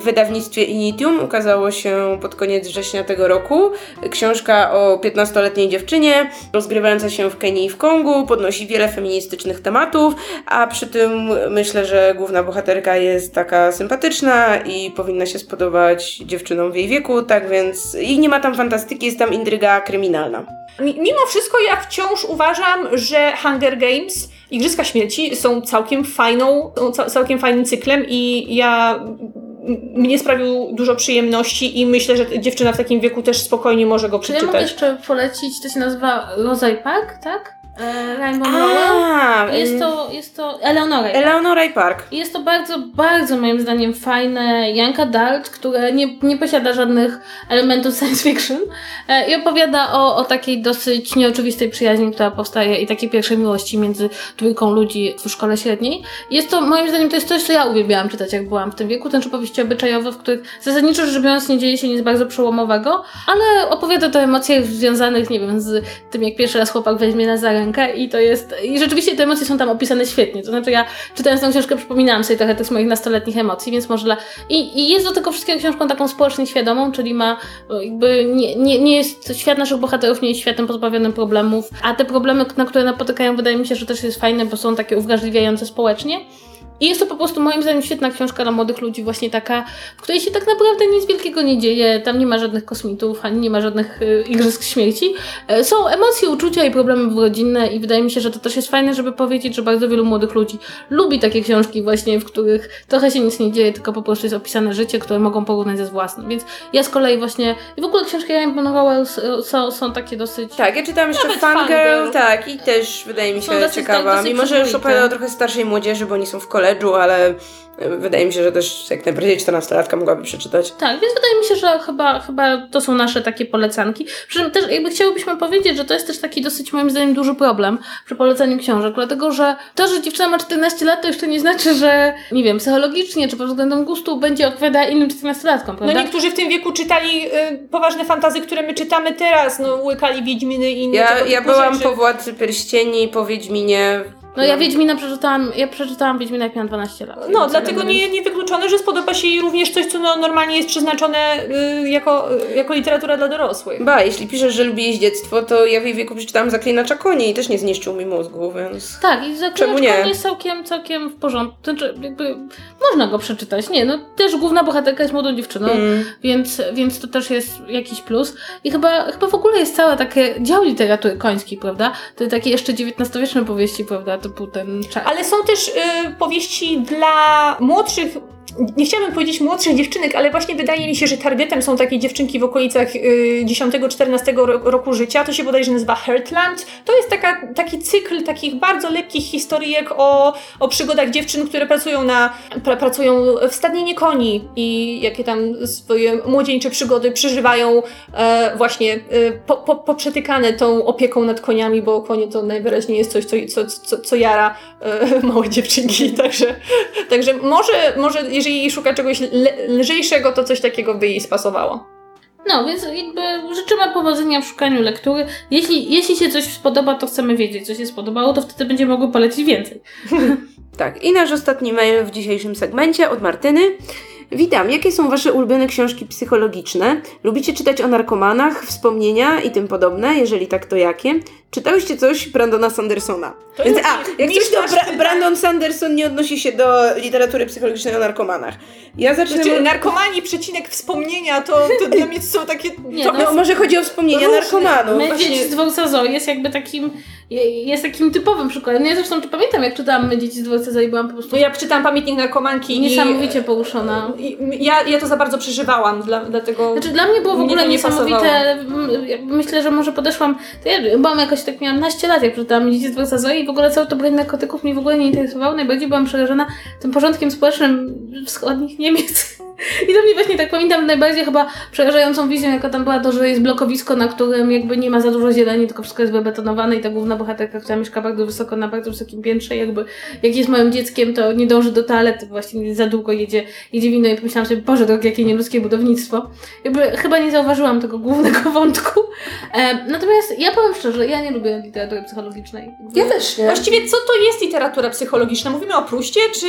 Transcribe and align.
W 0.00 0.04
wydawnictwie 0.04 0.64
Initium 0.64 1.24
ukazało 1.24 1.70
się 1.70 2.18
pod 2.22 2.34
koniec 2.34 2.68
września 2.68 3.04
tego 3.04 3.28
roku. 3.28 3.70
Książka 4.10 4.72
o 4.72 5.00
15-letniej 5.04 5.68
dziewczynie 5.68 6.30
rozgrywająca 6.52 7.10
się 7.10 7.30
w 7.30 7.38
Kenii 7.38 7.64
i 7.64 7.68
w 7.68 7.76
Kongu, 7.76 8.26
podnosi 8.26 8.66
wiele 8.66 8.88
feministycznych 8.88 9.60
tematów, 9.60 10.14
a 10.46 10.66
przy 10.66 10.86
tym 10.86 11.30
myślę, 11.50 11.86
że 11.86 12.14
główna 12.16 12.42
bohaterka 12.42 12.96
jest 12.96 13.34
taka 13.34 13.72
sympatyczna 13.72 14.56
i 14.56 14.90
powinna 14.90 15.26
się 15.26 15.38
spodobać 15.38 16.16
dziewczynom 16.16 16.72
w 16.72 16.76
jej 16.76 16.88
wieku, 16.88 17.21
tak 17.24 17.48
więc 17.48 17.94
i 17.94 18.18
nie 18.18 18.28
ma 18.28 18.40
tam 18.40 18.54
fantastyki, 18.54 19.06
jest 19.06 19.18
tam 19.18 19.32
intryga 19.32 19.80
kryminalna. 19.80 20.42
Mi- 20.80 21.00
Mimo 21.00 21.26
wszystko 21.28 21.58
ja 21.68 21.76
wciąż 21.76 22.24
uważam, 22.24 22.88
że 22.92 23.32
Hunger 23.42 23.78
Games, 23.78 24.28
Igrzyska 24.50 24.84
Śmierci 24.84 25.36
są 25.36 25.60
całkiem 25.60 26.04
fajną, 26.04 26.72
cał- 26.92 27.10
całkiem 27.10 27.38
fajnym 27.38 27.64
cyklem 27.64 28.04
i 28.08 28.46
ja 28.54 29.00
mnie 29.94 30.18
sprawił 30.18 30.68
dużo 30.72 30.96
przyjemności 30.96 31.80
i 31.80 31.86
myślę, 31.86 32.16
że 32.16 32.38
dziewczyna 32.40 32.72
w 32.72 32.76
takim 32.76 33.00
wieku 33.00 33.22
też 33.22 33.40
spokojnie 33.40 33.86
może 33.86 34.08
go 34.08 34.18
Czy 34.18 34.32
ja 34.32 34.38
mogę 34.42 34.48
przeczytać. 34.58 34.70
jeszcze 34.70 35.06
polecić, 35.06 35.62
to 35.62 35.68
się 35.68 35.80
nazywa 35.80 36.28
Rozaj 36.36 36.82
Park, 36.82 37.18
tak? 37.22 37.54
E, 37.78 38.16
Rainbow. 38.16 38.48
A, 38.48 39.46
Jest 39.52 39.78
to, 39.78 40.08
jest 40.12 40.36
to 40.36 40.62
Eleonora. 40.62 41.08
Eleonora 41.08 41.64
i 41.64 41.70
Park. 41.70 42.12
Jest 42.12 42.32
to 42.32 42.40
bardzo, 42.40 42.78
bardzo 42.78 43.36
moim 43.36 43.60
zdaniem 43.60 43.94
fajne 43.94 44.72
young 44.72 45.00
adult, 45.00 45.48
które 45.50 45.92
nie, 45.92 46.18
nie 46.22 46.36
posiada 46.36 46.72
żadnych 46.72 47.18
elementów 47.48 47.96
science 47.98 48.22
fiction 48.22 48.58
e, 49.08 49.30
i 49.30 49.34
opowiada 49.34 49.92
o, 49.92 50.16
o 50.16 50.24
takiej 50.24 50.62
dosyć 50.62 51.16
nieoczywistej 51.16 51.70
przyjaźni, 51.70 52.12
która 52.12 52.30
powstaje 52.30 52.76
i 52.76 52.86
takiej 52.86 53.10
pierwszej 53.10 53.38
miłości 53.38 53.78
między 53.78 54.08
trójką 54.36 54.70
ludzi 54.70 55.14
w 55.24 55.30
szkole 55.30 55.56
średniej. 55.56 56.02
Jest 56.30 56.50
to, 56.50 56.60
moim 56.60 56.88
zdaniem, 56.88 57.08
to 57.08 57.16
jest 57.16 57.28
coś, 57.28 57.42
co 57.42 57.52
ja 57.52 57.64
uwielbiałam 57.64 58.08
czytać, 58.08 58.32
jak 58.32 58.48
byłam 58.48 58.72
w 58.72 58.74
tym 58.74 58.88
wieku, 58.88 59.08
ten 59.08 59.22
opowieści 59.26 59.62
obyczajowe, 59.62 60.12
w 60.12 60.18
których 60.18 60.42
zasadniczo 60.62 61.06
rzecz 61.06 61.22
biorąc 61.22 61.48
nie 61.48 61.58
dzieje 61.58 61.78
się 61.78 61.88
nic 61.88 62.00
bardzo 62.00 62.26
przełomowego, 62.26 63.02
ale 63.26 63.70
opowiada 63.70 64.10
to 64.10 64.18
o 64.18 64.22
emocjach 64.22 64.64
związanych, 64.64 65.30
nie 65.30 65.40
wiem, 65.40 65.60
z 65.60 65.84
tym, 66.10 66.22
jak 66.22 66.36
pierwszy 66.36 66.58
raz 66.58 66.70
chłopak 66.70 66.96
weźmie 66.96 67.26
na 67.26 67.36
zaręcz 67.36 67.61
rękę 67.62 67.96
i 67.96 68.08
to 68.08 68.18
jest, 68.18 68.54
i 68.64 68.78
rzeczywiście 68.78 69.16
te 69.16 69.22
emocje 69.22 69.46
są 69.46 69.58
tam 69.58 69.68
opisane 69.68 70.06
świetnie, 70.06 70.42
to 70.42 70.50
znaczy 70.50 70.70
ja 70.70 70.84
czytając 71.14 71.42
tę 71.42 71.50
książkę 71.50 71.76
przypominałam 71.76 72.24
sobie 72.24 72.36
trochę 72.36 72.54
tych 72.54 72.70
moich 72.70 72.86
nastoletnich 72.86 73.36
emocji, 73.36 73.72
więc 73.72 73.88
może 73.88 74.04
dla... 74.04 74.16
I, 74.48 74.80
i 74.80 74.88
jest 74.88 75.06
do 75.06 75.12
tego 75.12 75.32
wszystkiego 75.32 75.58
książką 75.58 75.88
taką 75.88 76.08
społecznie 76.08 76.46
świadomą, 76.46 76.92
czyli 76.92 77.14
ma 77.14 77.36
jakby, 77.82 78.24
nie, 78.34 78.56
nie, 78.56 78.78
nie 78.78 78.96
jest, 78.96 79.36
świat 79.36 79.58
naszych 79.58 79.78
bohaterów 79.78 80.22
nie 80.22 80.28
jest 80.28 80.40
światem 80.40 80.66
pozbawionym 80.66 81.12
problemów, 81.12 81.70
a 81.82 81.94
te 81.94 82.04
problemy, 82.04 82.44
na 82.56 82.64
które 82.64 82.84
napotykają, 82.84 83.36
wydaje 83.36 83.56
mi 83.56 83.66
się, 83.66 83.74
że 83.74 83.86
też 83.86 84.02
jest 84.02 84.20
fajne, 84.20 84.46
bo 84.46 84.56
są 84.56 84.76
takie 84.76 84.98
uwrażliwiające 84.98 85.66
społecznie. 85.66 86.20
I 86.82 86.88
jest 86.88 87.00
to 87.00 87.06
po 87.06 87.16
prostu 87.16 87.40
moim 87.40 87.62
zdaniem 87.62 87.82
świetna 87.82 88.10
książka 88.10 88.42
dla 88.42 88.52
młodych 88.52 88.80
ludzi, 88.80 89.02
właśnie 89.02 89.30
taka, 89.30 89.64
w 89.96 90.02
której 90.02 90.20
się 90.20 90.30
tak 90.30 90.46
naprawdę 90.46 90.86
nic 90.86 91.06
wielkiego 91.06 91.42
nie 91.42 91.58
dzieje, 91.58 92.00
tam 92.00 92.18
nie 92.18 92.26
ma 92.26 92.38
żadnych 92.38 92.64
kosmitów, 92.64 93.24
ani 93.24 93.40
nie 93.40 93.50
ma 93.50 93.60
żadnych 93.60 94.02
y, 94.02 94.24
igrzysk 94.28 94.62
śmierci. 94.62 95.14
E, 95.48 95.64
są 95.64 95.86
emocje, 95.88 96.30
uczucia 96.30 96.64
i 96.64 96.70
problemy 96.70 97.20
rodzinne 97.20 97.66
i 97.66 97.80
wydaje 97.80 98.02
mi 98.02 98.10
się, 98.10 98.20
że 98.20 98.30
to 98.30 98.38
też 98.38 98.56
jest 98.56 98.70
fajne, 98.70 98.94
żeby 98.94 99.12
powiedzieć, 99.12 99.54
że 99.54 99.62
bardzo 99.62 99.88
wielu 99.88 100.04
młodych 100.04 100.34
ludzi 100.34 100.58
lubi 100.90 101.18
takie 101.18 101.42
książki 101.42 101.82
właśnie, 101.82 102.20
w 102.20 102.24
których 102.24 102.84
trochę 102.88 103.10
się 103.10 103.20
nic 103.20 103.38
nie 103.38 103.52
dzieje, 103.52 103.72
tylko 103.72 103.92
po 103.92 104.02
prostu 104.02 104.26
jest 104.26 104.36
opisane 104.36 104.74
życie, 104.74 104.98
które 104.98 105.18
mogą 105.18 105.44
porównać 105.44 105.78
ze 105.78 105.84
własnym. 105.84 106.28
Więc 106.28 106.44
ja 106.72 106.82
z 106.82 106.88
kolei 106.88 107.18
właśnie, 107.18 107.54
i 107.76 107.80
w 107.80 107.84
ogóle 107.84 108.04
książki 108.04 108.32
ja 108.32 108.42
imponowała 108.42 109.04
są, 109.42 109.70
są 109.70 109.92
takie 109.92 110.16
dosyć... 110.16 110.54
Tak, 110.54 110.76
ja 110.76 110.86
czytałam 110.86 111.10
jeszcze 111.10 111.28
Fangirl, 111.28 112.10
tak, 112.12 112.48
i 112.48 112.58
też 112.58 113.04
wydaje 113.06 113.34
mi 113.34 113.42
się 113.42 113.52
dosyć- 113.52 113.74
ciekawa. 113.74 114.16
tak, 114.16 114.24
Mimo, 114.24 114.46
że 114.46 114.54
już 114.58 114.68
przyzwoite. 114.68 114.88
opowiada 114.88 115.04
o 115.06 115.08
trochę 115.08 115.28
starszej 115.30 115.64
młodzieży, 115.64 116.06
bo 116.06 116.14
oni 116.14 116.26
są 116.26 116.40
w 116.40 116.48
ale 116.96 117.34
e, 117.78 117.88
wydaje 117.96 118.26
mi 118.26 118.32
się, 118.32 118.42
że 118.42 118.52
też 118.52 118.86
jak 118.90 119.06
najbardziej 119.06 119.38
14-latka 119.38 119.96
mogłaby 119.96 120.22
przeczytać. 120.22 120.70
Tak, 120.70 121.00
więc 121.00 121.14
wydaje 121.14 121.38
mi 121.40 121.44
się, 121.44 121.56
że 121.56 121.78
chyba, 121.86 122.20
chyba 122.20 122.66
to 122.70 122.80
są 122.80 122.94
nasze 122.94 123.22
takie 123.22 123.46
polecanki. 123.46 124.04
Przy 124.28 124.38
czym 124.38 124.50
też 124.50 124.70
jakby 124.70 124.90
chciałybyśmy 124.90 125.36
powiedzieć, 125.36 125.76
że 125.76 125.84
to 125.84 125.94
jest 125.94 126.06
też 126.06 126.18
taki 126.18 126.42
dosyć 126.42 126.72
moim 126.72 126.90
zdaniem 126.90 127.14
duży 127.14 127.34
problem 127.34 127.78
przy 128.06 128.16
polecaniu 128.16 128.58
książek, 128.58 128.94
dlatego 128.94 129.32
że 129.32 129.56
to, 129.74 129.88
że 129.88 130.02
dziewczyna 130.02 130.28
ma 130.28 130.38
14 130.38 130.84
lat, 130.84 131.02
to 131.02 131.08
jeszcze 131.08 131.26
nie 131.26 131.40
znaczy, 131.40 131.74
że 131.74 132.14
nie 132.32 132.44
wiem, 132.44 132.58
psychologicznie 132.58 133.28
czy 133.28 133.36
pod 133.36 133.46
względem 133.46 133.84
gustu 133.84 134.16
będzie 134.16 134.48
odpowiadała 134.48 134.84
innym 134.86 135.08
14-latkom, 135.08 135.66
No 135.68 135.74
prawda? 135.74 135.92
niektórzy 136.02 136.30
w 136.30 136.34
tym 136.34 136.48
wieku 136.48 136.72
czytali 136.72 137.26
y, 137.26 137.68
poważne 137.70 138.04
fantazy, 138.04 138.40
które 138.40 138.62
my 138.62 138.74
czytamy 138.74 139.12
teraz, 139.12 139.58
no 139.58 139.74
łykali 139.74 140.22
Wiedźminy 140.22 140.70
i 140.70 140.82
inne 140.82 140.96
Ja, 140.96 141.18
ja 141.26 141.42
byłam 141.42 141.74
rzeczy. 141.74 141.84
po 141.84 141.94
Władcy 141.96 142.34
Pierścieni, 142.34 143.08
po 143.08 143.26
Wiedźminie. 143.26 144.00
No 144.36 144.44
ja 144.44 144.56
Wiedźmina 144.56 144.96
przeczytałam, 144.96 145.52
ja 145.56 145.66
przeczytałam 145.68 146.18
Wiedźmina 146.18 146.44
jak 146.44 146.54
miałam 146.54 146.68
12 146.68 147.06
lat. 147.06 147.18
No, 147.30 147.46
dlatego 147.48 147.82
nie, 147.82 148.08
nie 148.08 148.22
wykluczone, 148.22 148.68
że 148.68 148.78
spodoba 148.78 149.14
się 149.14 149.26
jej 149.28 149.40
również 149.40 149.70
coś, 149.70 149.86
co 149.86 149.98
no, 149.98 150.16
normalnie 150.16 150.56
jest 150.56 150.68
przeznaczone 150.68 151.18
y, 151.84 151.88
jako, 151.88 152.34
y, 152.50 152.54
jako 152.56 152.74
literatura 152.74 153.16
dla 153.16 153.28
dorosłych. 153.28 153.84
Ba, 153.84 154.02
jeśli 154.02 154.26
piszesz, 154.26 154.54
że 154.54 154.64
lubi 154.64 154.82
jeździectwo, 154.86 155.42
to 155.42 155.66
ja 155.66 155.80
w 155.80 155.84
jej 155.84 155.94
wieku 155.94 156.14
przeczytałam 156.14 156.50
Zaklinacza 156.50 156.96
Koni 156.96 157.30
i 157.30 157.34
też 157.34 157.48
nie 157.48 157.58
zniszczył 157.58 157.94
mi 157.94 158.06
mózgu, 158.06 158.52
więc... 158.52 159.00
Tak, 159.00 159.26
i 159.26 159.36
za 159.36 159.50
Czemu 159.50 159.78
nie? 159.78 159.88
jest 160.06 160.22
całkiem, 160.22 160.64
całkiem 160.64 161.08
w 161.08 161.14
porządku. 161.14 161.56
Znaczy, 161.64 161.94
jakby 162.02 162.36
można 162.90 163.06
go 163.06 163.18
przeczytać. 163.18 163.70
Nie, 163.70 163.84
no 163.84 163.98
też 164.16 164.36
główna 164.36 164.64
bohaterka 164.64 165.02
jest 165.02 165.12
młodą 165.12 165.36
dziewczyną, 165.36 165.68
Mm. 165.70 166.04
więc, 166.22 166.62
więc 166.72 167.00
to 167.00 167.06
też 167.08 167.30
jest 167.30 167.50
jakiś 167.68 168.00
plus. 168.00 168.34
I 168.64 168.70
chyba, 168.70 169.10
chyba 169.12 169.26
w 169.26 169.34
ogóle 169.34 169.58
jest 169.58 169.76
cała 169.76 169.96
takie 169.96 170.34
dział 170.40 170.64
literatury 170.64 171.16
końskiej, 171.16 171.58
prawda? 171.58 171.92
To 172.16 172.26
takie 172.26 172.50
jeszcze 172.50 172.72
XIX-wieczne 172.72 173.44
powieści, 173.44 173.84
prawda? 173.84 174.18
Ten 174.52 174.84
czas. 174.90 175.02
Ale 175.06 175.24
są 175.24 175.36
też 175.46 175.68
y, 175.68 175.72
powieści 176.18 176.80
dla 176.80 177.56
młodszych. 177.60 178.16
Nie 178.76 178.84
chciałabym 178.84 179.14
powiedzieć 179.14 179.40
młodszych 179.40 179.76
dziewczynek, 179.76 180.14
ale 180.14 180.30
właśnie 180.30 180.54
wydaje 180.54 180.86
mi 180.86 180.96
się, 180.96 181.06
że 181.06 181.16
targetem 181.16 181.62
są 181.62 181.76
takie 181.76 181.98
dziewczynki 181.98 182.38
w 182.38 182.44
okolicach 182.44 182.96
y, 182.96 183.44
10-14 183.46 184.36
ro- 184.36 184.70
roku 184.70 184.94
życia. 184.94 185.24
To 185.24 185.32
się 185.32 185.44
bodajże 185.44 185.72
nazywa 185.72 185.94
Heartland. 185.94 186.66
To 186.84 186.96
jest 186.96 187.08
taka, 187.10 187.46
taki 187.54 187.78
cykl 187.78 188.22
takich 188.22 188.54
bardzo 188.54 188.90
lekkich 188.90 189.24
historyjek 189.24 189.90
o, 189.96 190.34
o 190.60 190.68
przygodach 190.68 191.10
dziewczyn, 191.10 191.48
które 191.48 191.66
pracują 191.66 192.04
na 192.04 192.32
pra, 192.64 192.76
pracują 192.76 193.24
w 193.50 193.54
stadninie 193.54 193.94
koni 193.94 194.48
i 194.56 195.00
jakie 195.00 195.24
tam 195.24 195.66
swoje 195.66 196.16
młodzieńcze 196.26 196.70
przygody 196.70 197.10
przeżywają 197.10 197.82
e, 198.14 198.56
właśnie 198.56 198.94
e, 198.94 198.98
po, 199.46 199.56
po, 199.56 199.76
poprzetykane 199.76 200.52
tą 200.52 200.84
opieką 200.84 201.24
nad 201.24 201.40
koniami, 201.40 201.82
bo 201.82 202.02
konie 202.02 202.28
to 202.28 202.42
najwyraźniej 202.42 202.98
jest 202.98 203.12
coś, 203.12 203.24
co, 203.24 203.36
co, 203.48 203.66
co, 203.66 203.98
co 203.98 204.16
jara 204.16 204.54
e, 204.80 205.20
małe 205.26 205.48
dziewczynki, 205.48 206.10
także, 206.22 206.46
także 207.08 207.32
może, 207.32 207.72
może 207.96 208.30
jeżeli 208.46 208.70
szuka 208.70 208.94
czegoś 208.94 209.20
le, 209.20 209.66
lżejszego, 209.68 210.32
to 210.32 210.44
coś 210.44 210.60
takiego 210.60 210.94
by 210.94 211.08
jej 211.08 211.20
spasowało. 211.20 211.86
No, 212.48 212.64
więc 212.66 212.82
jakby 212.82 213.54
życzymy 213.54 213.82
powodzenia 213.94 214.40
w 214.40 214.44
szukaniu 214.44 214.82
lektury. 214.82 215.26
Jeśli, 215.50 215.94
jeśli 215.94 216.16
się 216.16 216.28
coś 216.28 216.44
spodoba, 216.44 216.94
to 216.94 217.06
chcemy 217.06 217.36
wiedzieć, 217.36 217.66
co 217.66 217.74
się 217.74 217.86
spodobało, 217.86 218.32
to 218.32 218.42
wtedy 218.42 218.64
będziemy 218.64 218.92
mogły 218.92 219.12
polecić 219.12 219.46
więcej. 219.46 219.80
Tak, 220.76 221.04
i 221.04 221.12
nasz 221.12 221.32
ostatni 221.32 221.72
mail 221.72 222.04
w 222.04 222.10
dzisiejszym 222.10 222.56
segmencie 222.56 223.10
od 223.10 223.22
Martyny. 223.22 223.60
Witam, 224.32 224.70
jakie 224.70 224.92
są 224.92 225.10
Wasze 225.10 225.32
ulubione 225.32 225.66
książki 225.66 226.06
psychologiczne? 226.06 227.00
Lubicie 227.24 227.52
czytać 227.52 227.80
o 227.80 227.88
narkomanach, 227.88 228.64
wspomnienia 228.64 229.40
i 229.40 229.50
tym 229.50 229.68
podobne? 229.68 230.14
Jeżeli 230.14 230.46
tak, 230.46 230.66
to 230.66 230.76
jakie? 230.76 231.14
Czytałyście 231.54 231.96
coś 231.96 232.28
Brandona 232.28 232.70
Sandersona? 232.70 233.34
To 233.56 233.64
Więc 233.64 233.76
jest 233.76 233.88
a, 233.88 234.22
jak 234.22 234.32
coś 234.32 234.50
to 234.50 234.62
Bra-. 234.62 234.96
Brandon 234.98 235.36
Sanderson 235.36 235.94
nie 235.94 236.06
odnosi 236.06 236.40
się 236.40 236.52
do 236.52 236.96
literatury 236.96 237.46
psychologicznej 237.46 237.96
o 237.96 237.98
narkomanach. 237.98 238.54
Ja 238.98 239.14
zacznę... 239.14 239.42
Znaczy, 239.44 239.60
narkomani, 239.60 240.22
przecinek 240.22 240.68
wspomnienia, 240.68 241.40
to, 241.40 241.68
to 241.80 241.88
dla 241.96 242.06
mnie 242.06 242.22
są 242.22 242.46
takie... 242.46 242.70
Nie, 242.88 243.04
to, 243.04 243.12
no, 243.12 243.32
może 243.34 243.54
chodzi 243.54 243.78
o 243.78 243.82
wspomnienia 243.82 244.26
Różne. 244.26 244.40
narkomanów. 244.40 244.98
My 244.98 245.06
właśnie- 245.06 245.28
Dzieci 245.28 245.50
z 245.50 245.90
Zoo 245.90 246.04
jest 246.04 246.28
jakby 246.28 246.50
takim, 246.50 246.90
jest 247.64 247.82
takim 247.82 248.10
typowym 248.10 248.48
przykładem. 248.48 248.82
No 248.82 248.88
Ja 248.88 248.94
zresztą 248.94 249.20
pamiętam, 249.20 249.62
jak 249.62 249.74
czytałam 249.74 250.20
Dzieci 250.20 250.42
z 250.42 250.72
Zoo 250.72 250.80
i 250.80 250.88
byłam 250.88 251.08
po 251.08 251.14
prostu 251.14 251.36
No 251.36 251.42
ja 251.42 251.50
czytałam 251.50 251.84
Pamiętnik 251.84 252.16
Narkomanki 252.18 252.80
niesamowicie 252.80 253.42
poruszona. 253.42 254.12
i, 254.18 254.38
i 254.60 254.64
ja, 254.64 254.82
ja 254.82 255.00
to 255.00 255.06
za 255.06 255.16
bardzo 255.16 255.38
przeżywałam, 255.38 256.02
dla, 256.02 256.24
dlatego... 256.24 256.72
Znaczy 256.72 256.88
dla 256.88 257.06
mnie 257.06 257.20
było 257.20 257.36
w 257.36 257.40
ogóle 257.40 257.62
to 257.62 257.68
nie 257.68 257.72
niesamowite, 257.72 258.56
jakby 259.06 259.36
myślę, 259.36 259.62
że 259.62 259.70
może 259.70 259.92
podeszłam, 259.92 260.38
to 260.62 260.68
ja 260.68 260.98
byłam 260.98 261.18
tak, 261.44 261.60
miałam 261.60 261.80
naście 261.80 262.08
lat, 262.08 262.22
jak 262.22 262.32
przeczytałam 262.32 262.72
Dzieci 262.72 262.88
z 262.88 262.92
dworca 262.92 263.18
Zoo 263.18 263.32
i 263.32 263.46
w 263.46 263.50
ogóle 263.50 263.70
cały 263.70 263.86
to 263.86 263.96
broń 263.96 264.12
narkotyków 264.12 264.64
mnie 264.64 264.74
w 264.74 264.78
ogóle 264.78 264.98
nie 264.98 265.06
interesowało, 265.06 265.56
najbardziej 265.56 265.88
byłam 265.88 266.04
przerażona 266.04 266.46
tym 266.80 266.90
porządkiem 266.90 267.30
społecznym 267.30 267.94
wschodnich 268.26 268.78
Niemiec. 268.78 269.38
I 269.88 269.94
to 269.94 270.02
mnie 270.02 270.14
właśnie 270.14 270.36
tak 270.36 270.50
pamiętam 270.50 270.86
najbardziej 270.86 271.24
chyba 271.24 271.46
przerażającą 271.72 272.28
wizją, 272.28 272.52
jaka 272.52 272.70
tam 272.70 272.84
była, 272.84 273.00
to, 273.00 273.12
że 273.12 273.28
jest 273.28 273.42
blokowisko, 273.42 273.96
na 273.96 274.08
którym 274.08 274.52
jakby 274.52 274.76
nie 274.76 274.90
ma 274.90 275.00
za 275.00 275.10
dużo 275.10 275.32
zieleni, 275.32 275.66
tylko 275.66 275.82
wszystko 275.82 276.02
jest 276.02 276.12
bebetonowane 276.12 276.76
i 276.76 276.80
ta 276.80 276.90
główna 276.90 277.16
bohaterka, 277.16 277.60
która 277.60 277.76
mieszka 277.76 278.00
bardzo 278.00 278.26
wysoko, 278.26 278.56
na 278.56 278.68
bardzo 278.68 278.90
wysokim 278.90 279.22
piętrze, 279.22 279.56
jakby 279.56 279.84
jak 280.22 280.36
jest 280.36 280.48
moim 280.48 280.72
dzieckiem, 280.72 281.14
to 281.14 281.32
nie 281.32 281.46
dąży 281.46 281.72
do 281.72 281.82
toalety, 281.82 282.26
właśnie 282.26 282.74
za 282.74 282.86
długo 282.86 283.12
jedzie, 283.12 283.44
jedzie 283.72 283.90
wino 283.90 284.08
i 284.08 284.16
pomyślałam 284.16 284.46
sobie, 284.48 284.62
Boże 284.62 284.86
drogie, 284.86 285.10
jakie 285.10 285.24
nieludzkie 285.24 285.60
budownictwo. 285.60 286.30
Jakby 286.64 286.90
chyba 286.90 287.18
nie 287.18 287.30
zauważyłam 287.30 287.80
tego 287.80 287.98
głównego 287.98 288.50
wątku. 288.60 289.00
E, 289.54 289.74
natomiast 289.74 290.38
ja 290.38 290.50
powiem 290.54 290.74
szczerze, 290.74 291.06
ja 291.06 291.20
nie 291.22 291.30
lubię 291.30 291.62
literatury 291.64 292.02
psychologicznej. 292.02 292.70
Ja 292.94 293.04
też 293.04 293.38
nie. 293.38 293.44
Właściwie 293.44 293.88
co 293.88 293.96
to 294.06 294.22
jest 294.26 294.42
literatura 294.42 294.90
psychologiczna? 294.90 295.50
Mówimy 295.50 295.76
o 295.76 295.82
Pruście, 295.82 296.20
czy 296.34 296.46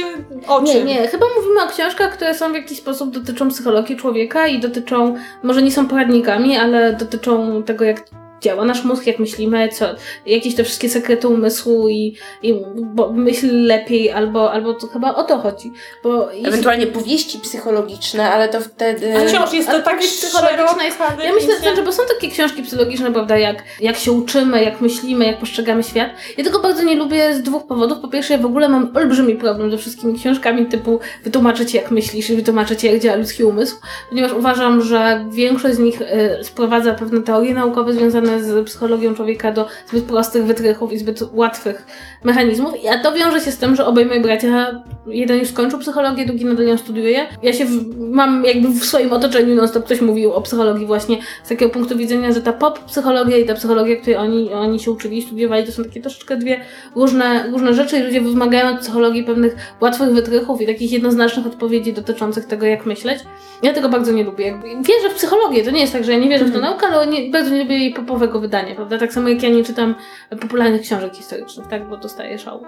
o 0.48 0.62
Nie, 0.62 0.74
czym? 0.74 0.88
nie, 0.88 1.08
chyba 1.08 1.26
mówimy 1.38 1.64
o 1.64 1.68
książkach, 1.68 2.14
które 2.14 2.36
są 2.36 2.52
w 2.52 2.56
jakiś 2.56 2.78
sposób 2.78 3.03
dotyczą 3.06 3.50
psychologii 3.50 3.98
człowieka 3.98 4.48
i 4.48 4.60
dotyczą, 4.60 5.16
może 5.44 5.62
nie 5.62 5.72
są 5.72 5.88
poradnikami, 5.88 6.58
ale 6.58 6.94
dotyczą 6.94 7.64
tego, 7.64 7.86
jak 7.86 8.04
działa 8.44 8.66
nasz 8.66 8.84
mózg, 8.84 9.08
jak 9.08 9.20
myślimy, 9.20 9.70
co, 9.70 9.86
jakieś 10.26 10.56
te 10.56 10.64
wszystkie 10.64 10.90
sekrety 10.90 11.28
umysłu 11.28 11.90
i, 11.90 12.18
i 12.44 12.54
bo 12.76 13.14
myśl 13.14 13.66
lepiej, 13.66 14.12
albo, 14.12 14.52
albo 14.52 14.74
to 14.74 14.88
chyba 14.88 15.16
o 15.16 15.24
to 15.24 15.38
chodzi. 15.38 15.72
Bo 16.04 16.32
jeśli- 16.32 16.48
Ewentualnie 16.48 16.88
powieści 16.88 17.40
psychologiczne, 17.40 18.32
ale 18.32 18.50
to 18.50 18.62
wtedy... 18.62 19.18
A 19.18 19.28
wciąż 19.28 19.54
jest 19.54 19.70
to 19.70 19.80
tak 19.80 19.96
powieść 19.96 20.14
psychologiczna 20.18 20.84
jest- 20.84 21.00
Ja 21.24 21.34
myślę, 21.34 21.76
że 21.76 21.82
bo 21.84 21.92
są 21.92 22.04
takie 22.14 22.32
książki 22.32 22.64
psychologiczne, 22.64 23.12
prawda, 23.12 23.38
jak, 23.38 23.64
jak 23.82 23.96
się 23.98 24.12
uczymy, 24.12 24.64
jak 24.64 24.82
myślimy, 24.82 25.26
jak 25.26 25.40
postrzegamy 25.40 25.84
świat. 25.84 26.10
Ja 26.38 26.44
tego 26.44 26.60
bardzo 26.60 26.84
nie 26.84 26.96
lubię 26.96 27.36
z 27.36 27.42
dwóch 27.42 27.68
powodów. 27.68 28.00
Po 28.00 28.08
pierwsze, 28.08 28.34
ja 28.34 28.40
w 28.40 28.46
ogóle 28.46 28.70
mam 28.70 28.92
olbrzymi 28.98 29.36
problem 29.36 29.72
ze 29.72 29.78
wszystkimi 29.78 30.20
książkami 30.20 30.66
typu 30.66 31.00
wytłumaczę 31.24 31.66
ci, 31.66 31.78
jak 31.78 31.92
myślisz 31.92 32.30
i 32.30 32.36
wytłumaczę 32.36 32.76
ci, 32.78 32.88
jak 32.88 33.00
działa 33.00 33.18
ludzki 33.18 33.44
umysł, 33.44 33.76
ponieważ 34.10 34.34
uważam, 34.34 34.82
że 34.82 35.26
większość 35.32 35.76
z 35.76 35.80
nich 35.80 36.02
y, 36.02 36.44
sprowadza 36.44 36.94
pewne 36.94 37.22
teorie 37.22 37.54
naukowe 37.54 37.94
związane 37.94 38.33
z 38.40 38.66
psychologią 38.66 39.16
człowieka 39.16 39.52
do 39.52 39.68
zbyt 39.90 40.04
prostych 40.04 40.46
wytrychów 40.46 40.94
i 40.94 40.98
zbyt 40.98 41.20
łatwych 41.34 41.86
mechanizmów. 42.24 42.74
A 42.92 43.04
to 43.04 43.14
wiąże 43.14 43.42
się 43.42 43.52
z 43.52 43.58
tym, 43.58 43.76
że 43.76 43.86
obaj 43.86 44.06
moi 44.06 44.20
bracia, 44.20 44.84
jeden 45.08 45.40
już 45.40 45.50
skończył 45.50 45.80
psychologię, 45.80 46.26
drugi 46.26 46.46
nadal 46.46 46.66
ją 46.66 46.78
studiuje. 46.78 47.28
Ja 47.44 47.54
się 47.54 47.66
w, 47.66 48.00
mam 48.00 48.46
jakby 48.46 48.68
w 48.68 48.86
swoim 48.86 49.14
otoczeniu 49.14 49.56
non 49.56 49.68
stop 49.68 49.86
ktoś 49.86 50.02
mówił 50.02 50.34
o 50.34 50.42
psychologii 50.42 50.86
właśnie 50.86 51.18
z 51.44 51.50
takiego 51.50 51.72
punktu 51.72 51.98
widzenia, 51.98 52.32
że 52.32 52.42
ta 52.42 52.54
pop 52.54 52.80
psychologia 52.80 53.38
i 53.38 53.46
ta 53.46 53.54
psychologia, 53.54 53.96
której 53.96 54.16
oni, 54.16 54.54
oni 54.54 54.80
się 54.80 54.92
uczyli 54.92 55.18
i 55.18 55.22
studiowali, 55.22 55.66
to 55.66 55.72
są 55.72 55.84
takie 55.84 56.02
troszeczkę 56.02 56.38
dwie 56.38 56.62
różne, 56.96 57.52
różne 57.52 57.74
rzeczy 57.74 57.98
i 57.98 58.04
ludzie 58.04 58.22
wymagają 58.22 58.70
od 58.70 58.80
psychologii 58.80 59.24
pewnych 59.24 59.56
łatwych 59.82 60.14
wytrychów 60.14 60.62
i 60.62 60.66
takich 60.66 60.92
jednoznacznych 60.92 61.46
odpowiedzi 61.46 61.94
dotyczących 61.94 62.46
tego, 62.46 62.66
jak 62.66 62.86
myśleć. 62.86 63.20
Ja 63.64 63.74
tego 63.74 63.90
bardzo 63.90 64.12
nie 64.12 64.24
lubię. 64.24 64.60
Wierzę 64.64 65.10
w 65.10 65.16
psychologię, 65.16 65.64
to 65.64 65.72
nie 65.72 65.82
jest 65.82 65.94
tak, 65.94 66.04
że 66.04 66.12
ja 66.12 66.20
nie 66.20 66.30
wierzę 66.30 66.46
w 66.46 66.52
tę 66.52 66.60
naukę, 66.60 66.88
ale 66.88 67.08
nie, 67.08 67.30
bardzo 67.30 67.50
nie 67.50 67.64
lubię 67.64 67.78
jej 67.78 67.94
popowej 67.94 68.23
nowego 68.24 68.40
wydania, 68.40 68.76
prawda? 68.76 68.98
Tak 68.98 69.14
samo 69.14 69.30
jak 69.30 69.44
ja 69.44 69.50
nie 69.50 69.64
czytam 69.64 69.96
popularnych 70.42 70.82
książek 70.82 71.16
historycznych, 71.16 71.68
tak? 71.68 71.90
Bo 71.90 71.98
dostaję 71.98 72.40
szału. 72.40 72.66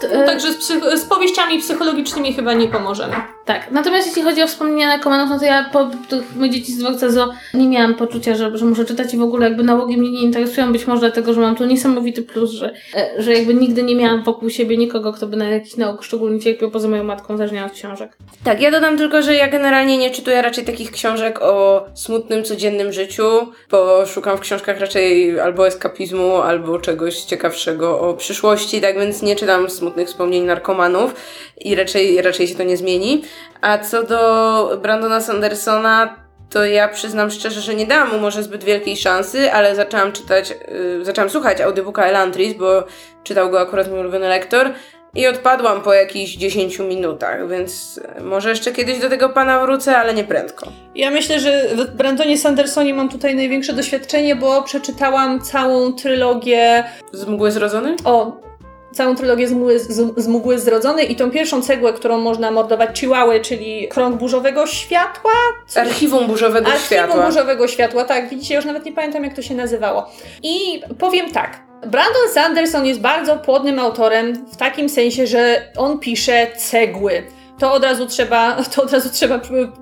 To, 0.00 0.06
e, 0.06 0.26
Także 0.26 0.52
z, 0.52 0.66
z 1.00 1.04
powieściami 1.04 1.58
psychologicznymi 1.58 2.34
chyba 2.34 2.52
nie 2.52 2.68
pomożemy. 2.68 3.14
Tak, 3.50 3.70
natomiast 3.70 4.06
jeśli 4.06 4.22
chodzi 4.22 4.42
o 4.42 4.46
wspomnienia 4.46 4.88
narkomanów, 4.88 5.30
no 5.30 5.38
to 5.38 5.44
ja 5.44 5.70
po 5.72 5.90
tych 6.08 6.36
moich 6.36 6.52
dzieci 6.52 6.72
z 6.72 6.78
dworca 6.78 7.10
ZO 7.10 7.32
nie 7.54 7.68
miałam 7.68 7.94
poczucia, 7.94 8.34
że, 8.34 8.58
że 8.58 8.64
muszę 8.64 8.84
czytać 8.84 9.14
i 9.14 9.16
w 9.16 9.22
ogóle 9.22 9.48
jakby 9.48 9.62
nałogi 9.62 9.96
mnie 9.96 10.10
nie 10.10 10.22
interesują, 10.22 10.72
być 10.72 10.86
może 10.86 11.00
dlatego, 11.00 11.32
że 11.32 11.40
mam 11.40 11.56
tu 11.56 11.64
niesamowity 11.64 12.22
plus, 12.22 12.50
że, 12.50 12.72
e, 12.94 13.22
że 13.22 13.32
jakby 13.32 13.54
nigdy 13.54 13.82
nie 13.82 13.96
miałam 13.96 14.22
wokół 14.22 14.50
siebie 14.50 14.76
nikogo, 14.76 15.12
kto 15.12 15.26
by 15.26 15.36
na 15.36 15.44
jakiś 15.44 15.76
nauk 15.76 16.02
szczególnie 16.02 16.40
cierpiał 16.40 16.70
poza 16.70 16.88
moją 16.88 17.04
matką, 17.04 17.36
zależnie 17.36 17.64
od 17.64 17.72
książek. 17.72 18.16
Tak, 18.44 18.60
ja 18.60 18.70
dodam 18.70 18.98
tylko, 18.98 19.22
że 19.22 19.34
ja 19.34 19.48
generalnie 19.48 19.98
nie 19.98 20.10
czytuję 20.10 20.42
raczej 20.42 20.64
takich 20.64 20.90
książek 20.90 21.42
o 21.42 21.86
smutnym, 21.94 22.44
codziennym 22.44 22.92
życiu, 22.92 23.22
bo 23.70 24.06
szukam 24.06 24.36
w 24.36 24.40
książkach 24.40 24.80
raczej 24.80 25.40
albo 25.40 25.66
eskapizmu, 25.66 26.36
albo 26.36 26.78
czegoś 26.78 27.20
ciekawszego 27.20 28.00
o 28.00 28.14
przyszłości, 28.14 28.80
tak 28.80 28.98
więc 28.98 29.22
nie 29.22 29.36
czytam 29.36 29.70
smutnych 29.70 30.08
wspomnień 30.08 30.44
narkomanów 30.44 31.14
i 31.60 31.74
raczej, 31.74 32.22
raczej 32.22 32.48
się 32.48 32.54
to 32.54 32.62
nie 32.62 32.76
zmieni. 32.76 33.22
A 33.60 33.78
co 33.78 34.02
do 34.02 34.78
Brandona 34.82 35.20
Sandersona, 35.20 36.16
to 36.50 36.64
ja 36.64 36.88
przyznam 36.88 37.30
szczerze, 37.30 37.60
że 37.60 37.74
nie 37.74 37.86
dałam 37.86 38.12
mu 38.12 38.18
może 38.18 38.42
zbyt 38.42 38.64
wielkiej 38.64 38.96
szansy, 38.96 39.52
ale 39.52 39.76
zaczęłam 39.76 40.12
czytać, 40.12 40.50
yy, 40.50 41.04
zaczęłam 41.04 41.30
słuchać 41.30 41.60
audiobooka 41.60 42.04
Elantris, 42.04 42.54
bo 42.54 42.84
czytał 43.24 43.50
go 43.50 43.60
akurat 43.60 43.90
mój 43.90 44.00
ulubiony 44.00 44.28
lektor 44.28 44.70
i 45.14 45.26
odpadłam 45.26 45.80
po 45.80 45.94
jakichś 45.94 46.32
10 46.32 46.78
minutach, 46.78 47.48
więc 47.48 48.00
może 48.20 48.50
jeszcze 48.50 48.72
kiedyś 48.72 48.98
do 48.98 49.08
tego 49.08 49.28
pana 49.28 49.60
wrócę, 49.60 49.98
ale 49.98 50.14
nie 50.14 50.24
prędko. 50.24 50.66
Ja 50.94 51.10
myślę, 51.10 51.40
że 51.40 51.68
w 51.68 51.96
Brandonie 51.96 52.38
Sandersonie 52.38 52.94
mam 52.94 53.08
tutaj 53.08 53.34
największe 53.34 53.72
doświadczenie, 53.72 54.36
bo 54.36 54.62
przeczytałam 54.62 55.40
całą 55.40 55.92
trylogię 55.92 56.84
Z 57.12 57.26
mgły 57.26 57.50
zrodzony? 57.50 57.96
o 58.04 58.49
całą 58.92 59.16
trylogię 59.16 59.48
z 59.48 59.52
mgły, 59.52 59.78
z, 59.78 60.14
z 60.16 60.28
mgły 60.28 60.58
Zrodzonej 60.58 61.12
i 61.12 61.16
tą 61.16 61.30
pierwszą 61.30 61.62
cegłę, 61.62 61.92
którą 61.92 62.18
można 62.18 62.50
mordować 62.50 63.00
Chihuahua, 63.00 63.40
czyli 63.40 63.88
Krąg 63.88 64.16
Burzowego 64.16 64.66
Światła. 64.66 65.30
Archiwum 65.74 66.26
burzowego 66.26 66.66
Archiwum 66.66 66.86
światła. 66.86 67.26
Burzowego 67.26 67.68
Światła, 67.68 68.04
tak, 68.04 68.28
widzicie, 68.28 68.54
już 68.54 68.64
nawet 68.64 68.84
nie 68.84 68.92
pamiętam 68.92 69.24
jak 69.24 69.34
to 69.34 69.42
się 69.42 69.54
nazywało. 69.54 70.10
I 70.42 70.82
powiem 70.98 71.30
tak, 71.32 71.60
Brandon 71.86 72.28
Sanderson 72.34 72.86
jest 72.86 73.00
bardzo 73.00 73.36
płodnym 73.36 73.78
autorem 73.78 74.46
w 74.52 74.56
takim 74.56 74.88
sensie, 74.88 75.26
że 75.26 75.62
on 75.76 75.98
pisze 75.98 76.46
cegły. 76.56 77.22
To 77.60 77.72
od 77.72 77.84
razu 77.84 78.06
trzeba, 78.06 78.62
to 78.74 78.82
od 78.82 78.92
razu 78.92 79.10
trzeba 79.10 79.40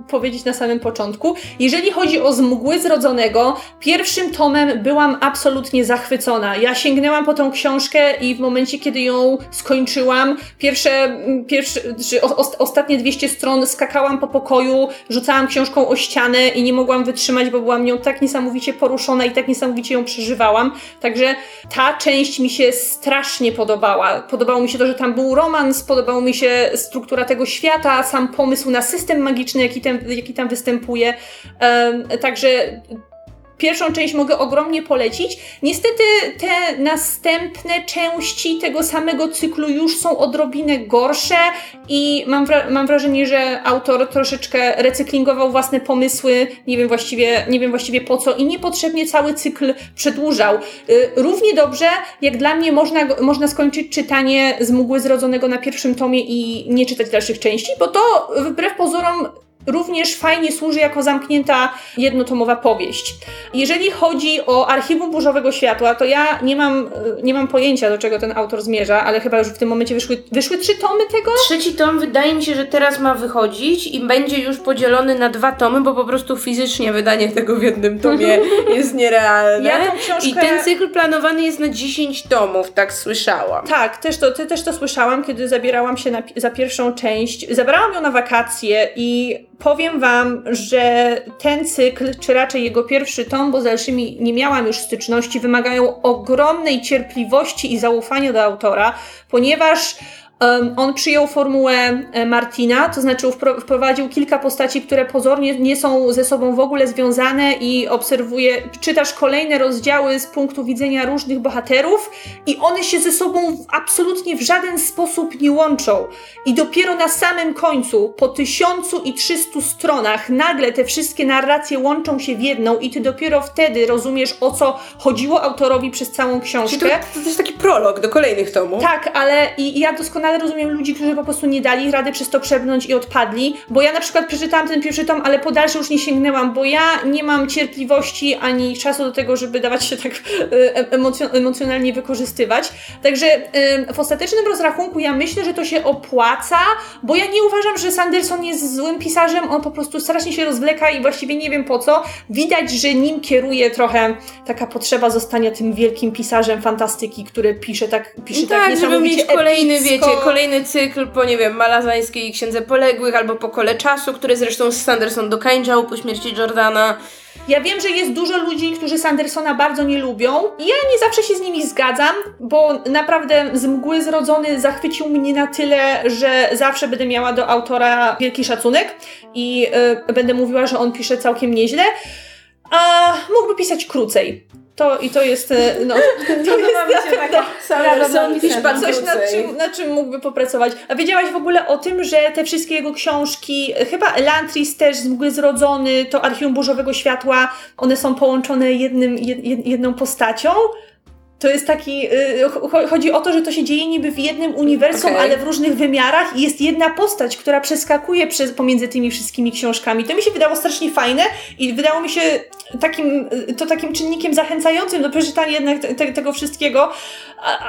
powiedzieć 0.08 0.44
na 0.44 0.52
samym 0.52 0.80
początku. 0.80 1.34
Jeżeli 1.58 1.90
chodzi 1.90 2.20
o 2.20 2.32
z 2.32 2.40
mgły 2.40 2.78
zrodzonego, 2.78 3.56
pierwszym 3.80 4.30
tomem 4.30 4.82
byłam 4.82 5.18
absolutnie 5.20 5.84
zachwycona. 5.84 6.56
Ja 6.56 6.74
sięgnęłam 6.74 7.24
po 7.24 7.34
tą 7.34 7.52
książkę 7.52 8.16
i 8.16 8.34
w 8.34 8.40
momencie, 8.40 8.78
kiedy 8.78 9.00
ją 9.00 9.38
skończyłam, 9.50 10.36
pierwsze, 10.58 11.18
pierwsze 11.46 11.80
czy 12.10 12.22
o, 12.22 12.36
ostatnie 12.58 12.98
200 12.98 13.28
stron 13.28 13.66
skakałam 13.66 14.18
po 14.18 14.28
pokoju, 14.28 14.88
rzucałam 15.10 15.46
książką 15.46 15.88
o 15.88 15.96
ścianę 15.96 16.48
i 16.48 16.62
nie 16.62 16.72
mogłam 16.72 17.04
wytrzymać, 17.04 17.50
bo 17.50 17.60
byłam 17.60 17.84
nią 17.84 17.98
tak 17.98 18.22
niesamowicie 18.22 18.72
poruszona 18.72 19.24
i 19.24 19.30
tak 19.30 19.48
niesamowicie 19.48 19.94
ją 19.94 20.04
przeżywałam. 20.04 20.72
Także 21.00 21.34
ta 21.74 21.96
część 21.96 22.38
mi 22.38 22.50
się 22.50 22.72
strasznie 22.72 23.52
podobała. 23.52 24.20
Podobało 24.20 24.60
mi 24.60 24.68
się 24.68 24.78
to, 24.78 24.86
że 24.86 24.94
tam 24.94 25.14
był 25.14 25.34
romans, 25.34 25.82
podobało 25.82 26.20
mi 26.20 26.34
się 26.34 26.70
struktura 26.74 27.24
tego 27.24 27.46
świata, 27.46 27.67
sam 28.02 28.28
pomysł 28.28 28.70
na 28.70 28.82
system 28.82 29.18
magiczny, 29.18 29.62
jaki 29.62 29.80
tam, 29.80 29.98
jaki 30.08 30.34
tam 30.34 30.48
występuje. 30.48 31.14
Także 32.20 32.80
pierwszą 33.58 33.92
część 33.92 34.14
mogę 34.14 34.38
ogromnie 34.38 34.82
polecić. 34.82 35.38
Niestety 35.62 36.02
te 36.40 36.78
następne 36.82 37.84
części 37.86 38.58
tego 38.58 38.82
samego 38.82 39.28
cyklu 39.28 39.68
już 39.68 39.96
są 39.96 40.18
odrobinę 40.18 40.78
gorsze 40.78 41.34
i 41.88 42.24
mam, 42.26 42.46
wra- 42.46 42.70
mam 42.70 42.86
wrażenie, 42.86 43.26
że 43.26 43.62
autor 43.62 44.08
troszeczkę 44.08 44.82
recyklingował 44.82 45.50
własne 45.50 45.80
pomysły, 45.80 46.46
nie 46.66 46.76
wiem 46.76 46.88
właściwie, 46.88 47.46
nie 47.48 47.60
wiem 47.60 47.70
właściwie 47.70 48.00
po 48.00 48.16
co 48.16 48.34
i 48.36 48.44
niepotrzebnie 48.44 49.06
cały 49.06 49.34
cykl 49.34 49.74
przedłużał. 49.94 50.54
Y, 50.90 51.10
Równie 51.16 51.54
dobrze, 51.54 51.86
jak 52.22 52.36
dla 52.36 52.54
mnie 52.54 52.72
można, 52.72 53.00
można 53.20 53.48
skończyć 53.48 53.92
czytanie 53.92 54.56
z 54.60 54.70
mgły 54.70 55.00
zrodzonego 55.00 55.48
na 55.48 55.58
pierwszym 55.58 55.94
tomie 55.94 56.20
i 56.20 56.66
nie 56.70 56.86
czytać 56.86 57.10
dalszych 57.10 57.38
części, 57.38 57.72
bo 57.78 57.86
to 57.88 58.00
wbrew 58.36 58.74
pozorom 58.76 59.28
również 59.68 60.16
fajnie 60.16 60.52
służy 60.52 60.78
jako 60.80 61.02
zamknięta 61.02 61.72
jednotomowa 61.96 62.56
powieść. 62.56 63.14
Jeżeli 63.54 63.90
chodzi 63.90 64.46
o 64.46 64.66
archiwum 64.66 65.10
burzowego 65.10 65.52
światła, 65.52 65.94
to 65.94 66.04
ja 66.04 66.38
nie 66.42 66.56
mam, 66.56 66.86
y, 66.86 67.22
nie 67.22 67.34
mam 67.34 67.48
pojęcia, 67.48 67.90
do 67.90 67.98
czego 67.98 68.18
ten 68.18 68.32
autor 68.36 68.62
zmierza, 68.62 69.04
ale 69.04 69.20
chyba 69.20 69.38
już 69.38 69.48
w 69.48 69.58
tym 69.58 69.68
momencie 69.68 69.94
wyszły, 69.94 70.22
wyszły 70.32 70.58
trzy 70.58 70.74
tomy 70.74 71.04
tego? 71.12 71.30
Trzeci 71.46 71.72
tom 71.72 71.98
wydaje 71.98 72.34
mi 72.34 72.44
się, 72.44 72.54
że 72.54 72.64
teraz 72.64 72.98
ma 73.00 73.14
wychodzić 73.14 73.86
i 73.86 74.00
będzie 74.00 74.38
już 74.38 74.56
podzielony 74.56 75.14
na 75.18 75.28
dwa 75.28 75.52
tomy, 75.52 75.80
bo 75.80 75.94
po 75.94 76.04
prostu 76.04 76.36
fizycznie 76.36 76.92
wydanie 76.92 77.28
tego 77.28 77.56
w 77.56 77.62
jednym 77.62 78.00
tomie 78.00 78.38
jest 78.76 78.94
nierealne. 78.94 79.68
Ja 79.68 79.78
książkę- 79.78 80.26
I 80.28 80.34
ten 80.34 80.64
cykl 80.64 80.88
planowany 80.90 81.42
jest 81.42 81.58
na 81.60 81.68
10 81.68 82.22
tomów, 82.22 82.72
tak 82.72 82.92
słyszałam. 82.92 83.66
Tak, 83.66 83.96
też 83.96 84.16
to, 84.18 84.30
też 84.32 84.62
to 84.62 84.72
słyszałam, 84.72 85.24
kiedy 85.24 85.48
zabierałam 85.48 85.96
się 85.96 86.10
na, 86.10 86.22
za 86.36 86.50
pierwszą 86.50 86.94
część. 86.94 87.50
Zabrałam 87.50 87.94
ją 87.94 88.00
na 88.00 88.10
wakacje 88.10 88.88
i 88.96 89.38
powiem 89.58 90.00
Wam, 90.00 90.44
że 90.46 91.16
ten 91.38 91.66
cykl, 91.66 92.18
czy 92.20 92.34
raczej 92.34 92.64
jego 92.64 92.84
pierwszy 92.84 93.24
tom, 93.24 93.52
bo 93.52 93.60
z 93.60 93.64
dalszymi 93.64 94.16
nie 94.20 94.32
miałam 94.32 94.66
już 94.66 94.76
styczności, 94.76 95.40
wymagają 95.40 96.02
ogromnej 96.02 96.82
cierpliwości 96.82 97.72
i 97.72 97.78
zaufania 97.78 98.32
do 98.32 98.42
autora, 98.42 98.94
ponieważ 99.30 99.96
on 100.76 100.94
przyjął 100.94 101.26
formułę 101.26 101.72
e, 102.12 102.26
Martina, 102.26 102.88
to 102.88 103.00
znaczy 103.00 103.26
wpro- 103.26 103.60
wprowadził 103.60 104.08
kilka 104.08 104.38
postaci, 104.38 104.82
które 104.82 105.04
pozornie 105.04 105.58
nie 105.58 105.76
są 105.76 106.12
ze 106.12 106.24
sobą 106.24 106.54
w 106.54 106.60
ogóle 106.60 106.86
związane 106.86 107.52
i 107.52 107.88
obserwuje, 107.88 108.62
czytasz 108.80 109.12
kolejne 109.12 109.58
rozdziały 109.58 110.20
z 110.20 110.26
punktu 110.26 110.64
widzenia 110.64 111.06
różnych 111.06 111.38
bohaterów 111.38 112.10
i 112.46 112.56
one 112.56 112.84
się 112.84 113.00
ze 113.00 113.12
sobą 113.12 113.64
absolutnie 113.72 114.36
w 114.36 114.40
żaden 114.42 114.78
sposób 114.78 115.40
nie 115.40 115.52
łączą. 115.52 116.06
I 116.46 116.54
dopiero 116.54 116.94
na 116.94 117.08
samym 117.08 117.54
końcu, 117.54 118.14
po 118.16 118.28
1300 118.28 119.60
stronach, 119.60 120.30
nagle 120.30 120.72
te 120.72 120.84
wszystkie 120.84 121.26
narracje 121.26 121.78
łączą 121.78 122.18
się 122.18 122.36
w 122.36 122.40
jedną 122.42 122.78
i 122.78 122.90
ty 122.90 123.00
dopiero 123.00 123.40
wtedy 123.40 123.86
rozumiesz, 123.86 124.36
o 124.40 124.50
co 124.50 124.78
chodziło 124.98 125.42
autorowi 125.42 125.90
przez 125.90 126.10
całą 126.10 126.40
Czyli 126.40 126.42
książkę. 126.50 126.78
to, 127.14 127.20
to 127.20 127.26
jest 127.26 127.36
taki 127.38 127.52
prolog 127.52 128.00
do 128.00 128.08
kolejnych 128.08 128.50
tomów. 128.52 128.82
Tak, 128.82 129.10
ale 129.14 129.46
i, 129.56 129.76
i 129.76 129.80
ja 129.80 129.92
doskonale 129.92 130.27
rozumiem 130.36 130.70
ludzi, 130.70 130.94
którzy 130.94 131.14
po 131.14 131.24
prostu 131.24 131.46
nie 131.46 131.60
dali 131.60 131.90
rady 131.90 132.12
przez 132.12 132.30
to 132.30 132.40
przebrnąć 132.40 132.86
i 132.86 132.94
odpadli, 132.94 133.56
bo 133.70 133.82
ja 133.82 133.92
na 133.92 134.00
przykład 134.00 134.26
przeczytałam 134.26 134.68
ten 134.68 134.82
pierwszy 134.82 135.04
tom, 135.04 135.22
ale 135.24 135.38
po 135.38 135.50
dalszy 135.50 135.78
już 135.78 135.90
nie 135.90 135.98
sięgnęłam, 135.98 136.54
bo 136.54 136.64
ja 136.64 136.80
nie 137.06 137.22
mam 137.22 137.48
cierpliwości 137.48 138.34
ani 138.34 138.76
czasu 138.76 139.04
do 139.04 139.12
tego, 139.12 139.36
żeby 139.36 139.60
dawać 139.60 139.84
się 139.84 139.96
tak 139.96 140.12
e, 140.76 140.96
emocjo- 140.96 141.36
emocjonalnie 141.36 141.92
wykorzystywać. 141.92 142.72
Także 143.02 143.26
w 143.94 143.98
ostatecznym 143.98 144.46
rozrachunku 144.46 144.98
ja 144.98 145.12
myślę, 145.12 145.44
że 145.44 145.54
to 145.54 145.64
się 145.64 145.84
opłaca, 145.84 146.58
bo 147.02 147.16
ja 147.16 147.24
nie 147.26 147.42
uważam, 147.42 147.78
że 147.78 147.92
Sanderson 147.92 148.44
jest 148.44 148.76
złym 148.76 148.98
pisarzem, 148.98 149.50
on 149.50 149.62
po 149.62 149.70
prostu 149.70 150.00
strasznie 150.00 150.32
się 150.32 150.44
rozwleka 150.44 150.90
i 150.90 151.02
właściwie 151.02 151.36
nie 151.36 151.50
wiem 151.50 151.64
po 151.64 151.78
co. 151.78 152.02
Widać, 152.30 152.70
że 152.70 152.94
nim 152.94 153.20
kieruje 153.20 153.70
trochę 153.70 154.16
taka 154.46 154.66
potrzeba 154.66 155.10
zostania 155.10 155.50
tym 155.50 155.72
wielkim 155.72 156.12
pisarzem 156.12 156.62
fantastyki, 156.62 157.24
który 157.24 157.54
pisze 157.54 157.88
tak, 157.88 158.14
pisze 158.24 158.46
tak 158.46 158.58
tak, 158.68 158.80
żeby 158.80 159.00
mieć 159.00 159.24
kolejny, 159.24 159.74
epicko. 159.74 160.06
wiecie, 160.06 160.17
kolejny 160.18 160.64
cykl 160.64 161.06
po, 161.06 161.24
nie 161.24 161.38
wiem, 161.38 161.56
Malazańskiej 161.56 162.32
Księdze 162.32 162.62
Poległych 162.62 163.14
albo 163.14 163.36
po 163.36 163.48
Kole 163.48 163.74
Czasu, 163.74 164.12
który 164.12 164.36
zresztą 164.36 164.72
Sanderson 164.72 165.30
dokańczał 165.30 165.84
po 165.84 165.96
śmierci 165.96 166.34
Jordana. 166.36 166.98
Ja 167.48 167.60
wiem, 167.60 167.80
że 167.80 167.90
jest 167.90 168.12
dużo 168.12 168.36
ludzi, 168.36 168.72
którzy 168.72 168.98
Sandersona 168.98 169.54
bardzo 169.54 169.82
nie 169.82 169.98
lubią. 169.98 170.42
I 170.58 170.66
ja 170.66 170.74
nie 170.92 170.98
zawsze 170.98 171.22
się 171.22 171.34
z 171.34 171.40
nimi 171.40 171.66
zgadzam, 171.66 172.14
bo 172.40 172.80
naprawdę 172.86 173.50
z 173.52 173.66
mgły 173.66 174.02
zrodzony 174.02 174.60
zachwycił 174.60 175.08
mnie 175.08 175.32
na 175.32 175.46
tyle, 175.46 176.02
że 176.10 176.48
zawsze 176.52 176.88
będę 176.88 177.06
miała 177.06 177.32
do 177.32 177.48
autora 177.48 178.16
wielki 178.20 178.44
szacunek 178.44 178.94
i 179.34 179.66
y, 180.08 180.12
będę 180.12 180.34
mówiła, 180.34 180.66
że 180.66 180.78
on 180.78 180.92
pisze 180.92 181.18
całkiem 181.18 181.54
nieźle, 181.54 181.82
a 182.70 183.14
mógłby 183.34 183.54
pisać 183.54 183.84
krócej. 183.84 184.46
To 184.76 184.98
i 184.98 185.10
to 185.10 185.22
jest, 185.22 185.50
y, 185.50 185.56
no, 185.86 185.94
to 186.46 186.58
jest 186.58 187.10
taka 187.10 187.46
Sanderson 187.66 188.40
pisze 188.40 188.60
pan 188.60 188.80
coś, 188.80 189.02
nad 189.02 189.30
czym, 189.30 189.56
nad 189.56 189.76
czym 189.76 189.92
mógłby 189.92 190.20
popracować. 190.20 190.72
A 190.88 190.94
wiedziałaś 190.94 191.32
w 191.32 191.36
ogóle 191.36 191.66
o 191.66 191.78
tym, 191.78 192.04
że 192.04 192.16
te 192.34 192.44
wszystkie 192.44 192.74
jego 192.74 192.92
książki, 192.92 193.74
chyba 193.90 194.12
Elantris 194.12 194.76
też 194.76 194.96
z 194.96 195.06
mgły 195.06 195.30
zrodzony, 195.30 196.04
to 196.04 196.24
Archiwum 196.24 196.54
Burzowego 196.54 196.92
Światła, 196.92 197.52
one 197.76 197.96
są 197.96 198.14
połączone 198.14 198.72
jednym, 198.72 199.18
jed, 199.18 199.38
jed- 199.38 199.66
jedną 199.66 199.94
postacią? 199.94 200.50
To 201.38 201.48
jest 201.48 201.66
taki. 201.66 202.06
y, 202.12 202.44
cho- 202.48 202.88
chodzi 202.88 203.12
o 203.12 203.20
to, 203.20 203.32
że 203.32 203.42
to 203.42 203.52
się 203.52 203.64
dzieje 203.64 203.86
niby 203.86 204.10
w 204.10 204.18
jednym 204.18 204.54
uniwersum, 204.54 205.10
Okej. 205.10 205.22
ale 205.22 205.36
w 205.36 205.42
różnych 205.42 205.74
wymiarach 205.76 206.36
i 206.36 206.42
jest 206.42 206.60
jedna 206.60 206.90
postać, 206.90 207.36
która 207.36 207.60
przeskakuje 207.60 208.26
przez, 208.26 208.52
pomiędzy 208.52 208.88
tymi 208.88 209.10
wszystkimi 209.10 209.52
książkami. 209.52 210.04
To 210.04 210.14
mi 210.14 210.22
się 210.22 210.30
wydało 210.30 210.56
strasznie 210.56 210.90
fajne 210.90 211.22
i 211.58 211.72
wydało 211.72 212.00
mi 212.00 212.08
się 212.08 212.20
takim, 212.80 213.28
to 213.56 213.66
takim 213.66 213.92
czynnikiem 213.92 214.34
zachęcającym 214.34 215.02
do 215.02 215.10
przeczytania 215.10 215.52
jednak 215.52 215.78
te, 215.78 215.94
te, 215.94 216.12
tego 216.12 216.32
wszystkiego, 216.32 216.92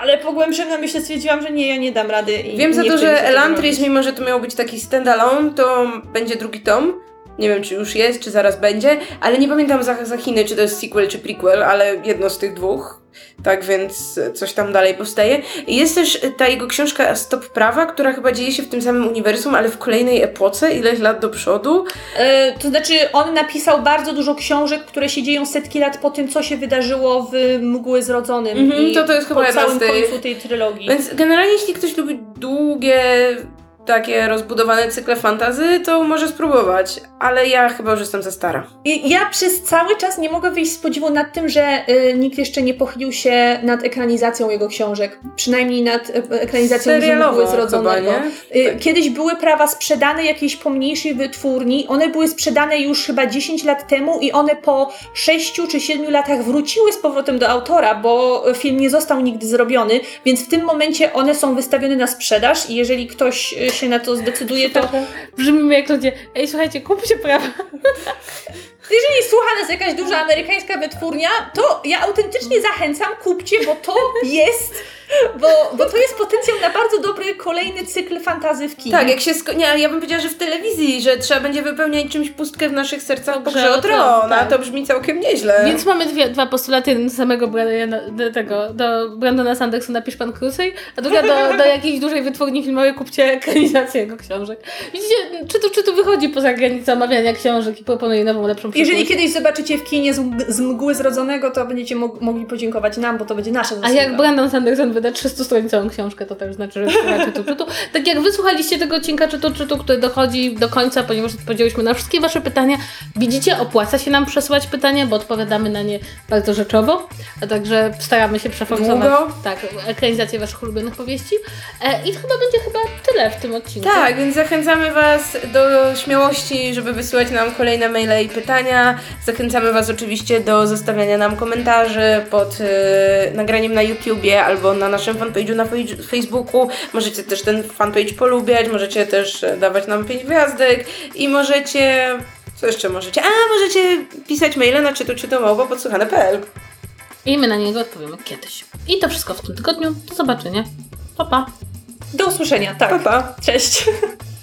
ale 0.02 0.18
po 0.18 0.34
głębszym 0.34 0.70
namyśle 0.70 1.02
stwierdziłam, 1.02 1.42
że 1.42 1.52
nie, 1.52 1.68
ja 1.68 1.76
nie 1.76 1.92
dam 1.92 2.12
rady. 2.12 2.44
Wiem 2.56 2.74
za 2.74 2.84
to, 2.84 2.98
że 2.98 3.24
Elantris, 3.28 3.80
mimo 3.80 4.04
że 4.04 4.14
to 4.14 4.24
miał 4.24 4.40
być 4.42 4.56
taki 4.56 4.80
standalone, 4.80 5.52
to 5.52 5.92
będzie 6.14 6.36
drugi 6.36 6.60
tom. 6.60 6.94
Nie 7.40 7.50
wiem, 7.50 7.64
czy 7.64 7.76
już 7.76 7.96
jest, 7.96 8.20
czy 8.20 8.32
zaraz 8.32 8.60
będzie, 8.60 8.98
ale 9.22 9.38
nie 9.38 9.48
pamiętam 9.48 9.84
za, 9.84 10.06
za 10.06 10.18
Chiny, 10.18 10.46
czy 10.46 10.56
to 10.56 10.62
jest 10.62 10.80
sequel, 10.80 11.08
czy 11.08 11.20
prequel, 11.20 11.64
ale 11.64 11.96
jedno 12.06 12.30
z 12.30 12.38
tych 12.38 12.54
dwóch. 12.54 13.00
Tak 13.44 13.66
więc 13.66 14.20
coś 14.34 14.54
tam 14.54 14.74
dalej 14.74 14.94
powstaje. 14.94 15.42
Jest 15.68 15.96
też 15.96 16.22
ta 16.38 16.48
jego 16.48 16.68
książka 16.68 17.16
Stop 17.16 17.50
Prawa, 17.50 17.86
która 17.86 18.14
chyba 18.14 18.32
dzieje 18.32 18.52
się 18.52 18.64
w 18.64 18.70
tym 18.70 18.82
samym 18.82 19.08
uniwersum, 19.08 19.56
ale 19.56 19.70
w 19.70 19.78
kolejnej 19.78 20.22
epoce, 20.22 20.74
ileś 20.74 21.00
lat 21.00 21.20
do 21.20 21.30
przodu. 21.30 21.86
E, 22.18 22.60
to 22.60 22.70
znaczy, 22.70 22.94
on 23.14 23.34
napisał 23.34 23.82
bardzo 23.82 24.14
dużo 24.14 24.36
książek, 24.36 24.86
które 24.86 25.10
się 25.10 25.24
dzieją 25.24 25.46
setki 25.46 25.80
lat 25.80 25.98
po 25.98 26.10
tym, 26.10 26.28
co 26.28 26.44
się 26.44 26.58
wydarzyło 26.58 27.32
w 27.34 27.60
Mgły 27.62 28.04
Zrodzonym. 28.04 28.58
Mhm, 28.58 28.88
i 28.88 28.94
to 28.94 29.04
to 29.04 29.14
jest 29.14 29.28
chyba 29.28 29.46
po 29.46 29.54
całym 29.54 29.80
tych. 29.80 29.92
końcu 29.92 30.20
tej 30.20 30.36
trylogii. 30.36 30.90
Więc 30.90 31.14
generalnie, 31.14 31.54
jeśli 31.54 31.74
ktoś 31.74 31.98
lubi 31.98 32.20
długie, 32.38 33.02
takie 33.90 34.28
rozbudowane 34.28 34.92
cykle 34.92 35.16
fantazy, 35.16 35.80
to 35.80 36.04
może 36.04 36.28
spróbować, 36.28 37.02
ale 37.20 37.48
ja 37.48 37.70
chyba 37.70 37.92
już 37.92 38.00
jestem 38.00 38.24
za 38.24 38.32
stara. 38.32 38.68
I 38.86 39.10
ja 39.10 39.26
przez 39.26 39.64
cały 39.64 39.98
czas 39.98 40.18
nie 40.18 40.30
mogę 40.30 40.52
wyjść 40.52 40.72
z 40.72 40.78
podziwu 40.78 41.10
nad 41.10 41.34
tym, 41.34 41.50
że 41.50 41.84
y, 41.90 42.14
nikt 42.18 42.38
jeszcze 42.38 42.62
nie 42.62 42.74
pochylił 42.74 43.12
się 43.12 43.60
nad 43.64 43.84
ekranizacją 43.84 44.50
jego 44.50 44.68
książek. 44.68 45.20
Przynajmniej 45.36 45.84
nad 45.84 46.10
e, 46.10 46.42
ekranizacją 46.42 46.94
Serialowo 46.94 47.32
Mgły 47.32 47.46
chyba, 47.46 47.58
Zrodzonego. 47.58 48.12
Y, 48.56 48.66
Tak. 48.66 48.80
Kiedyś 48.80 49.10
były 49.10 49.36
prawa 49.36 49.68
sprzedane 49.68 50.26
jakiejś 50.26 50.56
pomniejszej 50.56 51.16
wytwórni. 51.16 51.88
One 51.88 52.10
były 52.10 52.28
sprzedane 52.28 52.80
już 52.80 53.06
chyba 53.06 53.26
10 53.26 53.64
lat 53.64 53.88
temu 53.88 54.20
i 54.20 54.32
one 54.32 54.56
po 54.56 54.94
6 55.14 55.62
czy 55.72 55.80
7 55.80 56.12
latach 56.12 56.44
wróciły 56.44 56.94
z 56.94 56.98
powrotem 56.98 57.40
do 57.40 57.50
autora, 57.50 57.96
bo 57.96 58.44
film 58.54 58.80
nie 58.80 58.90
został 58.90 59.22
nigdy 59.22 59.48
zrobiony, 59.48 60.00
więc 60.26 60.46
w 60.46 60.50
tym 60.50 60.64
momencie 60.66 61.14
one 61.14 61.36
są 61.36 61.56
wystawione 61.56 61.96
na 61.96 62.08
sprzedaż 62.08 62.70
i 62.70 62.76
jeżeli 62.76 63.08
ktoś 63.08 63.54
y, 63.54 63.79
się 63.80 63.90
na 63.90 64.00
to 64.00 64.16
zdecyduje, 64.16 64.70
to 64.70 64.90
Brzmimy 65.38 65.74
jak 65.74 65.90
ludzie, 65.90 66.12
ej 66.36 66.48
słuchajcie, 66.48 66.82
kupcie 66.82 67.18
prawa. 67.18 67.46
jeżeli 68.92 69.30
słucha 69.30 69.50
nas 69.62 69.70
jakaś 69.70 69.94
duża 69.94 70.22
amerykańska 70.22 70.78
wytwórnia, 70.78 71.30
to 71.54 71.82
ja 71.86 72.02
autentycznie 72.02 72.62
zachęcam, 72.62 73.08
kupcie, 73.24 73.56
bo 73.66 73.76
to 73.76 73.96
jest, 74.24 74.74
bo, 75.40 75.48
bo 75.78 75.86
to 75.86 75.98
jest 75.98 76.18
potencjał 76.18 76.58
na 76.62 76.70
bardzo 76.70 77.00
dobry 77.02 77.36
kolejny 77.36 77.86
cykl 77.86 78.20
fantazy 78.20 78.70
w 78.70 78.76
kinie. 78.78 78.92
Tak, 78.92 79.10
jak 79.10 79.20
się 79.20 79.34
sko- 79.34 79.54
nie, 79.54 79.66
ja 79.78 79.90
bym 79.90 79.98
powiedziała, 79.98 80.22
że 80.22 80.30
w 80.30 80.38
telewizji, 80.38 81.02
że 81.02 81.18
trzeba 81.18 81.40
będzie 81.40 81.62
wypełniać 81.62 82.12
czymś 82.12 82.30
pustkę 82.30 82.70
w 82.70 82.72
naszych 82.72 83.04
sercach 83.04 83.44
Po 83.44 83.52
grze 83.52 83.72
o 83.72 83.82
tron, 83.82 84.30
tak. 84.30 84.50
to 84.50 84.60
brzmi 84.60 84.86
całkiem 84.86 85.20
nieźle. 85.20 85.62
Więc 85.66 85.86
mamy 85.86 86.06
dwie, 86.06 86.30
dwa 86.30 86.46
postulaty, 86.46 86.92
jeden 86.92 87.08
do 87.08 87.14
samego 87.14 87.48
Briana, 87.48 88.00
do 88.12 88.32
tego, 88.32 88.70
do 88.74 89.10
Brandona 89.10 89.56
Sandersona 89.56 90.02
Pisz 90.02 90.16
Pan 90.16 90.34
Krócej, 90.34 90.74
a 90.96 91.02
druga 91.02 91.22
do, 91.22 91.58
do 91.58 91.66
jakiejś 91.66 92.00
dużej 92.00 92.22
wytwórni 92.22 92.64
filmowej 92.64 92.94
kupcie 92.94 93.24
ekranizację 93.34 94.02
jego 94.02 94.18
książek. 94.18 94.60
Widzicie, 94.94 95.16
czy 95.48 95.60
tu, 95.60 95.70
czy 95.70 95.84
tu 95.84 95.96
wychodzi 95.96 96.30
poza 96.30 96.54
granicę 96.54 96.94
omawiania 96.94 97.34
książek 97.34 97.82
i 97.82 97.84
proponuje 97.84 98.24
nową, 98.24 98.48
lepszą 98.48 98.72
Jeżeli 98.80 99.06
kiedyś 99.08 99.34
zobaczycie 99.34 99.78
w 99.78 99.84
kinie 99.84 100.14
z, 100.14 100.20
mg- 100.20 100.46
z 100.52 100.60
mgły 100.60 100.96
zrodzonego, 100.96 101.52
to 101.52 101.66
będziecie 101.66 101.96
mog- 101.96 102.22
mogli 102.22 102.46
podziękować 102.46 102.98
nam, 102.98 103.18
bo 103.18 103.26
to 103.26 103.36
będzie 103.36 103.52
nasza 103.52 103.76
A 103.76 103.80
zasługa. 103.80 104.02
jak 104.04 104.18
Brandon 104.18 104.50
Sanderson 104.50 104.94
wyda 104.94 105.10
300-stronicową 105.12 105.90
książkę, 105.90 106.26
to 106.26 106.36
też 106.36 106.56
znaczy, 106.56 106.90
że 106.90 107.26
czytu, 107.26 107.44
czytu. 107.44 107.66
Tak 107.94 108.08
jak 108.08 108.20
wysłuchaliście 108.22 108.80
tego 108.80 108.96
odcinka 108.96 109.28
czytu, 109.28 109.52
czytu, 109.54 109.78
który 109.78 110.00
dochodzi 110.00 110.56
do 110.56 110.70
końca, 110.70 111.04
ponieważ 111.04 111.36
odpowiedzieliśmy 111.36 111.84
na 111.84 111.94
wszystkie 111.94 112.20
wasze 112.22 112.42
pytania. 112.42 112.78
Widzicie, 113.16 113.58
opłaca 113.60 113.98
się 114.00 114.12
nam 114.12 114.26
przesyłać 114.26 114.68
pytania, 114.68 115.06
bo 115.08 115.16
odpowiadamy 115.16 115.70
na 115.70 115.82
nie 115.82 116.00
bardzo 116.30 116.54
rzeczowo, 116.54 117.08
a 117.44 117.48
także 117.48 117.94
staramy 118.00 118.40
się 118.40 118.50
przeforsować 118.50 119.10
tak, 119.44 119.58
ekranizację 119.88 120.40
waszych 120.40 120.64
ulubionych 120.64 120.96
powieści. 120.96 121.36
E, 121.82 122.08
I 122.10 122.14
to 122.14 122.20
chyba 122.20 122.34
będzie 122.38 122.60
chyba 122.66 122.80
tyle 123.12 123.32
w 123.32 123.36
tym 123.36 123.56
odcinku. 123.56 123.90
Tak, 123.90 124.18
więc 124.18 124.36
zachęcamy 124.36 124.92
Was 124.92 125.38
do 125.54 125.60
śmiałości, 125.96 126.74
żeby 126.74 126.94
wysyłać 126.94 127.32
nam 127.32 127.52
kolejne 127.56 127.90
maile 127.90 128.26
i 128.26 128.30
pytania. 128.30 128.69
Zachęcamy 129.26 129.74
Was 129.74 129.90
oczywiście 129.90 130.40
do 130.40 130.68
zostawiania 130.68 131.18
nam 131.18 131.36
komentarzy 131.36 132.26
pod 132.30 132.58
e, 132.62 133.32
nagraniem 133.32 133.74
na 133.74 133.82
YouTubie 133.82 134.46
albo 134.46 134.74
na 134.74 134.90
naszym 134.90 135.18
fanpage'u 135.18 135.56
na 135.56 135.66
Facebooku. 136.10 136.70
Możecie 136.94 137.24
też 137.24 137.42
ten 137.42 137.64
fanpage 137.64 138.14
polubiać, 138.14 138.68
możecie 138.68 139.06
też 139.06 139.44
e, 139.44 139.58
dawać 139.58 139.88
nam 139.88 140.06
5 140.06 140.24
gwiazdek 140.24 140.86
i 141.16 141.30
możecie... 141.30 142.16
Co 142.56 142.68
jeszcze 142.68 142.90
możecie? 142.90 143.22
A, 143.22 143.54
możecie 143.56 144.06
pisać 144.28 144.58
maile 144.58 144.84
na 144.84 144.94
czytu 144.94 145.16
czytomałpa 145.16 145.66
podsłuchane.pl 145.66 146.42
I 147.26 147.38
my 147.38 147.48
na 147.48 147.56
niego 147.56 147.80
odpowiemy 147.80 148.18
kiedyś. 148.24 148.66
I 148.88 149.00
to 149.00 149.10
wszystko 149.10 149.34
w 149.34 149.42
tym 149.42 149.56
tygodniu. 149.56 149.96
Do 150.10 150.16
zobaczenia. 150.16 150.64
Pa, 151.18 151.26
pa. 151.26 151.46
Do 152.14 152.28
usłyszenia, 152.28 152.76
tak. 152.80 152.90
Pa, 152.90 153.00
pa. 153.00 153.36
Cześć. 153.46 153.86